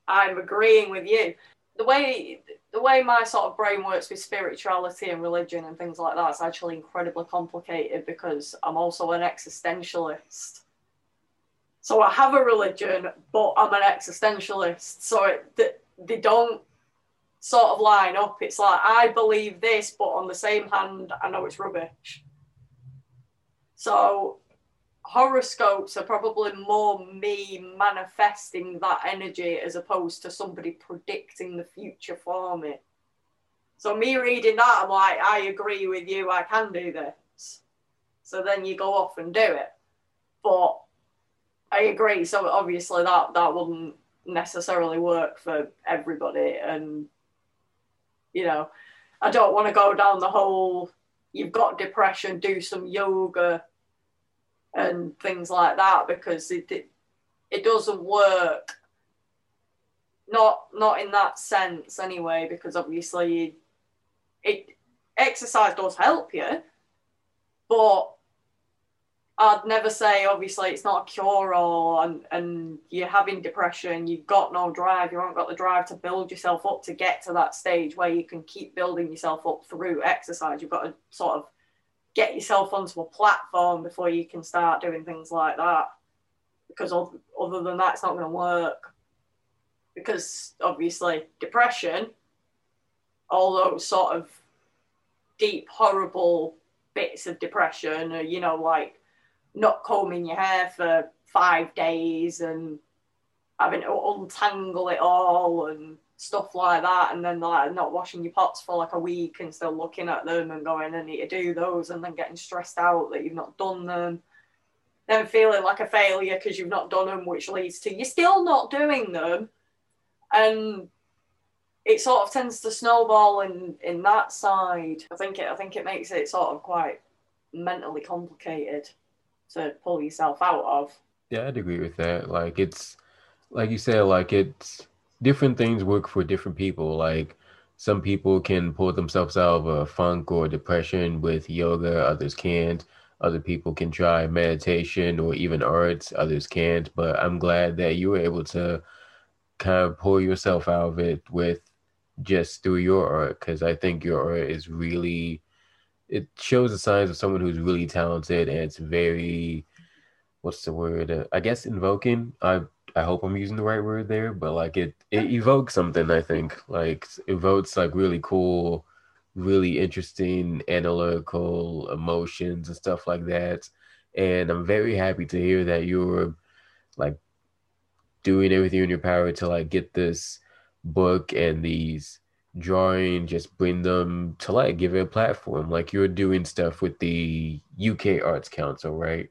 I'm 0.07 0.37
agreeing 0.37 0.91
with 0.91 1.07
you. 1.07 1.33
The 1.77 1.83
way 1.83 2.43
the 2.73 2.81
way 2.81 3.03
my 3.03 3.23
sort 3.23 3.45
of 3.45 3.57
brain 3.57 3.83
works 3.83 4.09
with 4.09 4.19
spirituality 4.19 5.09
and 5.09 5.21
religion 5.21 5.65
and 5.65 5.77
things 5.77 5.99
like 5.99 6.15
that 6.15 6.29
is 6.31 6.41
actually 6.41 6.77
incredibly 6.77 7.25
complicated 7.25 8.05
because 8.05 8.55
I'm 8.63 8.77
also 8.77 9.11
an 9.11 9.21
existentialist. 9.21 10.61
So 11.81 12.01
I 12.01 12.11
have 12.11 12.33
a 12.33 12.43
religion, 12.43 13.07
but 13.31 13.53
I'm 13.57 13.73
an 13.73 13.81
existentialist. 13.81 15.01
So 15.01 15.25
it, 15.25 15.83
they 15.97 16.17
don't 16.17 16.61
sort 17.41 17.71
of 17.71 17.81
line 17.81 18.15
up. 18.15 18.37
It's 18.41 18.59
like 18.59 18.79
I 18.83 19.09
believe 19.09 19.59
this, 19.59 19.91
but 19.97 20.05
on 20.05 20.27
the 20.27 20.35
same 20.35 20.69
hand, 20.69 21.11
I 21.21 21.29
know 21.29 21.45
it's 21.45 21.59
rubbish. 21.59 22.23
So 23.75 24.37
horoscopes 25.03 25.97
are 25.97 26.03
probably 26.03 26.53
more 26.53 27.05
me 27.05 27.73
manifesting 27.77 28.79
that 28.79 29.01
energy 29.11 29.57
as 29.59 29.75
opposed 29.75 30.21
to 30.21 30.31
somebody 30.31 30.71
predicting 30.71 31.57
the 31.57 31.63
future 31.63 32.15
for 32.15 32.57
me. 32.57 32.79
So 33.77 33.95
me 33.95 34.17
reading 34.17 34.57
that, 34.57 34.81
I'm 34.83 34.89
like, 34.89 35.17
I 35.19 35.39
agree 35.47 35.87
with 35.87 36.07
you, 36.07 36.29
I 36.29 36.43
can 36.43 36.71
do 36.71 36.91
this. 36.91 37.61
So 38.23 38.43
then 38.43 38.63
you 38.63 38.75
go 38.75 38.93
off 38.93 39.17
and 39.17 39.33
do 39.33 39.41
it. 39.41 39.71
But 40.43 40.79
I 41.71 41.83
agree. 41.83 42.25
So 42.25 42.47
obviously 42.47 43.03
that 43.03 43.33
that 43.33 43.53
wouldn't 43.53 43.95
necessarily 44.25 44.99
work 44.99 45.39
for 45.39 45.71
everybody, 45.87 46.57
and 46.63 47.07
you 48.33 48.45
know, 48.45 48.69
I 49.21 49.31
don't 49.31 49.53
want 49.53 49.67
to 49.67 49.73
go 49.73 49.93
down 49.93 50.19
the 50.19 50.29
whole. 50.29 50.91
You've 51.33 51.51
got 51.51 51.77
depression, 51.77 52.39
do 52.39 52.59
some 52.59 52.85
yoga, 52.85 53.63
and 54.73 55.17
things 55.19 55.49
like 55.49 55.77
that 55.77 56.07
because 56.07 56.51
it 56.51 56.71
it, 56.71 56.89
it 57.49 57.63
doesn't 57.63 58.03
work. 58.03 58.73
Not 60.29 60.61
not 60.73 61.01
in 61.01 61.11
that 61.11 61.37
sense 61.37 61.99
anyway, 61.99 62.47
because 62.49 62.75
obviously, 62.75 63.57
it 64.43 64.77
exercise 65.17 65.75
does 65.75 65.95
help 65.95 66.33
you, 66.33 66.61
but 67.67 68.11
I'd 69.41 69.65
never 69.65 69.89
say 69.89 70.25
obviously 70.25 70.69
it's 70.69 70.83
not 70.83 71.09
a 71.09 71.11
cure 71.11 71.55
all 71.55 72.01
and, 72.01 72.25
and 72.31 72.77
you're 72.91 73.07
having 73.07 73.41
depression, 73.41 74.05
you've 74.05 74.27
got 74.27 74.53
no 74.53 74.71
drive, 74.71 75.11
you 75.11 75.19
haven't 75.19 75.35
got 75.35 75.49
the 75.49 75.55
drive 75.55 75.87
to 75.87 75.95
build 75.95 76.29
yourself 76.29 76.63
up 76.63 76.83
to 76.83 76.93
get 76.93 77.23
to 77.23 77.33
that 77.33 77.55
stage 77.55 77.97
where 77.97 78.09
you 78.09 78.23
can 78.23 78.43
keep 78.43 78.75
building 78.75 79.09
yourself 79.09 79.47
up 79.47 79.65
through 79.67 80.03
exercise. 80.03 80.61
You've 80.61 80.69
got 80.69 80.83
to 80.83 80.93
sort 81.09 81.37
of 81.37 81.45
get 82.13 82.35
yourself 82.35 82.73
onto 82.73 83.01
a 83.01 83.05
platform 83.05 83.83
before 83.83 84.09
you 84.09 84.25
can 84.25 84.43
start 84.43 84.81
doing 84.81 85.03
things 85.03 85.31
like 85.31 85.57
that. 85.57 85.85
Because 86.67 86.93
other 86.93 87.61
than 87.61 87.77
that, 87.77 87.93
it's 87.93 88.03
not 88.03 88.13
going 88.13 88.23
to 88.23 88.29
work. 88.29 88.93
Because 89.95 90.53
obviously, 90.61 91.23
depression, 91.39 92.07
all 93.29 93.55
those 93.55 93.85
sort 93.85 94.15
of 94.15 94.29
deep, 95.37 95.67
horrible 95.69 96.55
bits 96.93 97.27
of 97.27 97.39
depression, 97.39 98.11
uh, 98.11 98.19
you 98.19 98.39
know, 98.39 98.55
like 98.55 98.99
not 99.53 99.83
combing 99.83 100.25
your 100.25 100.37
hair 100.37 100.71
for 100.75 101.09
five 101.25 101.73
days 101.75 102.41
and 102.41 102.79
having 103.59 103.81
to 103.81 103.93
untangle 103.93 104.89
it 104.89 104.99
all 104.99 105.67
and 105.67 105.97
stuff 106.21 106.53
like 106.53 106.83
that, 106.83 107.15
and 107.15 107.25
then 107.25 107.39
like 107.39 107.73
not 107.73 107.91
washing 107.91 108.23
your 108.23 108.31
pots 108.31 108.61
for 108.61 108.77
like 108.77 108.93
a 108.93 108.99
week 108.99 109.37
and 109.39 109.53
still 109.53 109.75
looking 109.75 110.07
at 110.07 110.23
them 110.23 110.51
and 110.51 110.63
going, 110.63 110.93
I 110.93 111.01
need 111.01 111.17
to 111.17 111.27
do 111.27 111.55
those, 111.55 111.89
and 111.89 112.03
then 112.03 112.13
getting 112.13 112.35
stressed 112.35 112.77
out 112.77 113.09
that 113.11 113.23
you've 113.23 113.33
not 113.33 113.57
done 113.57 113.87
them. 113.87 114.21
Then 115.07 115.25
feeling 115.25 115.63
like 115.63 115.79
a 115.79 115.87
failure 115.87 116.35
because 116.35 116.59
you've 116.59 116.67
not 116.69 116.91
done 116.91 117.07
them, 117.07 117.25
which 117.25 117.49
leads 117.49 117.79
to 117.79 117.95
you're 117.95 118.05
still 118.05 118.43
not 118.43 118.69
doing 118.69 119.11
them, 119.11 119.49
and 120.31 120.89
it 121.85 122.01
sort 122.01 122.21
of 122.21 122.31
tends 122.31 122.59
to 122.61 122.71
snowball 122.71 123.41
in 123.41 123.73
in 123.81 124.03
that 124.03 124.31
side. 124.31 125.03
I 125.11 125.15
think 125.15 125.39
it 125.39 125.47
I 125.47 125.55
think 125.55 125.75
it 125.75 125.85
makes 125.85 126.11
it 126.11 126.29
sort 126.29 126.49
of 126.49 126.61
quite 126.61 127.01
mentally 127.51 128.01
complicated 128.01 128.87
to 129.55 129.73
pull 129.83 130.03
yourself 130.03 130.39
out 130.43 130.65
of. 130.65 130.93
Yeah, 131.31 131.47
I'd 131.47 131.57
agree 131.57 131.79
with 131.79 131.95
that. 131.95 132.29
Like 132.29 132.59
it's 132.59 132.95
like 133.49 133.71
you 133.71 133.79
say 133.79 133.99
like 134.01 134.33
it's 134.33 134.87
different 135.21 135.57
things 135.57 135.83
work 135.83 136.07
for 136.07 136.23
different 136.23 136.57
people. 136.57 136.95
Like 136.97 137.37
some 137.77 138.01
people 138.01 138.39
can 138.39 138.73
pull 138.73 138.93
themselves 138.93 139.37
out 139.37 139.55
of 139.61 139.67
a 139.67 139.85
funk 139.85 140.31
or 140.31 140.47
depression 140.47 141.21
with 141.21 141.49
yoga, 141.49 142.05
others 142.05 142.35
can't. 142.35 142.83
Other 143.21 143.39
people 143.39 143.73
can 143.73 143.91
try 143.91 144.25
meditation 144.27 145.19
or 145.19 145.35
even 145.35 145.61
arts, 145.61 146.11
others 146.17 146.47
can't. 146.47 146.89
But 146.95 147.19
I'm 147.19 147.37
glad 147.39 147.77
that 147.77 147.95
you 147.95 148.09
were 148.09 148.19
able 148.19 148.43
to 148.45 148.81
kind 149.59 149.85
of 149.85 149.99
pull 149.99 150.19
yourself 150.19 150.67
out 150.67 150.89
of 150.89 150.99
it 150.99 151.21
with 151.29 151.61
just 152.23 152.63
through 152.63 152.77
your 152.77 153.07
art 153.07 153.39
because 153.39 153.63
I 153.63 153.75
think 153.75 154.03
your 154.03 154.21
art 154.31 154.49
is 154.49 154.67
really 154.69 155.41
it 156.09 156.27
shows 156.37 156.71
the 156.71 156.77
signs 156.77 157.09
of 157.09 157.17
someone 157.17 157.41
who's 157.41 157.57
really 157.57 157.87
talented 157.87 158.49
and 158.49 158.59
it's 158.59 158.77
very 158.77 159.65
what's 160.41 160.63
the 160.63 160.73
word 160.73 161.09
uh, 161.09 161.23
i 161.31 161.39
guess 161.39 161.65
invoking 161.65 162.33
i 162.41 162.59
i 162.95 163.03
hope 163.03 163.23
i'm 163.23 163.37
using 163.37 163.55
the 163.55 163.63
right 163.63 163.83
word 163.83 164.07
there 164.07 164.33
but 164.33 164.53
like 164.53 164.77
it 164.77 164.93
it 165.11 165.31
evokes 165.31 165.73
something 165.73 166.09
i 166.11 166.21
think. 166.21 166.61
Like 166.67 167.07
evokes 167.27 167.77
like 167.77 167.95
really 167.95 168.19
cool 168.21 168.85
really 169.35 169.79
interesting 169.79 170.61
analytical 170.67 171.89
emotions 171.91 172.67
and 172.67 172.75
stuff 172.75 173.07
like 173.07 173.25
that. 173.27 173.69
And 174.15 174.49
i'm 174.49 174.65
very 174.65 174.95
happy 174.95 175.25
to 175.27 175.39
hear 175.39 175.63
that 175.65 175.85
you're 175.85 176.35
like 176.97 177.17
doing 178.23 178.51
everything 178.51 178.83
in 178.83 178.89
your 178.89 178.99
power 178.99 179.31
to 179.31 179.47
like 179.47 179.69
get 179.69 179.93
this 179.93 180.39
book 180.83 181.33
and 181.33 181.63
these 181.63 182.19
drawing 182.57 183.27
just 183.27 183.57
bring 183.57 183.81
them 183.81 184.35
to 184.39 184.51
light 184.51 184.77
give 184.77 184.95
it 184.95 184.99
a 184.99 185.05
platform. 185.05 185.69
Like 185.69 185.93
you're 185.93 186.07
doing 186.09 186.43
stuff 186.45 186.81
with 186.81 186.99
the 186.99 187.61
uk 187.89 188.05
arts 188.23 188.49
council 188.49 188.95
right 188.97 189.29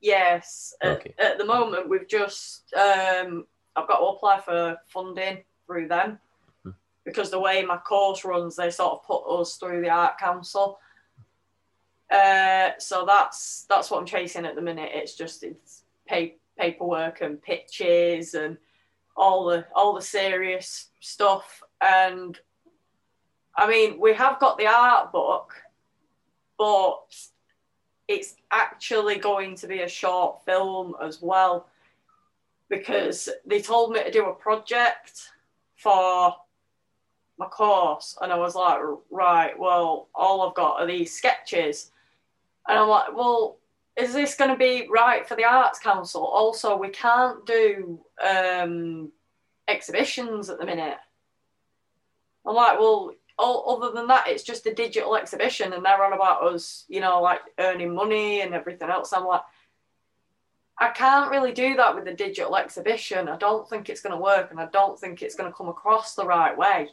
yes 0.00 0.74
okay. 0.84 1.14
at, 1.18 1.32
at 1.32 1.38
the 1.38 1.44
moment 1.44 1.88
we've 1.88 2.08
just 2.08 2.72
um 2.74 3.44
i've 3.76 3.88
got 3.88 3.98
to 3.98 4.06
apply 4.06 4.38
for 4.40 4.76
funding 4.86 5.38
through 5.66 5.88
them 5.88 6.18
mm-hmm. 6.60 6.70
because 7.04 7.30
the 7.30 7.40
way 7.40 7.64
my 7.64 7.76
course 7.76 8.24
runs 8.24 8.56
they 8.56 8.70
sort 8.70 8.92
of 8.92 9.04
put 9.04 9.40
us 9.40 9.56
through 9.56 9.80
the 9.80 9.90
art 9.90 10.18
council 10.18 10.78
uh 12.10 12.70
so 12.78 13.04
that's 13.04 13.66
that's 13.68 13.90
what 13.90 13.98
i'm 13.98 14.06
chasing 14.06 14.46
at 14.46 14.54
the 14.54 14.62
minute 14.62 14.90
it's 14.94 15.14
just 15.14 15.42
it's 15.42 15.82
pay, 16.06 16.36
paperwork 16.58 17.20
and 17.20 17.42
pitches 17.42 18.34
and 18.34 18.56
all 19.16 19.46
the 19.46 19.66
all 19.74 19.94
the 19.94 20.00
serious 20.00 20.90
stuff 21.00 21.62
and 21.80 22.38
I 23.58 23.66
mean, 23.66 23.98
we 23.98 24.14
have 24.14 24.38
got 24.38 24.56
the 24.56 24.68
art 24.68 25.10
book, 25.10 25.52
but 26.56 27.12
it's 28.08 28.36
actually 28.50 29.18
going 29.18 29.54
to 29.56 29.66
be 29.66 29.82
a 29.82 29.88
short 29.88 30.44
film 30.44 30.94
as 31.02 31.20
well 31.22 31.68
because 32.68 33.28
they 33.46 33.60
told 33.60 33.92
me 33.92 34.02
to 34.02 34.10
do 34.10 34.26
a 34.26 34.34
project 34.34 35.28
for 35.76 36.34
my 37.38 37.46
course 37.46 38.18
and 38.20 38.32
I 38.32 38.36
was 38.36 38.54
like 38.56 38.80
right 39.10 39.56
well 39.56 40.08
all 40.14 40.48
I've 40.48 40.56
got 40.56 40.80
are 40.80 40.86
these 40.86 41.14
sketches. 41.14 41.92
And 42.66 42.78
I'm 42.78 42.88
like 42.88 43.14
well 43.14 43.58
is 43.96 44.12
this 44.12 44.36
going 44.36 44.50
to 44.50 44.56
be 44.56 44.88
right 44.90 45.26
for 45.26 45.34
the 45.34 45.44
arts 45.44 45.78
council? 45.78 46.24
Also 46.24 46.76
we 46.76 46.88
can't 46.88 47.44
do 47.46 48.00
um, 48.24 49.10
exhibitions 49.66 50.48
at 50.48 50.58
the 50.58 50.66
minute. 50.66 50.98
I'm 52.46 52.54
like, 52.54 52.78
well, 52.78 53.12
all, 53.38 53.76
other 53.76 53.94
than 53.94 54.08
that, 54.08 54.26
it's 54.26 54.42
just 54.42 54.66
a 54.66 54.74
digital 54.74 55.16
exhibition, 55.16 55.72
and 55.72 55.84
they're 55.84 56.04
on 56.04 56.12
about 56.12 56.42
us, 56.42 56.84
you 56.88 57.00
know, 57.00 57.22
like 57.22 57.40
earning 57.58 57.94
money 57.94 58.40
and 58.40 58.52
everything 58.52 58.90
else. 58.90 59.12
I'm 59.12 59.26
like, 59.26 59.42
I 60.78 60.88
can't 60.88 61.30
really 61.30 61.52
do 61.52 61.76
that 61.76 61.94
with 61.94 62.06
a 62.08 62.14
digital 62.14 62.56
exhibition. 62.56 63.28
I 63.28 63.36
don't 63.36 63.68
think 63.68 63.88
it's 63.88 64.00
going 64.00 64.14
to 64.14 64.22
work, 64.22 64.50
and 64.50 64.60
I 64.60 64.66
don't 64.66 64.98
think 64.98 65.22
it's 65.22 65.34
going 65.34 65.50
to 65.50 65.56
come 65.56 65.68
across 65.68 66.14
the 66.14 66.26
right 66.26 66.56
way. 66.56 66.90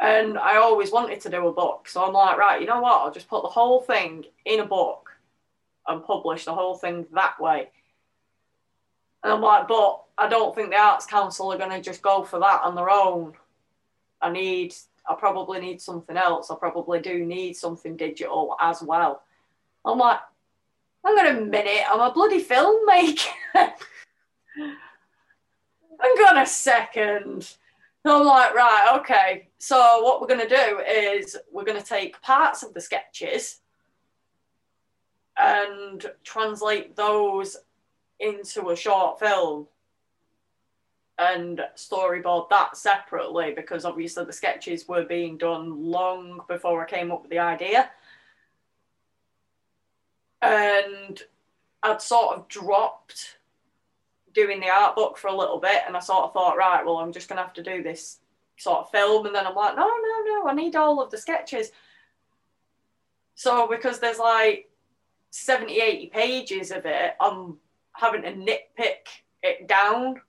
And 0.00 0.38
I 0.38 0.56
always 0.56 0.90
wanted 0.90 1.20
to 1.20 1.30
do 1.30 1.46
a 1.46 1.52
book, 1.52 1.88
so 1.88 2.04
I'm 2.04 2.12
like, 2.12 2.36
right, 2.36 2.60
you 2.60 2.66
know 2.66 2.80
what? 2.80 3.00
I'll 3.00 3.12
just 3.12 3.28
put 3.28 3.42
the 3.42 3.48
whole 3.48 3.80
thing 3.80 4.24
in 4.44 4.60
a 4.60 4.66
book 4.66 5.10
and 5.86 6.02
publish 6.02 6.44
the 6.44 6.54
whole 6.54 6.76
thing 6.76 7.06
that 7.12 7.38
way. 7.40 7.68
And 9.22 9.32
I'm 9.32 9.40
like, 9.40 9.68
but 9.68 10.02
I 10.18 10.28
don't 10.28 10.54
think 10.54 10.70
the 10.70 10.76
Arts 10.76 11.06
Council 11.06 11.52
are 11.52 11.58
going 11.58 11.70
to 11.70 11.80
just 11.80 12.02
go 12.02 12.24
for 12.24 12.40
that 12.40 12.62
on 12.64 12.74
their 12.74 12.90
own. 12.90 13.34
I 14.22 14.30
need, 14.30 14.74
I 15.08 15.14
probably 15.14 15.60
need 15.60 15.80
something 15.80 16.16
else. 16.16 16.50
I 16.50 16.54
probably 16.54 17.00
do 17.00 17.24
need 17.24 17.56
something 17.56 17.96
digital 17.96 18.56
as 18.60 18.82
well. 18.82 19.22
I'm 19.84 19.98
like, 19.98 20.20
hang 21.04 21.18
on 21.18 21.36
a 21.36 21.40
minute, 21.40 21.82
I'm 21.90 22.00
a 22.00 22.12
bloody 22.12 22.42
filmmaker. 22.42 23.26
hang 23.54 23.74
on 26.00 26.38
a 26.38 26.46
second. 26.46 27.56
I'm 28.04 28.24
like, 28.24 28.54
right, 28.54 28.98
okay. 28.98 29.48
So 29.58 30.02
what 30.02 30.20
we're 30.20 30.26
going 30.26 30.48
to 30.48 30.48
do 30.48 30.80
is 30.80 31.36
we're 31.52 31.64
going 31.64 31.80
to 31.80 31.86
take 31.86 32.20
parts 32.22 32.62
of 32.62 32.74
the 32.74 32.80
sketches 32.80 33.60
and 35.38 36.04
translate 36.24 36.96
those 36.96 37.56
into 38.18 38.70
a 38.70 38.76
short 38.76 39.18
film 39.18 39.66
and 41.18 41.60
storyboard 41.76 42.48
that 42.50 42.76
separately 42.76 43.52
because 43.54 43.84
obviously 43.84 44.24
the 44.24 44.32
sketches 44.32 44.88
were 44.88 45.04
being 45.04 45.36
done 45.36 45.90
long 45.90 46.40
before 46.48 46.82
I 46.82 46.88
came 46.88 47.12
up 47.12 47.22
with 47.22 47.30
the 47.30 47.38
idea. 47.38 47.90
And 50.40 51.22
I'd 51.82 52.02
sort 52.02 52.36
of 52.36 52.48
dropped 52.48 53.36
doing 54.34 54.60
the 54.60 54.70
art 54.70 54.96
book 54.96 55.18
for 55.18 55.28
a 55.28 55.36
little 55.36 55.58
bit 55.58 55.82
and 55.86 55.96
I 55.96 56.00
sort 56.00 56.24
of 56.24 56.32
thought, 56.32 56.56
right, 56.56 56.84
well, 56.84 56.96
I'm 56.96 57.12
just 57.12 57.28
going 57.28 57.36
to 57.36 57.42
have 57.42 57.52
to 57.54 57.62
do 57.62 57.82
this 57.82 58.18
sort 58.56 58.80
of 58.80 58.90
film. 58.90 59.26
And 59.26 59.34
then 59.34 59.46
I'm 59.46 59.54
like, 59.54 59.76
no, 59.76 59.86
no, 59.86 60.22
no, 60.24 60.48
I 60.48 60.54
need 60.54 60.76
all 60.76 61.02
of 61.02 61.10
the 61.10 61.18
sketches. 61.18 61.70
So 63.34 63.68
because 63.68 63.98
there's 63.98 64.18
like 64.18 64.70
70, 65.30 65.80
80 65.80 66.06
pages 66.08 66.70
of 66.70 66.86
it, 66.86 67.14
I'm 67.20 67.58
having 67.92 68.22
to 68.22 68.32
nitpick 68.32 69.06
it 69.42 69.68
down. 69.68 70.20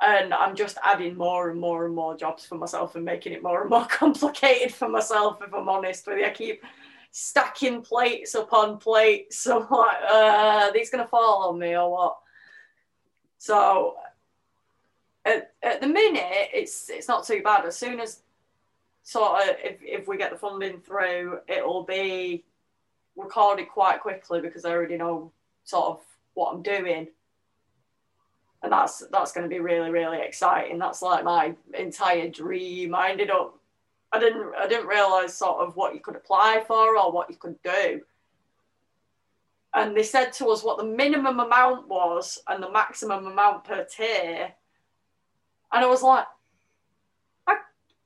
And 0.00 0.34
I'm 0.34 0.54
just 0.54 0.76
adding 0.82 1.16
more 1.16 1.50
and 1.50 1.58
more 1.58 1.86
and 1.86 1.94
more 1.94 2.16
jobs 2.16 2.44
for 2.44 2.56
myself 2.56 2.96
and 2.96 3.04
making 3.04 3.32
it 3.32 3.42
more 3.42 3.62
and 3.62 3.70
more 3.70 3.86
complicated 3.90 4.74
for 4.74 4.88
myself, 4.88 5.38
if 5.42 5.54
I'm 5.54 5.68
honest 5.68 6.06
with 6.06 6.18
you. 6.18 6.26
I 6.26 6.30
keep 6.30 6.62
stacking 7.10 7.80
plates 7.80 8.34
upon 8.34 8.78
plates. 8.78 9.38
So 9.38 9.62
I'm 9.70 9.78
like, 9.78 9.96
uh, 10.08 10.70
these 10.72 10.90
to 10.90 11.06
fall 11.06 11.48
on 11.48 11.58
me 11.58 11.76
or 11.76 11.90
what? 11.90 12.18
So 13.38 13.96
at, 15.24 15.52
at 15.62 15.80
the 15.80 15.86
minute, 15.86 16.50
it's 16.52 16.88
it's 16.90 17.08
not 17.08 17.26
too 17.26 17.42
bad. 17.42 17.64
As 17.64 17.76
soon 17.76 18.00
as 18.00 18.20
sort 19.02 19.42
of 19.42 19.56
if, 19.62 19.78
if 19.82 20.08
we 20.08 20.16
get 20.16 20.30
the 20.30 20.36
funding 20.36 20.80
through, 20.80 21.40
it'll 21.48 21.84
be 21.84 22.44
recorded 23.16 23.68
quite 23.68 24.00
quickly 24.00 24.40
because 24.40 24.64
I 24.64 24.70
already 24.70 24.96
know 24.96 25.32
sort 25.64 25.86
of 25.86 26.00
what 26.34 26.52
I'm 26.52 26.62
doing. 26.62 27.08
And 28.66 28.72
that's 28.72 29.04
that's 29.12 29.32
going 29.32 29.48
to 29.48 29.54
be 29.54 29.60
really 29.60 29.90
really 29.90 30.20
exciting. 30.20 30.78
That's 30.78 31.02
like 31.02 31.24
my 31.24 31.54
entire 31.74 32.28
dream. 32.28 32.94
I 32.94 33.10
ended 33.10 33.30
up 33.30 33.58
I 34.12 34.18
didn't 34.18 34.52
I 34.58 34.66
didn't 34.66 34.88
realize 34.88 35.36
sort 35.36 35.60
of 35.60 35.76
what 35.76 35.94
you 35.94 36.00
could 36.00 36.16
apply 36.16 36.64
for 36.66 36.98
or 36.98 37.12
what 37.12 37.30
you 37.30 37.36
could 37.36 37.62
do 37.62 38.02
and 39.76 39.94
they 39.94 40.02
said 40.02 40.32
to 40.32 40.46
us 40.48 40.64
what 40.64 40.78
the 40.78 40.84
minimum 40.84 41.38
amount 41.38 41.86
was 41.86 42.38
and 42.48 42.62
the 42.62 42.70
maximum 42.70 43.26
amount 43.26 43.64
per 43.64 43.84
tier. 43.84 44.50
And 45.70 45.84
I 45.84 45.86
was 45.86 46.02
like, 46.02 46.24
I, 47.46 47.56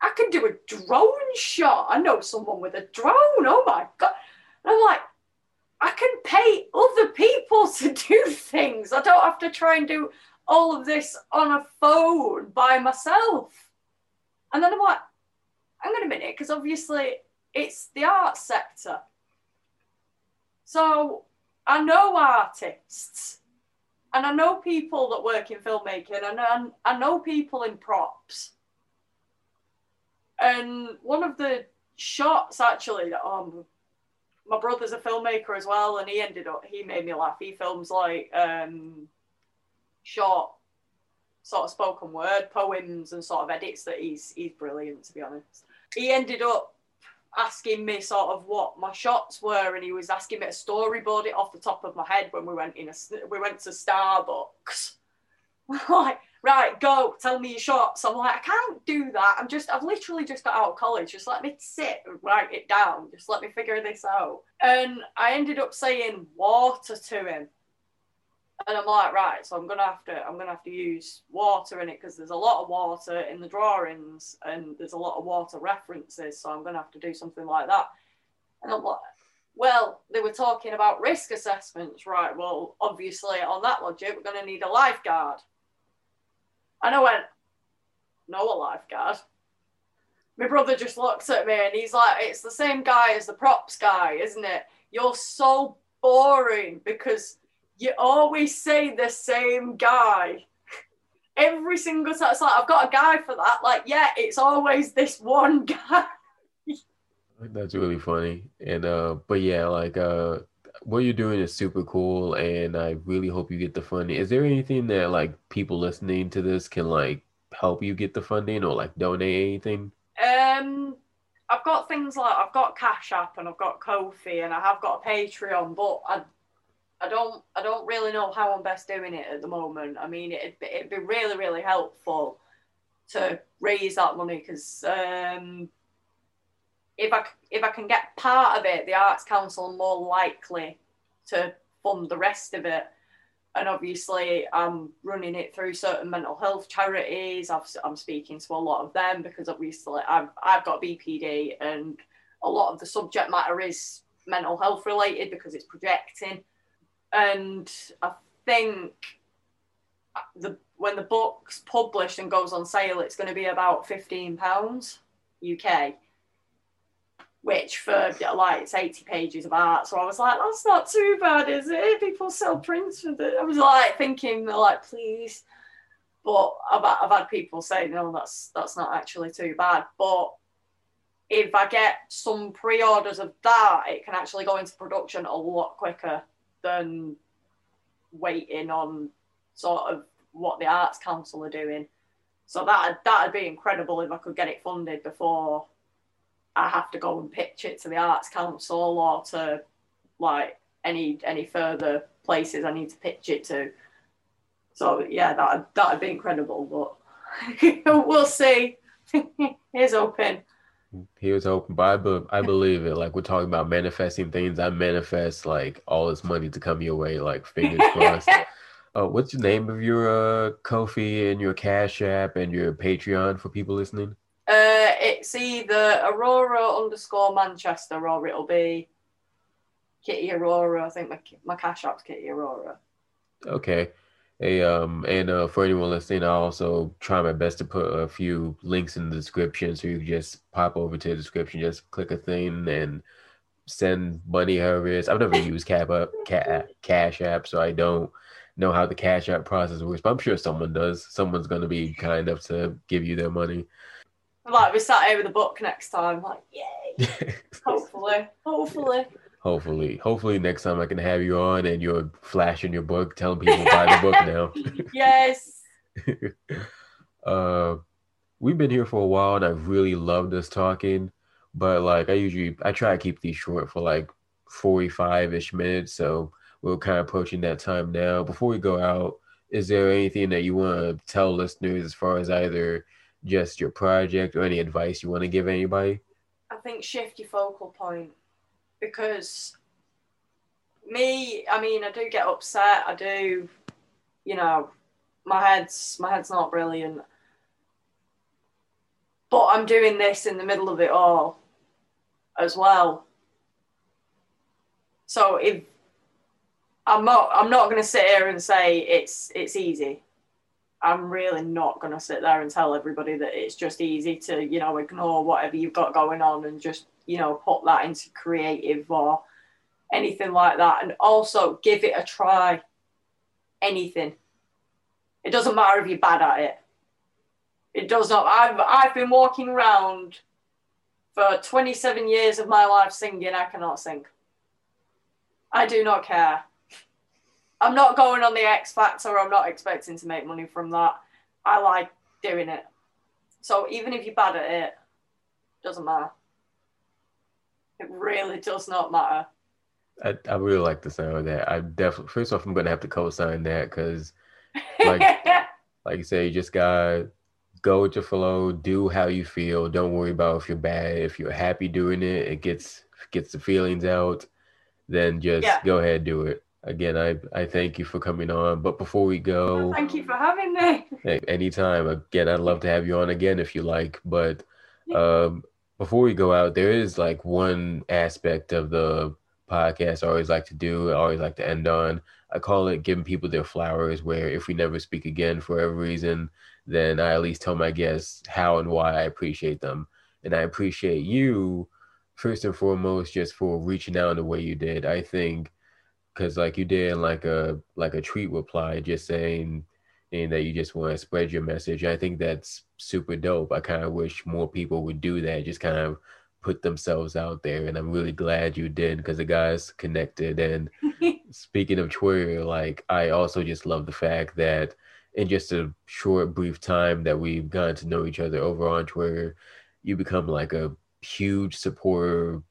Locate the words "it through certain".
145.34-146.08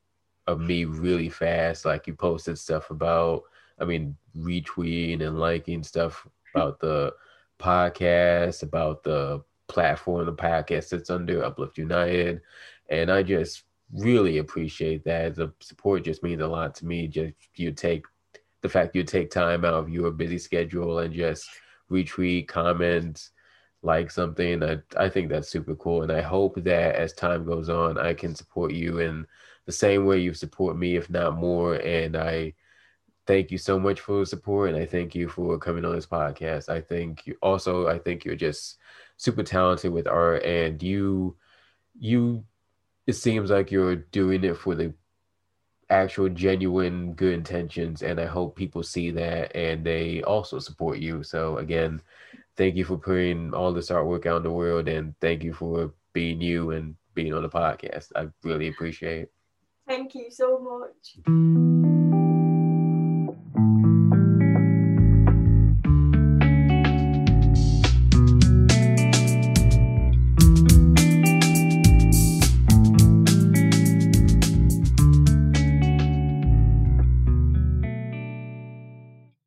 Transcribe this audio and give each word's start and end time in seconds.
of 0.47 0.59
me 0.59 0.85
really 0.85 1.29
fast. 1.29 1.85
Like 1.85 2.07
you 2.07 2.13
posted 2.13 2.57
stuff 2.57 2.89
about, 2.89 3.43
I 3.79 3.85
mean, 3.85 4.15
retweeting 4.37 5.21
and 5.21 5.39
liking 5.39 5.83
stuff 5.83 6.27
about 6.53 6.79
the 6.79 7.13
podcast, 7.59 8.63
about 8.63 9.03
the 9.03 9.43
platform 9.67 10.25
the 10.25 10.33
podcast 10.33 10.85
sits 10.85 11.09
under, 11.09 11.43
Uplift 11.43 11.77
United. 11.77 12.41
And 12.89 13.11
I 13.11 13.23
just 13.23 13.63
really 13.93 14.39
appreciate 14.39 15.03
that. 15.05 15.35
The 15.35 15.53
support 15.59 16.03
just 16.03 16.23
means 16.23 16.41
a 16.41 16.47
lot 16.47 16.75
to 16.75 16.85
me. 16.85 17.07
Just 17.07 17.33
you 17.55 17.71
take 17.71 18.05
the 18.61 18.69
fact 18.69 18.95
you 18.95 19.03
take 19.03 19.31
time 19.31 19.63
out 19.63 19.73
of 19.73 19.89
your 19.89 20.11
busy 20.11 20.37
schedule 20.37 20.99
and 20.99 21.13
just 21.13 21.47
retweet, 21.91 22.47
comment, 22.47 23.29
like 23.81 24.11
something. 24.11 24.63
I, 24.63 24.77
I 24.97 25.09
think 25.09 25.29
that's 25.29 25.49
super 25.49 25.75
cool. 25.75 26.03
And 26.03 26.11
I 26.11 26.21
hope 26.21 26.55
that 26.63 26.95
as 26.95 27.13
time 27.13 27.45
goes 27.45 27.69
on, 27.69 27.97
I 27.97 28.13
can 28.13 28.35
support 28.35 28.73
you 28.73 28.99
in 28.99 29.25
the 29.65 29.71
same 29.71 30.05
way 30.05 30.19
you 30.19 30.33
support 30.33 30.77
me, 30.77 30.95
if 30.95 31.09
not 31.09 31.35
more. 31.35 31.75
And 31.75 32.17
I 32.17 32.53
thank 33.29 33.51
you 33.51 33.59
so 33.59 33.79
much 33.79 33.99
for 33.99 34.21
the 34.21 34.25
support. 34.25 34.69
And 34.69 34.77
I 34.79 34.87
thank 34.87 35.13
you 35.13 35.29
for 35.29 35.59
coming 35.59 35.85
on 35.85 35.93
this 35.93 36.07
podcast. 36.07 36.67
I 36.67 36.81
think 36.81 37.27
you 37.27 37.37
also, 37.43 37.87
I 37.87 37.99
think 37.99 38.25
you're 38.25 38.35
just 38.35 38.79
super 39.17 39.43
talented 39.43 39.93
with 39.93 40.07
art 40.07 40.41
and 40.43 40.81
you, 40.81 41.35
you, 41.99 42.43
it 43.05 43.13
seems 43.13 43.51
like 43.51 43.69
you're 43.69 43.97
doing 43.97 44.43
it 44.43 44.57
for 44.57 44.73
the 44.73 44.95
actual 45.91 46.27
genuine 46.29 47.13
good 47.13 47.33
intentions 47.33 48.03
and 48.03 48.19
i 48.19 48.25
hope 48.25 48.55
people 48.55 48.83
see 48.83 49.09
that 49.09 49.51
and 49.55 49.83
they 49.83 50.21
also 50.21 50.59
support 50.59 50.99
you 50.99 51.23
so 51.23 51.57
again 51.57 51.99
thank 52.57 52.75
you 52.75 52.85
for 52.85 52.95
putting 52.95 53.55
all 53.55 53.73
this 53.73 53.89
artwork 53.89 54.27
out 54.27 54.37
in 54.37 54.43
the 54.43 54.51
world 54.51 54.87
and 54.87 55.15
thank 55.19 55.43
you 55.43 55.51
for 55.51 55.91
being 56.13 56.39
you 56.39 56.69
and 56.69 56.95
being 57.15 57.33
on 57.33 57.41
the 57.41 57.49
podcast 57.49 58.11
i 58.15 58.27
really 58.43 58.67
appreciate 58.67 59.23
it 59.23 59.31
Thank 59.87 60.13
you 60.13 60.29
so 60.29 60.59
much. 60.59 61.97